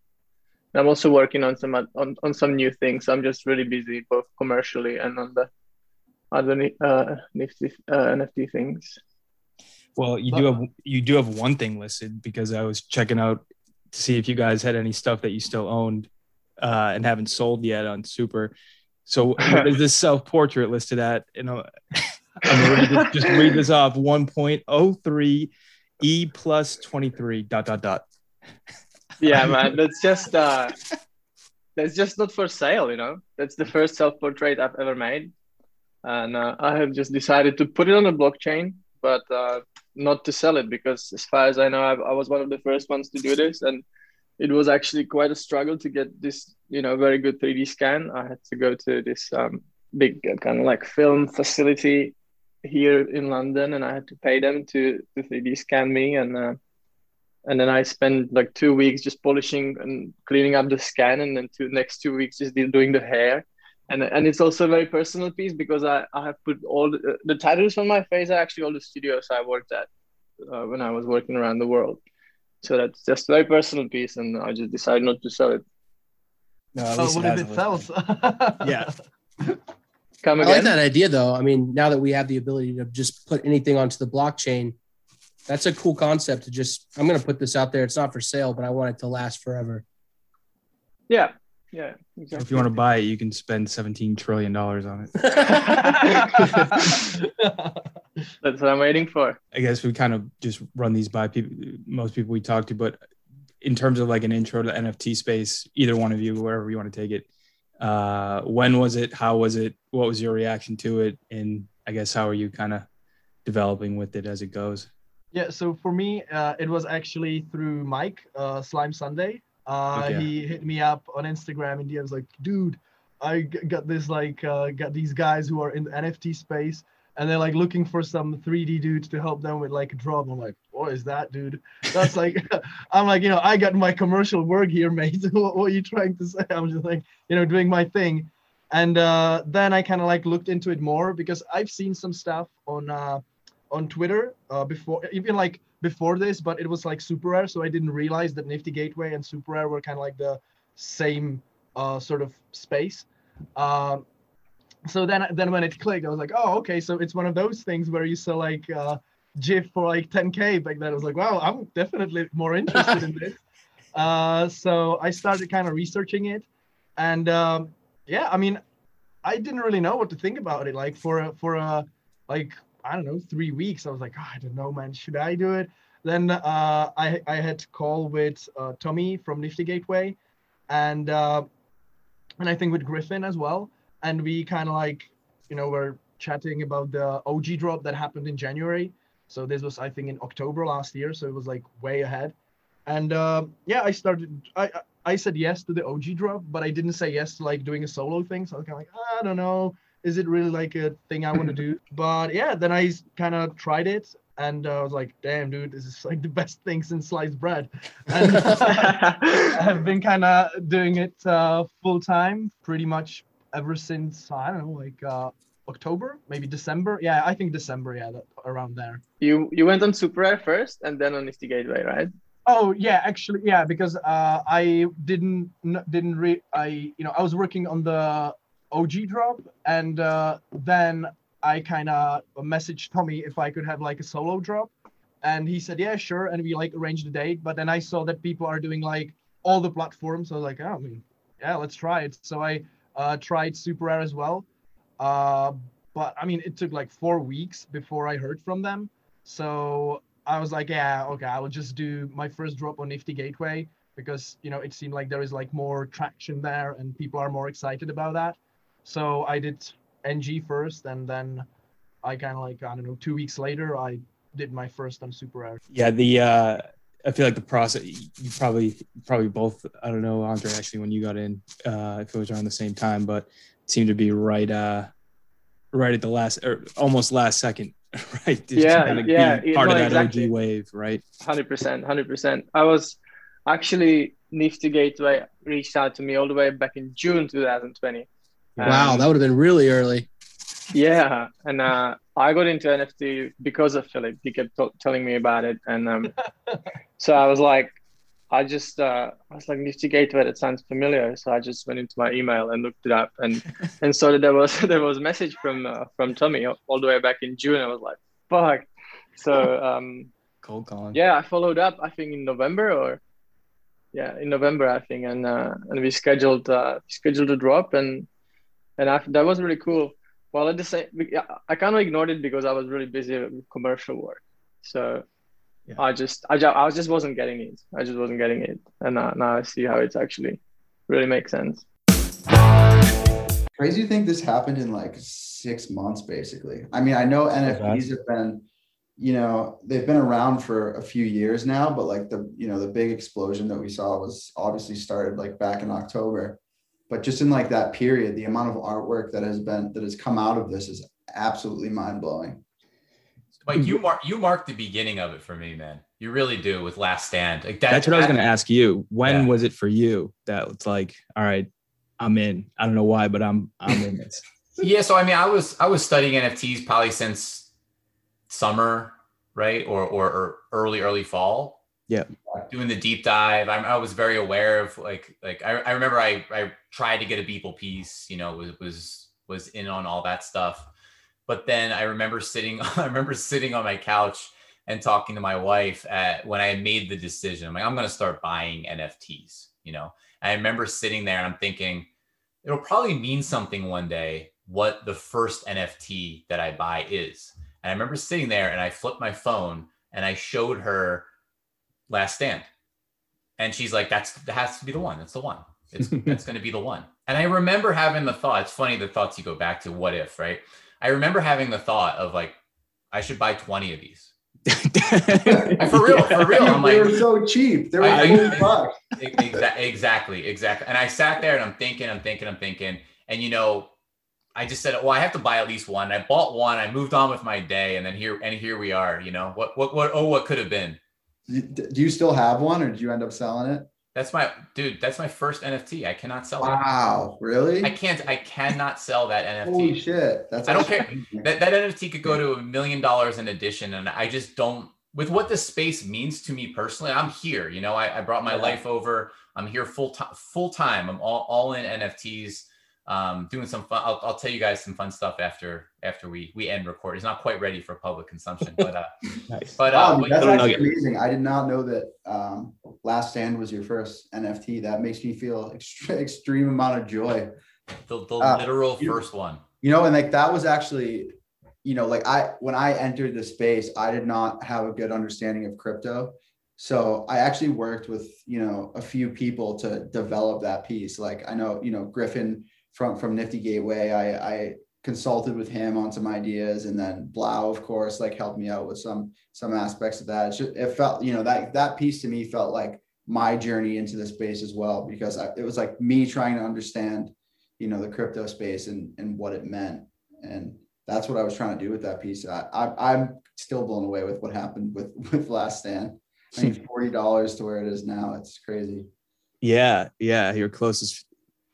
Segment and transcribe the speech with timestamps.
[0.75, 3.09] I'm also working on some on, on some new things.
[3.09, 5.49] I'm just really busy both commercially and on the
[6.33, 8.99] other uh, Nifty uh, NFT things.
[9.97, 13.45] Well, you do have you do have one thing listed because I was checking out
[13.91, 16.09] to see if you guys had any stuff that you still owned
[16.63, 18.55] uh, and haven't sold yet on Super.
[19.05, 21.25] So is this self portrait listed at?
[21.35, 21.65] You know,
[22.45, 25.51] I'm just read this off: 1.03
[26.03, 28.05] e plus 23 dot dot dot.
[29.21, 30.71] yeah man that's just uh
[31.77, 33.19] that's just not for sale you know?
[33.37, 35.33] That's the first self-portrait i've ever made.
[36.03, 39.61] And uh, i have just decided to put it on a blockchain but uh,
[39.95, 42.51] not to sell it because as far as i know I've, i was one of
[42.51, 43.63] the first ones to do this.
[43.63, 43.85] And
[44.39, 48.11] it was actually quite a struggle to get this you know very good 3d scan.
[48.11, 49.61] I had to go to this um,
[49.97, 52.15] big uh, kind of like film facility
[52.63, 56.17] here in london and i had to pay them to to 3d scan me.
[56.17, 56.55] And uh,
[57.47, 61.35] and then I spent like two weeks just polishing and cleaning up the scan, and
[61.35, 63.47] then two next two weeks just doing the hair,
[63.89, 67.17] and and it's also a very personal piece because I, I have put all the,
[67.25, 69.89] the tattoos on my face are actually all the studios I worked at
[70.53, 71.99] uh, when I was working around the world,
[72.63, 75.65] so that's just a very personal piece, and I just decided not to sell it.
[76.75, 77.91] No, at Oh, least what it if it sells.
[78.73, 78.85] Yeah.
[80.23, 81.35] Come I like that idea though.
[81.35, 84.75] I mean, now that we have the ability to just put anything onto the blockchain,
[85.47, 87.85] that's a cool concept to just I'm gonna put this out there.
[87.85, 89.85] It's not for sale, but I want it to last forever.
[91.09, 91.33] Yeah,
[91.73, 92.45] yeah, exactly.
[92.45, 95.11] If you want to buy it, you can spend 17 trillion dollars on it.
[98.43, 99.41] That's what I'm waiting for.
[99.55, 101.57] I guess we kind of just run these by people,
[101.87, 102.99] most people we talk to, but
[103.63, 106.77] in terms of like an intro to NFT space, either one of you, wherever you
[106.77, 107.27] want to take it,
[107.81, 109.13] uh, when was it?
[109.13, 109.75] How was it?
[109.91, 111.19] What was your reaction to it?
[111.31, 112.83] And I guess how are you kind of
[113.45, 114.91] developing with it as it goes?
[115.33, 119.43] Yeah, so for me, uh, it was actually through Mike, uh, Slime Sunday.
[119.67, 120.21] Uh, Okay.
[120.21, 122.79] He hit me up on Instagram and he was like, dude,
[123.21, 126.83] I got this, like, uh, got these guys who are in the NFT space
[127.17, 130.29] and they're like looking for some 3D dudes to help them with like a drop.
[130.29, 131.61] I'm like, what is that, dude?
[131.93, 132.43] That's like,
[132.93, 135.25] I'm like, you know, I got my commercial work here, mate.
[135.33, 136.45] what, what are you trying to say?
[136.49, 138.31] I'm just like, you know, doing my thing.
[138.73, 142.13] And uh, then I kind of like looked into it more because I've seen some
[142.13, 143.21] stuff on uh,
[143.73, 147.63] on Twitter uh, before, even like before this, but it was like super rare, so
[147.63, 150.41] I didn't realize that Nifty Gateway and super rare were kind of like the
[150.77, 151.43] same
[151.75, 153.07] uh, sort of space.
[153.57, 154.07] Um,
[154.87, 157.35] so then, then when it clicked, I was like, oh, okay, so it's one of
[157.35, 158.99] those things where you sell like uh,
[159.39, 160.91] GIF for like 10k back then.
[160.91, 163.35] I was like, wow, I'm definitely more interested in this.
[163.93, 166.45] Uh, so I started kind of researching it,
[166.97, 167.75] and um,
[168.07, 168.61] yeah, I mean,
[169.25, 170.77] I didn't really know what to think about it.
[170.77, 171.85] Like for a, for a
[172.29, 172.53] like
[172.85, 175.35] I don't know three weeks, I was like, oh, I don't know, man, should I
[175.35, 175.69] do it?
[176.05, 180.17] Then uh, I I had to call with uh, Tommy from Nifty Gateway,
[180.69, 181.43] and uh,
[182.39, 183.71] and I think with Griffin as well,
[184.03, 185.11] and we kind of like
[185.49, 188.93] you know were chatting about the OG drop that happened in January.
[189.31, 192.35] So this was I think in October last year, so it was like way ahead.
[192.87, 194.43] And uh, yeah, I started.
[194.57, 194.71] I
[195.07, 197.85] I- said yes to the OG drop, but I didn't say yes to like doing
[197.85, 198.47] a solo thing.
[198.47, 201.25] So I was kind of like, I don't know, is it really like a thing
[201.25, 201.79] I want to do?
[201.93, 205.73] But yeah, then I kind of tried it, and uh, I was like, damn, dude,
[205.73, 207.69] this is like the best thing since sliced bread.
[208.09, 213.25] And I have been kind of doing it uh, full time, pretty much
[213.55, 215.31] ever since I don't know, like uh,
[215.71, 216.99] October, maybe December.
[217.01, 217.97] Yeah, I think December.
[217.97, 219.01] Yeah, that, around there.
[219.21, 222.09] You you went on Super Rare first and then on Nifty Gateway, right?
[222.47, 225.51] Oh yeah, actually yeah, because uh, I didn't
[225.91, 226.67] didn't re I
[226.99, 228.35] you know I was working on the
[228.73, 231.07] OG drop and uh, then
[231.43, 234.71] I kind of messaged Tommy if I could have like a solo drop,
[235.23, 237.43] and he said yeah sure, and we like arranged the date.
[237.43, 239.13] But then I saw that people are doing like
[239.43, 241.03] all the platforms, so I was like oh, I mean
[241.41, 242.19] yeah let's try it.
[242.23, 242.65] So I
[242.97, 244.45] uh, tried Super Rare as well,
[245.01, 245.53] uh,
[245.95, 248.89] but I mean it took like four weeks before I heard from them.
[249.25, 253.13] So I was like, yeah, okay, I will just do my first drop on Nifty
[253.13, 257.19] Gateway because you know it seemed like there is like more traction there and people
[257.19, 258.37] are more excited about that.
[258.85, 259.69] So I did
[260.05, 261.45] NG first, and then
[262.05, 263.99] I kind of like I don't know, two weeks later I
[264.37, 265.59] did my first on Super Rare.
[265.73, 266.59] Yeah, the uh,
[267.07, 267.85] I feel like the process.
[267.85, 268.77] You probably
[269.07, 269.65] probably both.
[269.83, 270.51] I don't know, Andre.
[270.53, 273.25] Actually, when you got in, uh, if it was around the same time, but
[273.65, 274.87] it seemed to be right, uh,
[275.73, 277.73] right at the last or almost last second,
[278.27, 278.47] right?
[278.47, 280.25] Just Yeah, kinda yeah, be it- part no, of that exactly.
[280.25, 281.03] OG wave, right?
[281.23, 282.47] Hundred percent, hundred percent.
[282.53, 282.97] I was
[283.47, 288.07] actually Nifty Gateway reached out to me all the way back in June 2020.
[288.57, 290.09] Wow, Um, that would have been really early.
[290.75, 294.19] Yeah, and uh, I got into NFT because of Philip.
[294.23, 296.13] He kept t- telling me about it, and um,
[296.99, 297.71] so I was like,
[298.31, 300.25] I just uh, I was like Nifty Gateway.
[300.25, 301.17] That sounds familiar.
[301.17, 303.43] So I just went into my email and looked it up, and
[303.83, 306.87] and saw that there was there was a message from uh, from Tommy all the
[306.87, 307.61] way back in June.
[307.61, 307.97] I was like,
[308.29, 308.67] fuck.
[309.17, 310.13] So um,
[310.43, 310.95] Cold calling.
[310.95, 311.79] yeah, I followed up.
[311.83, 313.01] I think in November or
[313.93, 318.07] yeah, in November I think, and uh, and we scheduled uh, scheduled a drop, and
[318.79, 319.91] and I, that was really cool.
[320.33, 320.87] Well, at the same,
[321.49, 324.23] I kind of ignored it because I was really busy with commercial work.
[324.63, 325.03] So
[325.79, 327.61] I just I, ju- I just wasn't getting it.
[327.77, 330.41] I just wasn't getting it, and now, now I see how it's actually
[330.89, 331.65] really makes sense.
[333.59, 336.65] Crazy to think this happened in like six months, basically.
[336.73, 338.43] I mean, I know NFTs have been,
[338.97, 342.59] you know, they've been around for a few years now, but like the, you know,
[342.59, 346.40] the big explosion that we saw was obviously started like back in October.
[346.91, 349.97] But just in like that period, the amount of artwork that has been that has
[349.97, 352.45] come out of this is absolutely mind blowing.
[353.47, 353.83] Like you mm-hmm.
[353.83, 355.81] mark you mark the beginning of it for me, man.
[355.99, 357.45] You really do with Last Stand.
[357.45, 358.87] Like that, That's what I was going to ask you.
[358.91, 359.27] When Yeah.
[359.27, 361.47] was it for you that it's like, all right,
[361.99, 362.47] I'm in.
[362.59, 364.21] I don't know why, but I'm I'm in this.
[364.63, 367.53] yeah so i mean i was i was studying nfts probably since
[368.29, 368.93] summer
[369.35, 371.60] right or or, or early early fall
[371.91, 372.05] Yeah.
[372.51, 375.99] doing the deep dive I, I was very aware of like like i, I remember
[375.99, 379.87] I, I tried to get a beeple piece you know was was was in on
[379.87, 380.65] all that stuff
[381.27, 384.31] but then i remember sitting i remember sitting on my couch
[384.69, 387.87] and talking to my wife at when i made the decision i'm like i'm going
[387.87, 391.85] to start buying nfts you know i remember sitting there and i'm thinking
[392.45, 397.33] it'll probably mean something one day what the first NFT that I buy is.
[397.63, 401.05] And I remember sitting there and I flipped my phone and I showed her
[401.91, 402.43] Last Stand.
[403.39, 404.99] And she's like, that's that has to be the one.
[404.99, 405.39] That's the one.
[405.73, 406.85] It's that's gonna be the one.
[407.07, 409.95] And I remember having the thought, it's funny the thoughts you go back to what
[409.95, 410.41] if, right?
[410.81, 412.33] I remember having the thought of like,
[412.93, 414.13] I should buy 20 of these.
[415.71, 416.45] for real, for real.
[416.45, 417.71] I'm they like, were so cheap.
[417.71, 418.77] They were I- I- 40.
[419.17, 420.67] Exa- exactly, exactly.
[420.67, 423.69] And I sat there and I'm thinking, I'm thinking, I'm thinking, and you know,
[424.35, 425.91] I just said, well, I have to buy at least one.
[425.93, 426.57] I bought one.
[426.59, 429.01] I moved on with my day, and then here and here we are.
[429.01, 429.91] You know, what, what, what?
[429.93, 430.79] Oh, what could have been?
[431.31, 433.67] Do you still have one, or did you end up selling it?
[433.95, 434.81] That's my dude.
[434.81, 435.87] That's my first NFT.
[435.87, 437.25] I cannot sell Wow, it.
[437.25, 437.65] really?
[437.65, 438.01] I can't.
[438.09, 439.53] I cannot sell that NFT.
[439.53, 440.31] Holy shit!
[440.31, 440.89] That's I don't care.
[441.25, 444.69] That, that NFT could go to a million dollars in addition, and I just don't.
[444.95, 447.49] With what this space means to me personally, I'm here.
[447.49, 448.43] You know, I, I brought my Yeah.
[448.43, 449.13] life over.
[449.37, 450.15] I'm here full time.
[450.15, 450.89] Full time.
[450.91, 452.45] I'm all, all in NFTs.
[452.91, 453.81] Um, doing some fun.
[453.85, 456.97] I'll, I'll tell you guys some fun stuff after after we we end record.
[456.97, 458.83] It's not quite ready for public consumption, but uh,
[459.29, 459.55] nice.
[459.57, 460.97] But uh, Wow, but- that's actually amazing.
[460.99, 464.61] I did not know that um, Last Stand was your first NFT.
[464.63, 467.29] That makes me feel extre- extreme amount of joy.
[467.87, 469.39] the, the Uh, literal you- first one.
[469.63, 471.11] You know, and like that was actually,
[471.63, 474.91] you know, like I when I entered the space, I did not have a good
[474.91, 476.15] understanding of crypto.
[476.57, 480.99] So I actually worked with, you know, a few people to develop that piece.
[480.99, 485.77] Like I know, you know, Griffin from from Nifty Gateway, I I consulted with him
[485.77, 489.55] on some ideas and then Blau, of course, like helped me out with some some
[489.55, 490.31] aspects of that.
[490.31, 493.97] Just, it felt, you know, that that piece to me felt like my journey into
[493.97, 497.11] the space as well, because I, it was like me trying to understand,
[497.59, 499.83] you know, the crypto space and and what it meant.
[500.23, 500.57] And
[500.87, 502.27] that's what I was trying to do with that piece.
[502.27, 505.99] I, I I'm still blown away with what happened with with Last Stand.
[506.39, 506.65] I mean, hmm.
[506.65, 508.15] forty dollars to where it is now.
[508.15, 508.87] It's crazy.
[509.43, 510.33] Yeah, yeah.
[510.33, 511.07] Your closest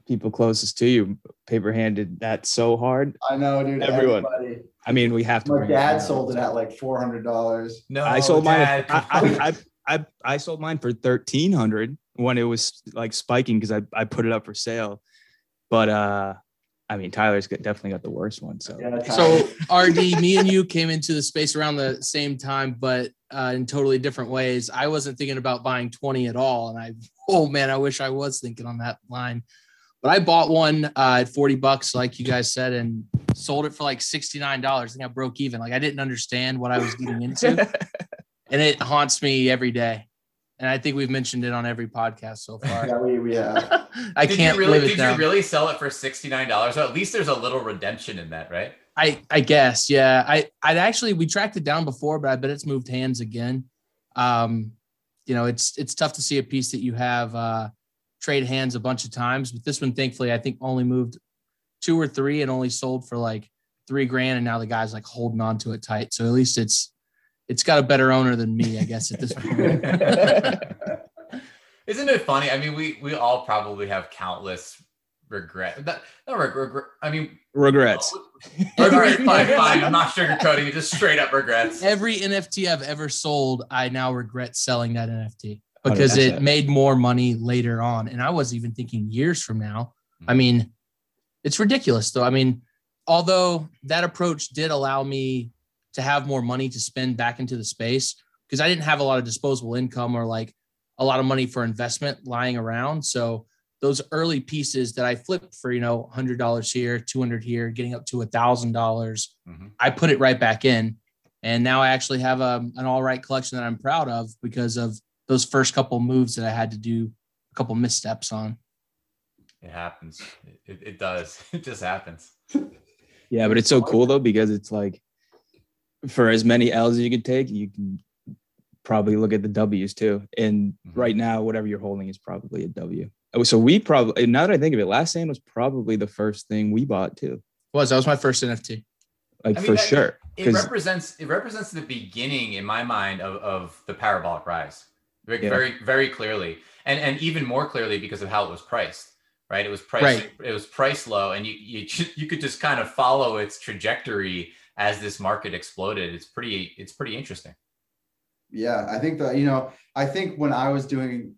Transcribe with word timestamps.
people 0.06 0.30
closest 0.30 0.78
to 0.78 0.86
you 0.86 1.18
paper 1.46 1.72
handed 1.72 2.20
that 2.20 2.46
so 2.46 2.76
hard. 2.76 3.16
I 3.28 3.36
know, 3.36 3.62
dude. 3.64 3.82
Everyone. 3.82 4.24
everybody. 4.34 4.62
I 4.86 4.92
mean, 4.92 5.12
we 5.12 5.22
have 5.24 5.44
to. 5.44 5.52
My 5.52 5.58
bring 5.58 5.70
it 5.70 5.74
dad 5.74 5.96
up. 5.96 6.02
sold 6.02 6.30
it 6.30 6.36
at 6.36 6.54
like 6.54 6.72
four 6.72 7.00
hundred 7.00 7.24
dollars. 7.24 7.84
No, 7.88 8.04
I 8.04 8.20
sold 8.20 8.44
mine. 8.44 8.58
Dad, 8.58 8.86
I, 8.88 9.04
I, 9.10 9.48
I, 9.48 9.94
I, 9.94 10.06
I 10.24 10.36
sold 10.36 10.60
mine 10.60 10.78
for 10.78 10.92
thirteen 10.92 11.52
hundred 11.52 11.96
when 12.14 12.38
it 12.38 12.44
was 12.44 12.82
like 12.94 13.12
spiking 13.12 13.58
because 13.58 13.72
I, 13.72 13.82
I 13.92 14.04
put 14.04 14.26
it 14.26 14.32
up 14.32 14.44
for 14.44 14.54
sale. 14.54 15.02
But 15.70 15.88
uh, 15.88 16.34
I 16.88 16.96
mean, 16.96 17.10
Tyler's 17.10 17.46
got, 17.46 17.62
definitely 17.62 17.90
got 17.90 18.02
the 18.02 18.10
worst 18.10 18.42
one. 18.42 18.60
So 18.60 18.78
So 19.10 19.48
RD, 19.74 20.20
me 20.20 20.36
and 20.36 20.50
you 20.50 20.64
came 20.64 20.90
into 20.90 21.14
the 21.14 21.22
space 21.22 21.56
around 21.56 21.76
the 21.76 22.00
same 22.02 22.38
time, 22.38 22.76
but 22.78 23.10
uh, 23.32 23.52
in 23.54 23.66
totally 23.66 23.98
different 23.98 24.30
ways. 24.30 24.70
I 24.70 24.86
wasn't 24.86 25.18
thinking 25.18 25.38
about 25.38 25.64
buying 25.64 25.90
20 25.90 26.28
at 26.28 26.36
all. 26.36 26.70
And 26.70 26.78
I, 26.78 26.92
oh 27.28 27.48
man, 27.48 27.70
I 27.70 27.76
wish 27.76 28.00
I 28.00 28.10
was 28.10 28.40
thinking 28.40 28.66
on 28.66 28.78
that 28.78 28.98
line. 29.08 29.42
But 30.06 30.12
I 30.12 30.18
bought 30.20 30.50
one 30.50 30.84
uh, 30.94 31.18
at 31.22 31.28
40 31.30 31.56
bucks, 31.56 31.92
like 31.92 32.20
you 32.20 32.24
guys 32.24 32.52
said, 32.52 32.72
and 32.72 33.02
sold 33.34 33.66
it 33.66 33.74
for 33.74 33.82
like 33.82 33.98
$69. 33.98 34.64
I 34.64 34.86
think 34.86 35.04
I 35.04 35.08
broke 35.08 35.40
even. 35.40 35.58
Like 35.58 35.72
I 35.72 35.80
didn't 35.80 35.98
understand 35.98 36.60
what 36.60 36.70
I 36.70 36.78
was 36.78 36.94
getting 36.94 37.22
into. 37.22 37.48
and 38.52 38.62
it 38.62 38.80
haunts 38.80 39.20
me 39.20 39.50
every 39.50 39.72
day. 39.72 40.06
And 40.60 40.70
I 40.70 40.78
think 40.78 40.94
we've 40.94 41.10
mentioned 41.10 41.44
it 41.44 41.52
on 41.52 41.66
every 41.66 41.88
podcast 41.88 42.38
so 42.38 42.60
far. 42.60 42.86
Yeah, 42.86 42.98
we, 42.98 43.18
we 43.18 43.34
have. 43.34 43.88
I 44.14 44.26
did 44.26 44.36
can't 44.36 44.54
you 44.54 44.60
really, 44.60 44.78
live 44.78 44.84
it 44.84 44.88
Did 44.90 44.98
down. 44.98 45.14
you 45.14 45.18
really 45.18 45.42
sell 45.42 45.70
it 45.70 45.78
for 45.80 45.90
sixty 45.90 46.28
nine 46.28 46.46
dollars? 46.46 46.74
So 46.74 46.86
at 46.86 46.94
least 46.94 47.12
there's 47.12 47.26
a 47.26 47.34
little 47.34 47.58
redemption 47.58 48.20
in 48.20 48.30
that, 48.30 48.48
right? 48.48 48.74
I 48.96 49.20
I 49.28 49.40
guess 49.40 49.90
yeah. 49.90 50.24
I 50.24 50.48
I'd 50.62 50.76
actually 50.76 51.14
we 51.14 51.26
tracked 51.26 51.56
it 51.56 51.64
down 51.64 51.84
before, 51.84 52.20
but 52.20 52.30
I 52.30 52.36
bet 52.36 52.50
it's 52.50 52.64
moved 52.64 52.86
hands 52.86 53.20
again. 53.20 53.64
Um, 54.14 54.70
you 55.26 55.34
know, 55.34 55.46
it's 55.46 55.76
it's 55.76 55.96
tough 55.96 56.12
to 56.12 56.22
see 56.22 56.38
a 56.38 56.44
piece 56.44 56.70
that 56.70 56.80
you 56.80 56.94
have 56.94 57.34
uh, 57.34 57.70
trade 58.20 58.44
hands 58.44 58.74
a 58.74 58.80
bunch 58.80 59.04
of 59.04 59.10
times, 59.10 59.52
but 59.52 59.64
this 59.64 59.80
one, 59.80 59.92
thankfully, 59.92 60.32
I 60.32 60.38
think 60.38 60.58
only 60.60 60.84
moved 60.84 61.18
two 61.80 61.98
or 62.00 62.06
three 62.06 62.42
and 62.42 62.50
only 62.50 62.70
sold 62.70 63.08
for 63.08 63.16
like 63.16 63.48
three 63.86 64.06
grand, 64.06 64.36
and 64.36 64.44
now 64.44 64.58
the 64.58 64.66
guy's 64.66 64.92
like 64.92 65.04
holding 65.04 65.40
on 65.40 65.58
to 65.58 65.72
it 65.72 65.82
tight. 65.82 66.12
So 66.12 66.24
at 66.24 66.32
least 66.32 66.58
it's 66.58 66.92
it's 67.48 67.62
got 67.62 67.78
a 67.78 67.82
better 67.82 68.10
owner 68.12 68.34
than 68.36 68.56
me, 68.56 68.78
I 68.78 68.84
guess, 68.84 69.12
at 69.12 69.20
this 69.20 69.32
point. 69.32 69.54
Isn't 71.86 72.08
it 72.08 72.22
funny? 72.22 72.50
I 72.50 72.58
mean, 72.58 72.74
we 72.74 72.98
we 73.00 73.14
all 73.14 73.44
probably 73.44 73.86
have 73.86 74.10
countless 74.10 74.82
regret. 75.28 75.84
That, 75.84 76.02
not 76.26 76.38
regret. 76.38 76.66
regret- 76.66 76.84
I 77.02 77.10
mean, 77.10 77.38
regrets. 77.54 78.12
regret. 78.78 79.18
Fine, 79.20 79.46
fine. 79.46 79.84
I'm 79.84 79.92
not 79.92 80.08
sugarcoating 80.08 80.66
it. 80.66 80.74
Just 80.74 80.92
straight 80.94 81.20
up 81.20 81.32
regrets. 81.32 81.82
Every 81.82 82.16
NFT 82.16 82.66
I've 82.66 82.82
ever 82.82 83.08
sold, 83.08 83.64
I 83.70 83.88
now 83.88 84.12
regret 84.12 84.56
selling 84.56 84.94
that 84.94 85.08
NFT 85.08 85.60
because 85.90 86.16
it 86.16 86.34
it. 86.34 86.42
made 86.42 86.68
more 86.68 86.96
money 86.96 87.34
later 87.34 87.82
on. 87.82 88.08
And 88.08 88.22
I 88.22 88.30
wasn't 88.30 88.58
even 88.58 88.72
thinking 88.72 89.10
years 89.10 89.42
from 89.42 89.58
now. 89.58 89.92
I 90.26 90.34
mm. 90.34 90.38
mean, 90.38 90.72
it's 91.44 91.60
ridiculous 91.60 92.10
though. 92.10 92.24
I 92.24 92.30
mean, 92.30 92.62
although 93.06 93.68
that 93.84 94.04
approach 94.04 94.48
did 94.48 94.70
allow 94.70 95.02
me 95.02 95.50
to 95.94 96.02
have 96.02 96.26
more 96.26 96.42
money 96.42 96.68
to 96.68 96.80
spend 96.80 97.16
back 97.16 97.40
into 97.40 97.56
the 97.56 97.64
space 97.64 98.16
because 98.46 98.60
I 98.60 98.68
didn't 98.68 98.84
have 98.84 99.00
a 99.00 99.04
lot 99.04 99.18
of 99.18 99.24
disposable 99.24 99.74
income 99.74 100.14
or 100.14 100.26
like 100.26 100.54
a 100.98 101.04
lot 101.04 101.20
of 101.20 101.26
money 101.26 101.46
for 101.46 101.64
investment 101.64 102.26
lying 102.26 102.56
around. 102.56 103.02
So 103.02 103.46
those 103.80 104.00
early 104.10 104.40
pieces 104.40 104.94
that 104.94 105.04
I 105.04 105.14
flipped 105.14 105.54
for, 105.54 105.70
you 105.70 105.80
know, 105.80 106.08
hundred 106.12 106.38
dollars 106.38 106.72
here, 106.72 106.98
200 106.98 107.44
here, 107.44 107.68
getting 107.70 107.94
up 107.94 108.06
to 108.06 108.22
a 108.22 108.26
thousand 108.26 108.72
dollars, 108.72 109.36
mm-hmm. 109.48 109.68
I 109.78 109.90
put 109.90 110.10
it 110.10 110.18
right 110.18 110.38
back 110.38 110.64
in. 110.64 110.96
And 111.42 111.62
now 111.62 111.82
I 111.82 111.88
actually 111.88 112.20
have 112.20 112.40
a, 112.40 112.64
an 112.76 112.86
all 112.86 113.02
right 113.02 113.22
collection 113.22 113.58
that 113.58 113.64
I'm 113.64 113.78
proud 113.78 114.08
of 114.08 114.30
because 114.42 114.76
of 114.76 114.98
those 115.28 115.44
first 115.44 115.74
couple 115.74 115.98
moves 116.00 116.36
that 116.36 116.46
I 116.46 116.50
had 116.50 116.70
to 116.72 116.78
do 116.78 117.10
a 117.52 117.54
couple 117.54 117.74
missteps 117.74 118.32
on. 118.32 118.58
It 119.62 119.70
happens. 119.70 120.20
It, 120.66 120.80
it 120.82 120.98
does. 120.98 121.42
It 121.52 121.64
just 121.64 121.82
happens. 121.82 122.30
Yeah, 123.30 123.48
but 123.48 123.58
it's 123.58 123.68
so 123.68 123.82
cool 123.82 124.06
though 124.06 124.18
because 124.18 124.50
it's 124.50 124.70
like 124.70 125.02
for 126.08 126.28
as 126.28 126.44
many 126.44 126.72
L's 126.72 126.94
as 126.94 127.00
you 127.00 127.10
could 127.10 127.24
take, 127.24 127.50
you 127.50 127.68
can 127.68 127.98
probably 128.84 129.16
look 129.16 129.32
at 129.32 129.42
the 129.42 129.48
W's 129.48 129.94
too. 129.94 130.22
And 130.38 130.74
mm-hmm. 130.86 130.98
right 130.98 131.16
now, 131.16 131.42
whatever 131.42 131.66
you're 131.66 131.80
holding 131.80 132.08
is 132.08 132.18
probably 132.18 132.64
a 132.64 132.68
W. 132.68 133.10
Oh, 133.34 133.42
So 133.42 133.58
we 133.58 133.78
probably 133.78 134.26
now 134.26 134.46
that 134.46 134.54
I 134.54 134.58
think 134.58 134.74
of 134.74 134.80
it, 134.80 134.86
Last 134.86 135.10
Stand 135.10 135.28
was 135.28 135.40
probably 135.40 135.96
the 135.96 136.06
first 136.06 136.48
thing 136.48 136.70
we 136.70 136.84
bought 136.84 137.16
too. 137.16 137.42
Was 137.74 137.90
that 137.90 137.96
was 137.96 138.06
my 138.06 138.16
first 138.16 138.42
NFT. 138.42 138.84
Like 139.44 139.58
I 139.58 139.60
mean, 139.60 139.66
for 139.66 139.74
that- 139.74 139.88
sure. 139.88 140.18
It 140.36 140.52
represents 140.52 141.16
it 141.16 141.26
represents 141.26 141.70
the 141.70 141.80
beginning 141.80 142.54
in 142.54 142.64
my 142.64 142.84
mind 142.84 143.22
of, 143.22 143.36
of 143.36 143.82
the 143.86 143.94
parabolic 143.94 144.46
rise. 144.46 144.84
Very, 145.26 145.42
Yeah. 145.42 145.50
very 145.50 145.74
very 145.84 146.08
clearly. 146.08 146.58
And 146.84 146.98
and 147.00 147.20
even 147.20 147.44
more 147.44 147.68
clearly 147.68 147.98
because 147.98 148.22
of 148.22 148.28
how 148.28 148.44
it 148.46 148.50
was 148.50 148.62
priced. 148.62 149.12
Right? 149.50 149.64
It 149.66 149.70
was 149.70 149.80
priced 149.82 150.22
Right. 150.22 150.30
it 150.48 150.52
was 150.52 150.66
priced 150.66 151.06
low 151.08 151.32
and 151.32 151.46
you 151.46 151.52
you 151.52 151.86
you 152.16 152.26
could 152.26 152.40
just 152.40 152.60
kind 152.60 152.80
of 152.80 152.90
follow 152.90 153.36
its 153.38 153.58
trajectory 153.60 154.52
as 154.76 155.00
this 155.00 155.18
market 155.20 155.54
exploded. 155.54 156.14
It's 156.14 156.26
pretty 156.26 156.74
it's 156.78 156.92
pretty 156.92 157.16
interesting. 157.16 157.54
Yeah, 158.50 158.86
I 158.88 158.98
think 159.00 159.18
that, 159.18 159.36
you 159.36 159.44
know, 159.44 159.72
I 159.96 160.06
think 160.06 160.36
when 160.38 160.52
I 160.52 160.68
was 160.68 160.86
doing 160.86 161.34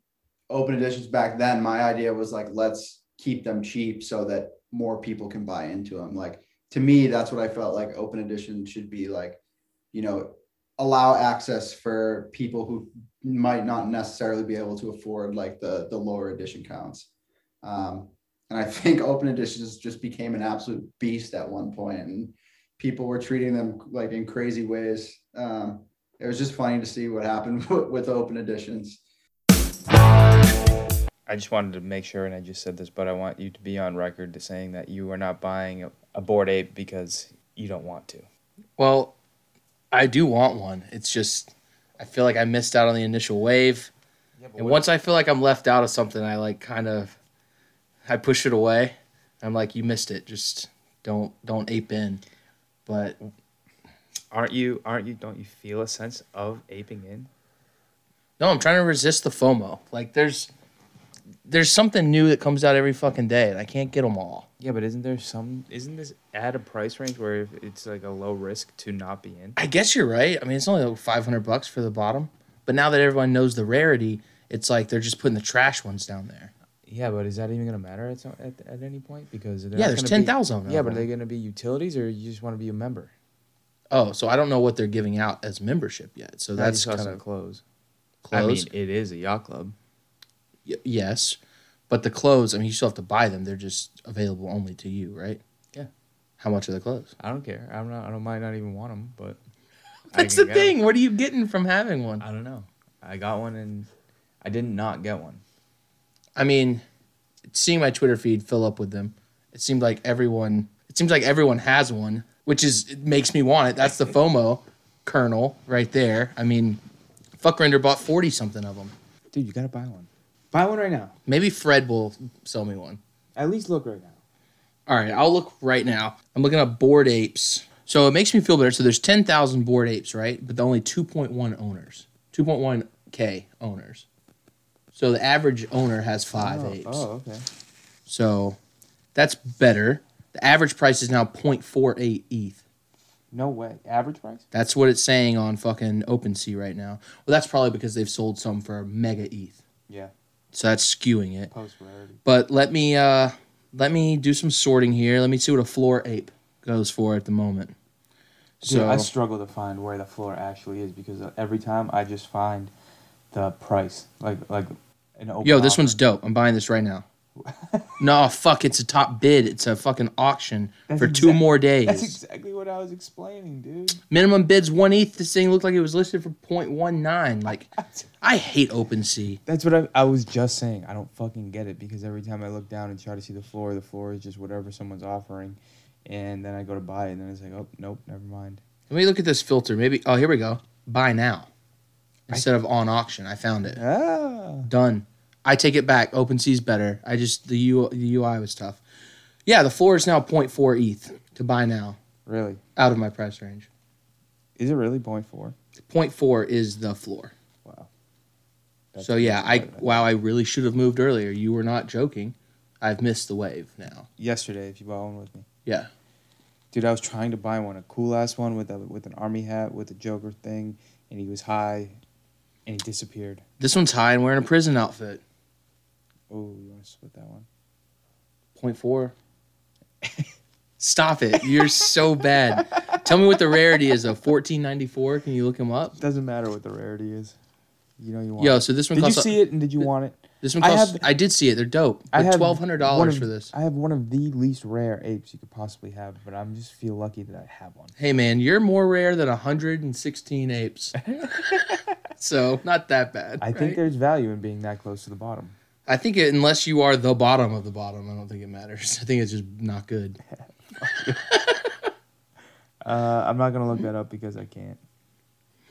open 0.50 0.74
editions 0.74 1.06
back 1.06 1.38
then, 1.38 1.62
my 1.62 1.82
idea 1.82 2.12
was 2.12 2.32
like, 2.32 2.48
let's 2.52 3.02
keep 3.16 3.44
them 3.44 3.62
cheap 3.62 4.02
so 4.02 4.24
that 4.26 4.50
more 4.72 5.00
people 5.00 5.28
can 5.28 5.46
buy 5.46 5.64
into 5.66 5.96
them. 5.96 6.14
Like 6.14 6.40
to 6.72 6.80
me, 6.80 7.06
that's 7.06 7.32
what 7.32 7.42
I 7.42 7.48
felt 7.48 7.74
like 7.74 7.96
open 7.96 8.20
edition 8.20 8.66
should 8.66 8.90
be 8.90 9.08
like, 9.08 9.34
you 9.92 10.02
know, 10.02 10.34
allow 10.78 11.14
access 11.16 11.72
for 11.72 12.30
people 12.32 12.64
who 12.64 12.88
might 13.24 13.66
not 13.66 13.88
necessarily 13.88 14.44
be 14.44 14.56
able 14.56 14.78
to 14.78 14.90
afford 14.90 15.34
like 15.34 15.60
the 15.60 15.88
the 15.90 15.96
lower 15.96 16.30
edition 16.30 16.64
counts. 16.64 17.10
Um, 17.62 18.08
and 18.50 18.58
I 18.58 18.64
think 18.64 19.00
open 19.00 19.28
editions 19.28 19.76
just 19.76 20.00
became 20.00 20.34
an 20.34 20.42
absolute 20.42 20.88
beast 20.98 21.34
at 21.34 21.48
one 21.48 21.72
point, 21.72 22.00
and 22.00 22.32
people 22.78 23.06
were 23.06 23.18
treating 23.18 23.54
them 23.54 23.78
like 23.90 24.12
in 24.12 24.24
crazy 24.24 24.64
ways. 24.64 25.18
Um, 25.36 25.84
it 26.20 26.26
was 26.26 26.38
just 26.38 26.54
funny 26.54 26.80
to 26.80 26.86
see 26.86 27.08
what 27.08 27.24
happened 27.24 27.64
with, 27.70 27.88
with 27.88 28.08
open 28.08 28.36
editions. 28.36 29.00
I 31.30 31.36
just 31.36 31.50
wanted 31.50 31.74
to 31.74 31.80
make 31.80 32.06
sure, 32.06 32.24
and 32.24 32.34
I 32.34 32.40
just 32.40 32.62
said 32.62 32.78
this, 32.78 32.88
but 32.88 33.06
I 33.06 33.12
want 33.12 33.38
you 33.38 33.50
to 33.50 33.60
be 33.60 33.78
on 33.78 33.96
record 33.96 34.32
to 34.32 34.40
saying 34.40 34.72
that 34.72 34.88
you 34.88 35.10
are 35.10 35.18
not 35.18 35.42
buying 35.42 35.84
a, 35.84 35.92
a 36.14 36.22
Bored 36.22 36.48
Ape 36.48 36.74
because 36.74 37.34
you 37.54 37.68
don't 37.68 37.84
want 37.84 38.08
to. 38.08 38.22
Well, 38.78 39.14
I 39.92 40.06
do 40.06 40.26
want 40.26 40.56
one. 40.60 40.84
It's 40.92 41.12
just 41.12 41.54
I 42.00 42.04
feel 42.04 42.24
like 42.24 42.36
I 42.36 42.44
missed 42.44 42.76
out 42.76 42.88
on 42.88 42.94
the 42.94 43.02
initial 43.02 43.40
wave. 43.40 43.90
and 44.42 44.52
what- 44.54 44.64
once 44.70 44.88
I 44.88 44.98
feel 44.98 45.14
like 45.14 45.28
I'm 45.28 45.42
left 45.42 45.66
out 45.66 45.82
of 45.84 45.90
something, 45.90 46.22
I 46.22 46.36
like 46.36 46.60
kind 46.60 46.86
of 46.88 47.16
I 48.08 48.16
push 48.16 48.46
it 48.46 48.52
away. 48.52 48.94
I'm 49.42 49.52
like, 49.54 49.74
you 49.74 49.84
missed 49.84 50.10
it. 50.10 50.26
Just 50.26 50.68
don't 51.02 51.32
don't 51.44 51.70
ape 51.70 51.92
in. 51.92 52.20
But 52.86 53.16
Aren't 54.30 54.52
you? 54.52 54.82
Aren't 54.84 55.06
you? 55.06 55.14
Don't 55.14 55.38
you 55.38 55.44
feel 55.44 55.80
a 55.80 55.88
sense 55.88 56.22
of 56.34 56.60
aping 56.68 57.02
in? 57.08 57.26
no, 58.40 58.48
I'm 58.50 58.58
trying 58.60 58.76
to 58.76 58.84
resist 58.84 59.24
the 59.24 59.30
FOMO. 59.30 59.80
Like 59.90 60.12
there's 60.12 60.50
there's 61.44 61.70
something 61.70 62.10
new 62.10 62.28
that 62.28 62.40
comes 62.40 62.64
out 62.64 62.76
every 62.76 62.92
fucking 62.92 63.28
day, 63.28 63.50
and 63.50 63.58
I 63.58 63.64
can't 63.64 63.90
get 63.90 64.02
them 64.02 64.16
all. 64.16 64.48
Yeah, 64.58 64.72
but 64.72 64.82
isn't 64.82 65.02
there 65.02 65.18
some? 65.18 65.64
Isn't 65.70 65.96
this 65.96 66.12
at 66.34 66.54
a 66.54 66.58
price 66.58 66.98
range 67.00 67.18
where 67.18 67.42
if 67.42 67.48
it's 67.62 67.86
like 67.86 68.04
a 68.04 68.10
low 68.10 68.32
risk 68.32 68.76
to 68.78 68.92
not 68.92 69.22
be 69.22 69.30
in? 69.30 69.54
I 69.56 69.66
guess 69.66 69.94
you're 69.94 70.06
right. 70.06 70.38
I 70.40 70.44
mean, 70.44 70.56
it's 70.56 70.68
only 70.68 70.84
like 70.84 70.98
500 70.98 71.40
bucks 71.40 71.68
for 71.68 71.80
the 71.80 71.90
bottom, 71.90 72.30
but 72.64 72.74
now 72.74 72.90
that 72.90 73.00
everyone 73.00 73.32
knows 73.32 73.54
the 73.54 73.64
rarity, 73.64 74.20
it's 74.50 74.70
like 74.70 74.88
they're 74.88 75.00
just 75.00 75.18
putting 75.18 75.34
the 75.34 75.40
trash 75.40 75.84
ones 75.84 76.06
down 76.06 76.28
there. 76.28 76.52
Yeah, 76.90 77.10
but 77.10 77.26
is 77.26 77.36
that 77.36 77.50
even 77.50 77.66
gonna 77.66 77.78
matter 77.78 78.08
at 78.08 78.20
some, 78.20 78.32
at, 78.38 78.54
at 78.66 78.82
any 78.82 79.00
point? 79.00 79.30
Because 79.30 79.64
Yeah, 79.64 79.88
there's 79.88 80.02
10,000 80.02 80.70
Yeah, 80.70 80.82
but 80.82 80.92
are 80.92 80.96
they 80.96 81.06
gonna 81.06 81.26
be 81.26 81.36
utilities 81.36 81.96
or 81.96 82.08
you 82.08 82.30
just 82.30 82.42
want 82.42 82.54
to 82.54 82.58
be 82.58 82.68
a 82.68 82.72
member? 82.72 83.10
Oh, 83.90 84.12
so 84.12 84.28
I 84.28 84.36
don't 84.36 84.48
know 84.48 84.60
what 84.60 84.76
they're 84.76 84.86
giving 84.86 85.18
out 85.18 85.44
as 85.44 85.60
membership 85.60 86.12
yet. 86.14 86.40
So 86.40 86.54
I 86.54 86.56
that's 86.56 86.84
kind 86.84 87.08
of 87.08 87.18
close. 87.18 87.62
Clothes? 88.22 88.66
I 88.66 88.74
mean, 88.74 88.82
it 88.82 88.90
is 88.90 89.12
a 89.12 89.16
yacht 89.16 89.44
club. 89.44 89.72
Y- 90.68 90.74
yes, 90.84 91.36
but 91.88 92.02
the 92.02 92.10
clothes. 92.10 92.54
I 92.54 92.58
mean, 92.58 92.66
you 92.66 92.72
still 92.72 92.88
have 92.88 92.94
to 92.96 93.02
buy 93.02 93.28
them. 93.28 93.44
They're 93.44 93.56
just 93.56 94.02
available 94.04 94.48
only 94.48 94.74
to 94.76 94.88
you, 94.88 95.10
right? 95.18 95.40
Yeah. 95.74 95.86
How 96.36 96.50
much 96.50 96.68
are 96.68 96.72
the 96.72 96.80
clothes? 96.80 97.14
I 97.20 97.30
don't 97.30 97.42
care. 97.44 97.68
I'm 97.72 97.88
not. 97.90 98.06
I 98.06 98.10
don't 98.10 98.22
might 98.22 98.40
not 98.40 98.54
even 98.54 98.74
want 98.74 98.92
them, 98.92 99.12
but 99.16 99.36
I 100.14 100.22
That's 100.22 100.34
the 100.36 100.42
can 100.46 100.48
get 100.48 100.56
'em. 100.56 100.62
thing. 100.62 100.84
What 100.84 100.94
are 100.96 100.98
you 101.00 101.10
getting 101.10 101.46
from 101.48 101.64
having 101.64 102.04
one? 102.04 102.22
I 102.22 102.30
don't 102.32 102.44
know. 102.44 102.64
I 103.02 103.16
got 103.16 103.38
one 103.40 103.54
and 103.56 103.86
I 104.42 104.48
did 104.50 104.64
not 104.64 105.02
get 105.02 105.18
one. 105.20 105.40
I 106.36 106.44
mean, 106.44 106.80
seeing 107.52 107.80
my 107.80 107.90
Twitter 107.90 108.16
feed 108.16 108.42
fill 108.42 108.64
up 108.64 108.78
with 108.78 108.90
them, 108.90 109.14
it 109.52 109.60
seemed 109.60 109.82
like 109.82 110.00
everyone. 110.04 110.68
It 110.88 110.98
seems 110.98 111.10
like 111.10 111.22
everyone 111.22 111.58
has 111.58 111.92
one, 111.92 112.24
which 112.44 112.64
is 112.64 112.90
it 112.90 113.00
makes 113.00 113.32
me 113.34 113.42
want 113.42 113.68
it. 113.70 113.76
That's 113.76 113.98
the 113.98 114.04
FOMO 114.06 114.60
kernel 115.04 115.56
right 115.66 115.90
there. 115.92 116.32
I 116.36 116.42
mean, 116.44 116.78
FVCKRENDER 117.42 117.80
bought 117.80 117.98
forty 118.00 118.30
something 118.30 118.64
of 118.64 118.76
them. 118.76 118.90
Dude, 119.32 119.46
you 119.46 119.52
gotta 119.52 119.68
buy 119.68 119.82
one. 119.82 120.06
Buy 120.50 120.66
one 120.66 120.78
right 120.78 120.90
now. 120.90 121.10
Maybe 121.26 121.50
Fred 121.50 121.88
will 121.88 122.14
sell 122.44 122.64
me 122.64 122.76
one. 122.76 122.98
At 123.36 123.50
least 123.50 123.68
look 123.68 123.86
right 123.86 124.02
now. 124.02 124.08
All 124.86 124.96
right, 124.96 125.10
I'll 125.10 125.32
look 125.32 125.52
right 125.60 125.84
now. 125.84 126.16
I'm 126.34 126.42
looking 126.42 126.58
at 126.58 126.78
Bored 126.78 127.08
Apes. 127.08 127.66
So 127.84 128.06
it 128.06 128.12
makes 128.12 128.34
me 128.34 128.40
feel 128.40 128.56
better. 128.56 128.70
So 128.70 128.82
there's 128.82 128.98
10,000 128.98 129.64
Bored 129.64 129.88
Apes, 129.88 130.14
right? 130.14 130.44
But 130.44 130.58
only 130.60 130.80
2.1 130.80 131.60
owners. 131.60 132.06
2.1k 132.32 133.44
owners. 133.60 134.06
So 134.92 135.12
the 135.12 135.22
average 135.22 135.66
owner 135.70 136.00
has 136.02 136.24
five 136.24 136.64
oh, 136.64 136.72
apes. 136.72 136.88
Oh, 136.90 137.22
okay. 137.26 137.38
So 138.04 138.56
that's 139.14 139.34
better. 139.34 140.02
The 140.32 140.44
average 140.44 140.76
price 140.76 141.02
is 141.02 141.10
now 141.10 141.24
0.48 141.24 142.24
ETH. 142.30 142.62
No 143.30 143.48
way. 143.48 143.76
Average 143.86 144.20
price? 144.20 144.46
That's 144.50 144.74
what 144.74 144.88
it's 144.88 145.02
saying 145.02 145.36
on 145.36 145.56
fucking 145.56 146.02
OpenSea 146.08 146.58
right 146.58 146.76
now. 146.76 146.98
Well, 147.26 147.32
that's 147.32 147.46
probably 147.46 147.70
because 147.70 147.94
they've 147.94 148.08
sold 148.08 148.38
some 148.38 148.60
for 148.60 148.84
mega 148.84 149.32
ETH. 149.34 149.62
Yeah. 149.88 150.08
So 150.50 150.68
that's 150.68 150.94
skewing 150.94 151.40
it. 151.40 151.50
Post 151.50 151.76
rarity. 151.80 152.14
But 152.24 152.50
let 152.50 152.72
me 152.72 152.96
uh 152.96 153.30
let 153.74 153.92
me 153.92 154.16
do 154.16 154.34
some 154.34 154.50
sorting 154.50 154.92
here. 154.92 155.20
Let 155.20 155.30
me 155.30 155.38
see 155.38 155.52
what 155.52 155.60
a 155.60 155.64
floor 155.64 156.02
ape 156.04 156.30
goes 156.62 156.90
for 156.90 157.16
at 157.16 157.24
the 157.24 157.30
moment. 157.30 157.74
Dude, 158.60 158.70
So 158.70 158.88
I 158.88 158.96
struggle 158.96 159.38
to 159.38 159.46
find 159.46 159.84
where 159.84 159.98
the 159.98 160.04
floor 160.04 160.34
actually 160.34 160.80
is 160.80 160.90
because 160.90 161.22
every 161.36 161.58
time 161.58 161.90
I 161.92 162.04
just 162.04 162.26
find 162.28 162.70
the 163.32 163.50
price, 163.52 164.06
like 164.20 164.38
like 164.48 164.66
an 165.18 165.30
open. 165.30 165.46
Yo, 165.46 165.60
this 165.60 165.74
offer. 165.74 165.82
one's 165.82 165.94
dope. 165.94 166.24
I'm 166.24 166.34
buying 166.34 166.54
this 166.54 166.68
right 166.68 166.82
now. 166.82 167.04
no, 168.00 168.28
fuck, 168.28 168.64
it's 168.64 168.78
a 168.78 168.86
top 168.86 169.20
bid. 169.20 169.46
It's 169.46 169.66
a 169.66 169.76
fucking 169.76 170.10
auction 170.18 170.72
That's 170.86 171.00
for 171.00 171.08
two 171.08 171.32
more 171.32 171.58
days. 171.58 171.86
That's 171.86 172.02
exactly 172.02 172.52
what 172.52 172.68
I 172.68 172.78
was 172.78 172.92
explaining, 172.92 173.62
dude. 173.62 173.92
Minimum 174.10 174.44
bids 174.44 174.70
one 174.70 174.92
ETH. 174.92 175.16
This 175.16 175.32
thing 175.32 175.50
looked 175.50 175.64
like 175.64 175.74
it 175.74 175.80
was 175.80 175.94
listed 175.94 176.22
for 176.22 176.30
0.19. 176.30 177.42
Like, 177.42 177.68
I 178.22 178.36
hate 178.36 178.70
OpenSea. 178.70 179.40
That's 179.44 179.64
what 179.64 179.74
I, 179.74 179.88
I 179.94 180.04
was 180.04 180.24
just 180.24 180.58
saying. 180.58 180.84
I 180.86 180.92
don't 180.92 181.10
fucking 181.16 181.50
get 181.50 181.66
it 181.66 181.78
because 181.78 182.04
every 182.04 182.22
time 182.22 182.42
I 182.42 182.48
look 182.48 182.68
down 182.68 182.90
and 182.90 182.98
try 182.98 183.14
to 183.14 183.20
see 183.20 183.32
the 183.32 183.42
floor, 183.42 183.74
the 183.74 183.80
floor 183.80 184.12
is 184.12 184.22
just 184.22 184.38
whatever 184.38 184.70
someone's 184.70 185.02
offering, 185.02 185.56
and 186.06 186.44
then 186.44 186.54
I 186.54 186.62
go 186.62 186.74
to 186.74 186.80
buy 186.80 187.08
it, 187.08 187.12
and 187.12 187.20
then 187.20 187.30
it's 187.30 187.42
like, 187.42 187.52
oh 187.52 187.66
nope, 187.78 188.00
never 188.06 188.24
mind. 188.24 188.60
Let 188.90 188.96
me 188.96 189.06
look 189.06 189.18
at 189.18 189.24
this 189.24 189.42
filter. 189.42 189.76
Maybe. 189.76 190.02
Oh, 190.06 190.16
here 190.16 190.28
we 190.28 190.38
go. 190.38 190.60
Buy 190.86 191.12
now 191.12 191.48
instead 192.28 192.54
of 192.54 192.64
on 192.66 192.88
auction. 192.88 193.26
I 193.26 193.34
found 193.34 193.66
it. 193.66 193.78
Ah. 193.80 194.62
Done. 194.68 195.06
I 195.48 195.56
take 195.56 195.76
it 195.76 195.86
back. 195.86 196.12
OpenSea's 196.12 196.60
better. 196.60 197.00
I 197.06 197.16
just 197.16 197.48
the, 197.48 197.56
U, 197.56 197.88
the 197.90 198.16
UI 198.16 198.38
was 198.38 198.54
tough. 198.54 198.82
Yeah, 199.46 199.62
the 199.62 199.70
floor 199.70 199.96
is 199.96 200.06
now 200.06 200.20
0.4 200.20 200.78
ETH 200.78 201.10
to 201.36 201.42
buy 201.42 201.64
now. 201.64 201.96
Really? 202.26 202.58
Out 202.76 202.92
of 202.92 202.98
my 202.98 203.08
price 203.08 203.40
range. 203.40 203.70
Is 204.56 204.68
it 204.68 204.74
really 204.74 204.98
point 204.98 205.26
four? 205.26 205.54
0.4 205.90 206.46
is 206.46 206.80
the 206.80 206.94
floor. 206.94 207.32
Wow. 207.64 207.86
so 209.00 209.16
yeah, 209.16 209.40
I 209.42 209.70
wow, 209.78 210.04
I 210.04 210.10
really 210.10 210.44
should 210.44 210.64
have 210.64 210.74
moved 210.74 211.00
earlier. 211.00 211.30
You 211.30 211.54
were 211.54 211.62
not 211.62 211.86
joking. 211.86 212.34
I've 212.82 213.00
missed 213.00 213.28
the 213.28 213.34
wave 213.34 213.70
now. 213.78 214.08
Yesterday, 214.18 214.68
if 214.68 214.82
you 214.82 214.86
bought 214.86 215.04
one 215.04 215.16
with 215.16 215.34
me. 215.34 215.44
Yeah. 215.64 215.86
Dude, 216.72 216.84
I 216.84 216.90
was 216.90 217.00
trying 217.00 217.30
to 217.30 217.38
buy 217.38 217.58
one, 217.60 217.76
a 217.78 217.82
cool 217.88 218.14
ass 218.14 218.36
one 218.36 218.54
with 218.54 218.70
a 218.70 218.76
with 218.76 219.06
an 219.06 219.14
army 219.14 219.42
hat 219.42 219.72
with 219.72 219.90
a 219.90 219.94
Joker 219.94 220.32
thing, 220.32 220.76
and 221.10 221.18
he 221.18 221.26
was 221.26 221.40
high, 221.40 221.88
and 222.66 222.74
he 222.74 222.76
disappeared. 222.84 223.40
This 223.58 223.74
one's 223.74 223.92
high 223.92 224.12
and 224.12 224.22
wearing 224.22 224.40
a 224.40 224.46
prison 224.46 224.76
outfit. 224.76 225.22
Oh, 226.30 226.54
you 226.58 226.70
want 226.70 226.84
to 226.84 226.90
split 226.90 227.12
that 227.14 227.26
one? 227.26 227.46
0.4. 228.62 229.12
Stop 230.78 231.22
it. 231.22 231.42
You're 231.44 231.68
so 231.68 232.14
bad. 232.14 232.68
Tell 233.04 233.18
me 233.18 233.26
what 233.26 233.38
the 233.38 233.48
rarity 233.48 233.90
is 233.90 234.04
of 234.04 234.24
1494. 234.24 235.20
Can 235.20 235.32
you 235.32 235.44
look 235.44 235.58
him 235.58 235.72
up? 235.72 235.98
Doesn't 235.98 236.24
matter 236.24 236.50
what 236.50 236.62
the 236.62 236.70
rarity 236.70 237.12
is. 237.12 237.34
You 237.98 238.14
know 238.14 238.20
you 238.20 238.34
want. 238.34 238.44
Yo, 238.44 238.56
it. 238.56 238.60
so 238.60 238.72
this 238.72 238.88
one 238.88 239.00
Did 239.00 239.06
you 239.06 239.12
see 239.12 239.40
it 239.40 239.50
and 239.50 239.60
did 239.60 239.72
you 239.72 239.80
want 239.80 240.04
it? 240.04 240.14
This 240.40 240.54
one 240.54 240.62
I 240.62 240.68
costs. 240.68 240.92
have- 240.92 241.00
I, 241.02 241.14
did 241.14 241.32
see 241.32 241.48
it. 241.48 241.56
They're 241.56 241.64
dope. 241.64 242.04
I 242.12 242.22
have 242.22 242.36
twelve 242.36 242.60
hundred 242.60 242.80
one 242.80 242.88
dollars 242.90 243.14
of- 243.14 243.20
for 243.20 243.26
this. 243.26 243.50
I 243.52 243.62
have 243.62 243.72
one 243.72 243.90
of 243.90 244.08
the 244.10 244.30
least 244.30 244.64
rare 244.64 245.00
apes 245.02 245.32
you 245.32 245.40
could 245.40 245.50
possibly 245.50 245.90
have, 245.90 246.14
but 246.24 246.32
I'm 246.32 246.54
just 246.54 246.74
feel 246.74 246.94
lucky 246.94 247.24
that 247.24 247.34
I 247.34 247.46
have 247.48 247.74
one. 247.74 247.88
Hey 247.96 248.12
man, 248.12 248.38
you're 248.38 248.60
more 248.60 248.86
rare 248.86 249.16
than 249.16 249.28
116 249.28 250.50
apes. 250.52 250.92
so 252.16 252.60
not 252.62 252.86
that 252.88 253.12
bad. 253.12 253.40
I 253.42 253.46
think 253.46 253.60
right? 253.60 253.76
there's 253.76 253.96
value 253.96 254.30
in 254.30 254.40
being 254.40 254.62
that 254.62 254.78
close 254.78 255.02
to 255.04 255.10
the 255.10 255.16
bottom. 255.16 255.50
I 255.88 255.96
think 255.96 256.16
it, 256.18 256.32
unless 256.34 256.66
you 256.66 256.82
are 256.82 256.96
the 256.96 257.14
bottom 257.14 257.52
of 257.54 257.64
the 257.64 257.70
bottom, 257.70 258.10
I 258.10 258.14
don't 258.14 258.28
think 258.28 258.42
it 258.42 258.48
matters. 258.48 258.98
I 259.02 259.04
think 259.04 259.22
it's 259.22 259.32
just 259.32 259.44
not 259.58 259.86
good. 259.86 260.18
Uh, 262.86 263.24
I'm 263.26 263.36
not 263.36 263.50
gonna 263.52 263.68
look 263.70 263.82
that 263.82 263.94
up 263.94 264.08
because 264.08 264.38
I 264.38 264.46
can't. 264.46 264.78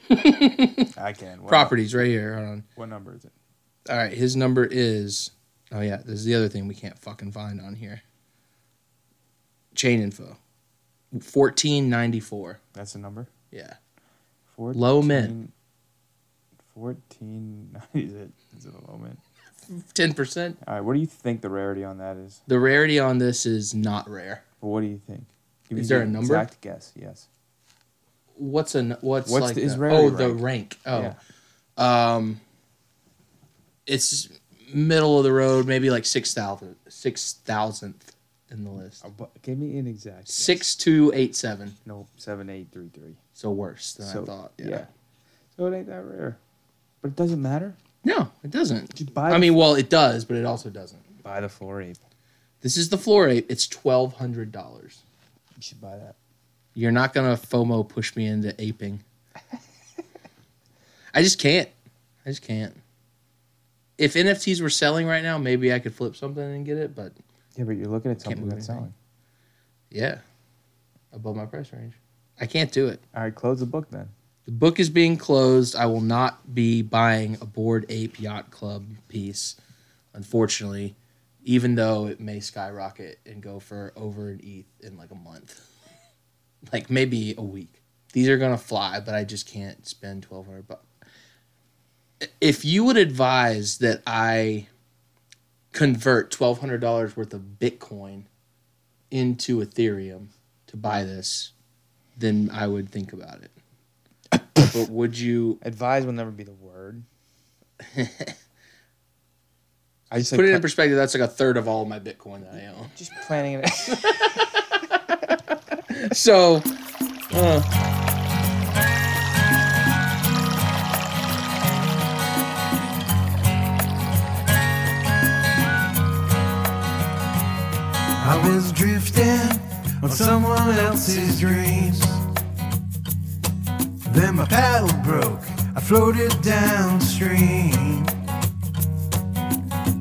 I 0.98 1.14
can. 1.14 1.42
What- 1.42 1.48
Properties 1.50 1.96
right 1.96 2.06
here. 2.06 2.36
Hold 2.36 2.48
on. 2.48 2.64
What 2.76 2.90
number 2.90 3.16
is 3.16 3.26
it? 3.26 3.32
All 3.90 3.98
right, 3.98 4.14
his 4.14 4.36
number 4.36 4.66
is. 4.70 5.32
Oh 5.72 5.82
yeah, 5.82 5.98
this 5.98 6.20
is 6.20 6.26
the 6.26 6.36
other 6.36 6.48
thing 6.48 6.68
we 6.68 6.76
can't 6.76 7.00
fucking 7.00 7.32
find 7.32 7.60
on 7.60 7.74
here. 7.74 8.04
Chain 9.74 10.00
info. 10.00 10.38
1494. 11.10 12.60
That's 12.74 12.94
the 12.94 13.00
number. 13.00 13.28
Yeah. 13.50 13.74
14, 14.56 14.80
Low 14.80 15.02
mint. 15.02 15.54
14. 16.76 17.82
Is 17.96 18.14
it? 18.14 18.30
Is 18.58 18.66
it 18.68 18.74
a 18.76 18.92
low 18.92 19.00
mint? 19.00 19.18
10%. 19.94 20.56
All 20.68 20.74
right. 20.76 20.82
What 20.82 20.94
do 20.94 21.00
you 21.00 21.06
think 21.06 21.42
the 21.42 21.50
rarity 21.50 21.84
on 21.84 21.98
that 22.00 22.18
is? 22.18 22.42
The 22.48 22.60
rarity 22.60 23.00
on 23.00 23.18
this 23.18 23.46
is 23.46 23.74
not 23.76 24.10
rare. 24.10 24.44
But 24.62 24.68
what 24.68 24.82
do 24.82 24.88
you 24.88 25.00
think? 25.08 25.26
Give 25.70 25.78
Is 25.80 25.90
there 25.90 26.00
the 26.00 26.06
a 26.06 26.08
number? 26.08 26.36
Exact 26.36 26.62
guess. 26.62 26.94
Yes. 26.96 27.28
What's 28.36 28.76
a 28.76 28.98
what's, 29.02 29.30
What's 29.32 29.46
like 29.46 29.56
the- 29.56 29.62
is 29.64 29.78
the- 29.78 29.90
oh 29.90 30.10
the 30.10 30.30
rank? 30.34 30.78
rank 30.86 31.16
oh 31.78 31.84
um 31.84 32.40
it's 33.86 34.30
middle 34.74 35.18
of 35.18 35.24
the 35.24 35.32
road 35.32 35.66
maybe 35.66 35.90
like 35.90 36.06
six 36.06 36.34
thousand 36.34 36.76
six 36.88 37.34
thousandth 37.46 38.16
in 38.52 38.64
the 38.64 38.70
list 38.72 39.06
Give 39.42 39.58
me 39.58 39.78
an 39.78 39.88
exact. 39.88 40.28
six 40.30 40.76
two 40.76 41.12
eight 41.16 41.36
seven 41.36 41.76
No, 41.86 42.08
seven 42.18 42.50
eight 42.50 42.68
three 42.72 42.90
three. 42.94 43.16
so 43.34 43.52
worse 43.52 43.94
than 43.94 44.06
So 44.08 44.22
I 44.22 44.26
thought 44.26 44.52
yeah. 44.58 44.68
yeah. 44.70 44.86
So 45.56 45.66
it 45.66 45.76
ain't 45.76 45.88
that 45.88 46.04
rare, 46.06 46.38
but 47.02 47.08
it 47.10 47.16
doesn't 47.16 47.42
matter. 47.42 47.76
No 48.04 48.32
it 48.44 48.52
doesn't 48.52 48.94
Just 48.96 49.14
buy. 49.14 49.30
I 49.30 49.34
the- 49.34 49.40
mean 49.40 49.56
well 49.56 49.76
it 49.76 49.90
does 49.90 50.26
but 50.26 50.38
it 50.38 50.46
also 50.46 50.70
doesn't 50.70 51.24
buy 51.24 51.40
the 51.42 51.50
floor 51.50 51.82
ape. 51.82 51.98
this 52.62 52.78
is 52.78 52.90
the 52.90 52.98
floor 52.98 53.28
ape 53.28 53.46
it's 53.50 53.68
twelve 53.68 54.14
hundred 54.16 54.52
dollars 54.52 55.02
You 55.56 55.62
should 55.62 55.82
buy 55.82 55.98
that. 55.98 56.16
you're 56.74 56.92
not 56.92 57.14
gonna 57.14 57.36
FOMO 57.36 57.88
push 57.88 58.16
me 58.16 58.26
into 58.28 58.54
aping 58.62 59.02
I 61.14 61.22
just 61.24 61.40
can't 61.40 61.70
I 62.26 62.30
just 62.30 62.42
can't 62.42 62.76
if 63.98 64.14
NFTs 64.14 64.62
were 64.62 64.70
selling 64.70 65.08
right 65.08 65.24
now 65.24 65.38
maybe 65.38 65.74
I 65.74 65.80
could 65.80 65.94
flip 65.96 66.16
something 66.16 66.44
and 66.44 66.66
get 66.66 66.78
it 66.78 66.96
but 66.96 67.14
Yeah, 67.56 67.64
but 67.66 67.72
you're 67.78 67.88
looking 67.88 68.12
at 68.12 68.22
something 68.22 68.42
move 68.42 68.52
that's 68.52 68.70
anything. 68.70 68.76
selling. 68.76 68.94
Yeah. 69.90 70.20
Above 71.14 71.36
my 71.38 71.46
price 71.46 71.72
range. 71.74 71.94
I 72.40 72.46
can't 72.46 72.72
do 72.72 72.88
it. 72.90 73.00
All 73.16 73.24
right, 73.24 73.34
close 73.34 73.60
the 73.62 73.66
book 73.66 73.90
then. 73.90 74.08
The 74.48 74.54
book 74.54 74.80
is 74.80 74.90
being 74.90 75.18
closed. 75.18 75.76
I 75.76 75.88
will 75.88 76.00
not 76.00 76.56
be 76.56 76.82
buying 76.82 77.38
a 77.42 77.46
Bored 77.46 77.86
Ape 77.90 78.18
Yacht 78.18 78.50
Club 78.50 78.86
piece, 79.10 79.58
unfortunately, 80.14 80.96
even 81.44 81.76
though 81.76 82.08
it 82.08 82.22
may 82.22 82.40
skyrocket 82.40 83.20
and 83.26 83.44
go 83.44 83.60
for 83.60 83.92
over 83.98 84.30
an 84.30 84.40
ETH 84.42 84.66
in 84.80 84.98
like 84.98 85.12
a 85.12 85.16
month. 85.16 85.60
like 86.72 86.90
maybe 86.90 87.36
a 87.38 87.44
week. 87.44 87.82
These 88.14 88.30
are 88.30 88.38
gonna 88.38 88.58
fly, 88.58 89.02
but 89.02 89.14
I 89.14 89.26
just 89.26 89.48
can't 89.48 89.86
spend 89.86 90.24
twelve 90.24 90.46
hundred 90.46 90.66
bucks. 90.70 90.86
If 92.40 92.64
you 92.64 92.86
would 92.86 92.96
advise 92.96 93.80
that 93.80 94.02
I 94.08 94.68
convert 95.74 96.32
twelve 96.32 96.60
hundred 96.60 96.80
dollars 96.80 97.18
worth 97.18 97.34
of 97.34 97.60
Bitcoin 97.60 98.24
into 99.12 99.60
Ethereum 99.60 100.28
to 100.68 100.78
buy 100.78 101.04
this, 101.04 101.52
then 102.18 102.50
I 102.54 102.68
would 102.68 102.88
think 102.88 103.12
about 103.12 103.42
it. 103.42 103.52
but 104.74 104.90
would 104.90 105.18
you 105.18 105.60
Advise 105.62 106.06
will 106.06 106.14
never 106.14 106.32
be 106.32 106.44
the 106.44 106.54
word. 106.54 107.04
I 110.10 110.20
just 110.20 110.34
put 110.34 110.46
it 110.46 110.52
in 110.52 110.62
perspective? 110.62 110.96
That's 110.96 111.14
like 111.14 111.24
a 111.24 111.28
third 111.28 111.58
of 111.58 111.68
all 111.68 111.84
my 111.86 112.00
Bitcoin 112.00 112.50
that 112.50 112.54
I 112.54 112.68
own. 112.68 112.90
Just 112.96 113.12
planning 113.28 113.62
it. 113.64 113.70
So, 116.14 116.62
uh, 117.34 117.62
I 128.30 128.42
was 128.46 128.72
drifting 128.72 129.40
on 130.04 130.10
someone 130.10 130.70
else's 130.76 131.40
dreams. 131.40 131.87
Then 134.18 134.38
my 134.38 134.46
paddle 134.46 134.90
broke, 135.04 135.44
I 135.76 135.80
floated 135.80 136.42
downstream. 136.42 138.04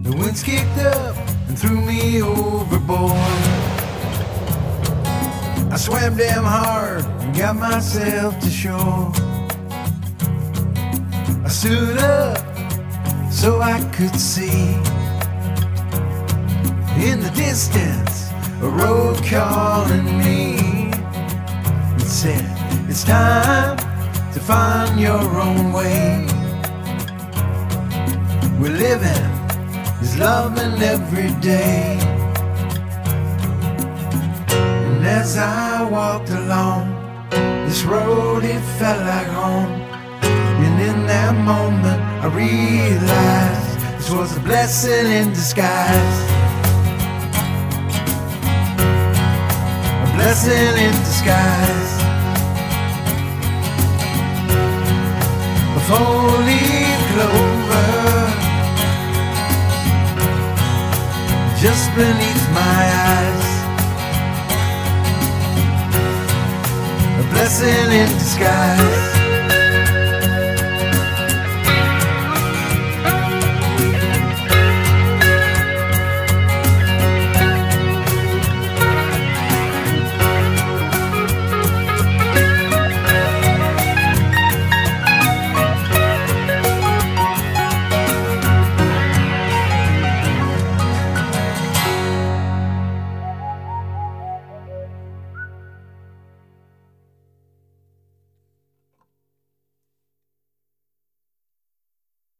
The 0.05 0.17
winds 0.17 0.43
kicked 0.43 0.79
up 0.79 1.15
and 1.49 1.59
threw 1.59 1.83
me 1.83 2.23
overboard. 2.23 3.13
I 5.71 5.77
swam 5.77 6.17
damn 6.17 6.45
hard 6.45 7.05
and 7.05 7.37
got 7.37 7.57
myself 7.57 8.41
to 8.41 8.49
shore. 8.49 9.13
I 11.45 11.49
stood 11.49 11.99
up 11.99 12.39
so 13.31 13.61
I 13.61 13.85
could 13.93 14.19
see. 14.19 14.73
In 17.05 17.21
the 17.21 17.33
distance, 17.37 18.31
a 18.63 18.69
road 18.81 19.23
calling 19.27 20.07
me. 20.17 20.89
It 21.97 22.09
said, 22.09 22.47
It's 22.89 23.05
time 23.05 23.86
to 24.37 24.43
find 24.43 25.01
your 25.01 25.25
own 25.41 25.73
way. 25.73 26.27
We're 28.61 28.77
living 28.89 29.25
is 30.03 30.19
loving 30.19 30.75
every 30.83 31.33
day. 31.41 31.97
And 34.89 35.07
as 35.07 35.39
I 35.39 35.89
walked 35.91 36.29
along 36.29 36.85
this 37.67 37.83
road, 37.85 38.45
it 38.45 38.61
felt 38.79 39.01
like 39.07 39.29
home. 39.29 39.73
And 40.65 40.77
in 40.91 41.07
that 41.07 41.35
moment, 41.53 42.01
I 42.23 42.27
realized 42.29 43.73
this 43.97 44.11
was 44.11 44.37
a 44.37 44.41
blessing 44.41 45.07
in 45.19 45.31
disguise. 45.31 46.19
A 50.05 50.09
blessing 50.15 50.77
in 50.85 50.93
disguise. 51.09 51.96
A 55.87 55.89
four-leaf 55.89 57.01
clover 57.13 58.27
just 61.61 61.95
beneath 61.95 62.47
my 62.53 62.83
eyes. 63.09 63.47
A 67.21 67.31
blessing 67.31 67.93
in 67.93 68.09
disguise. 68.19 69.16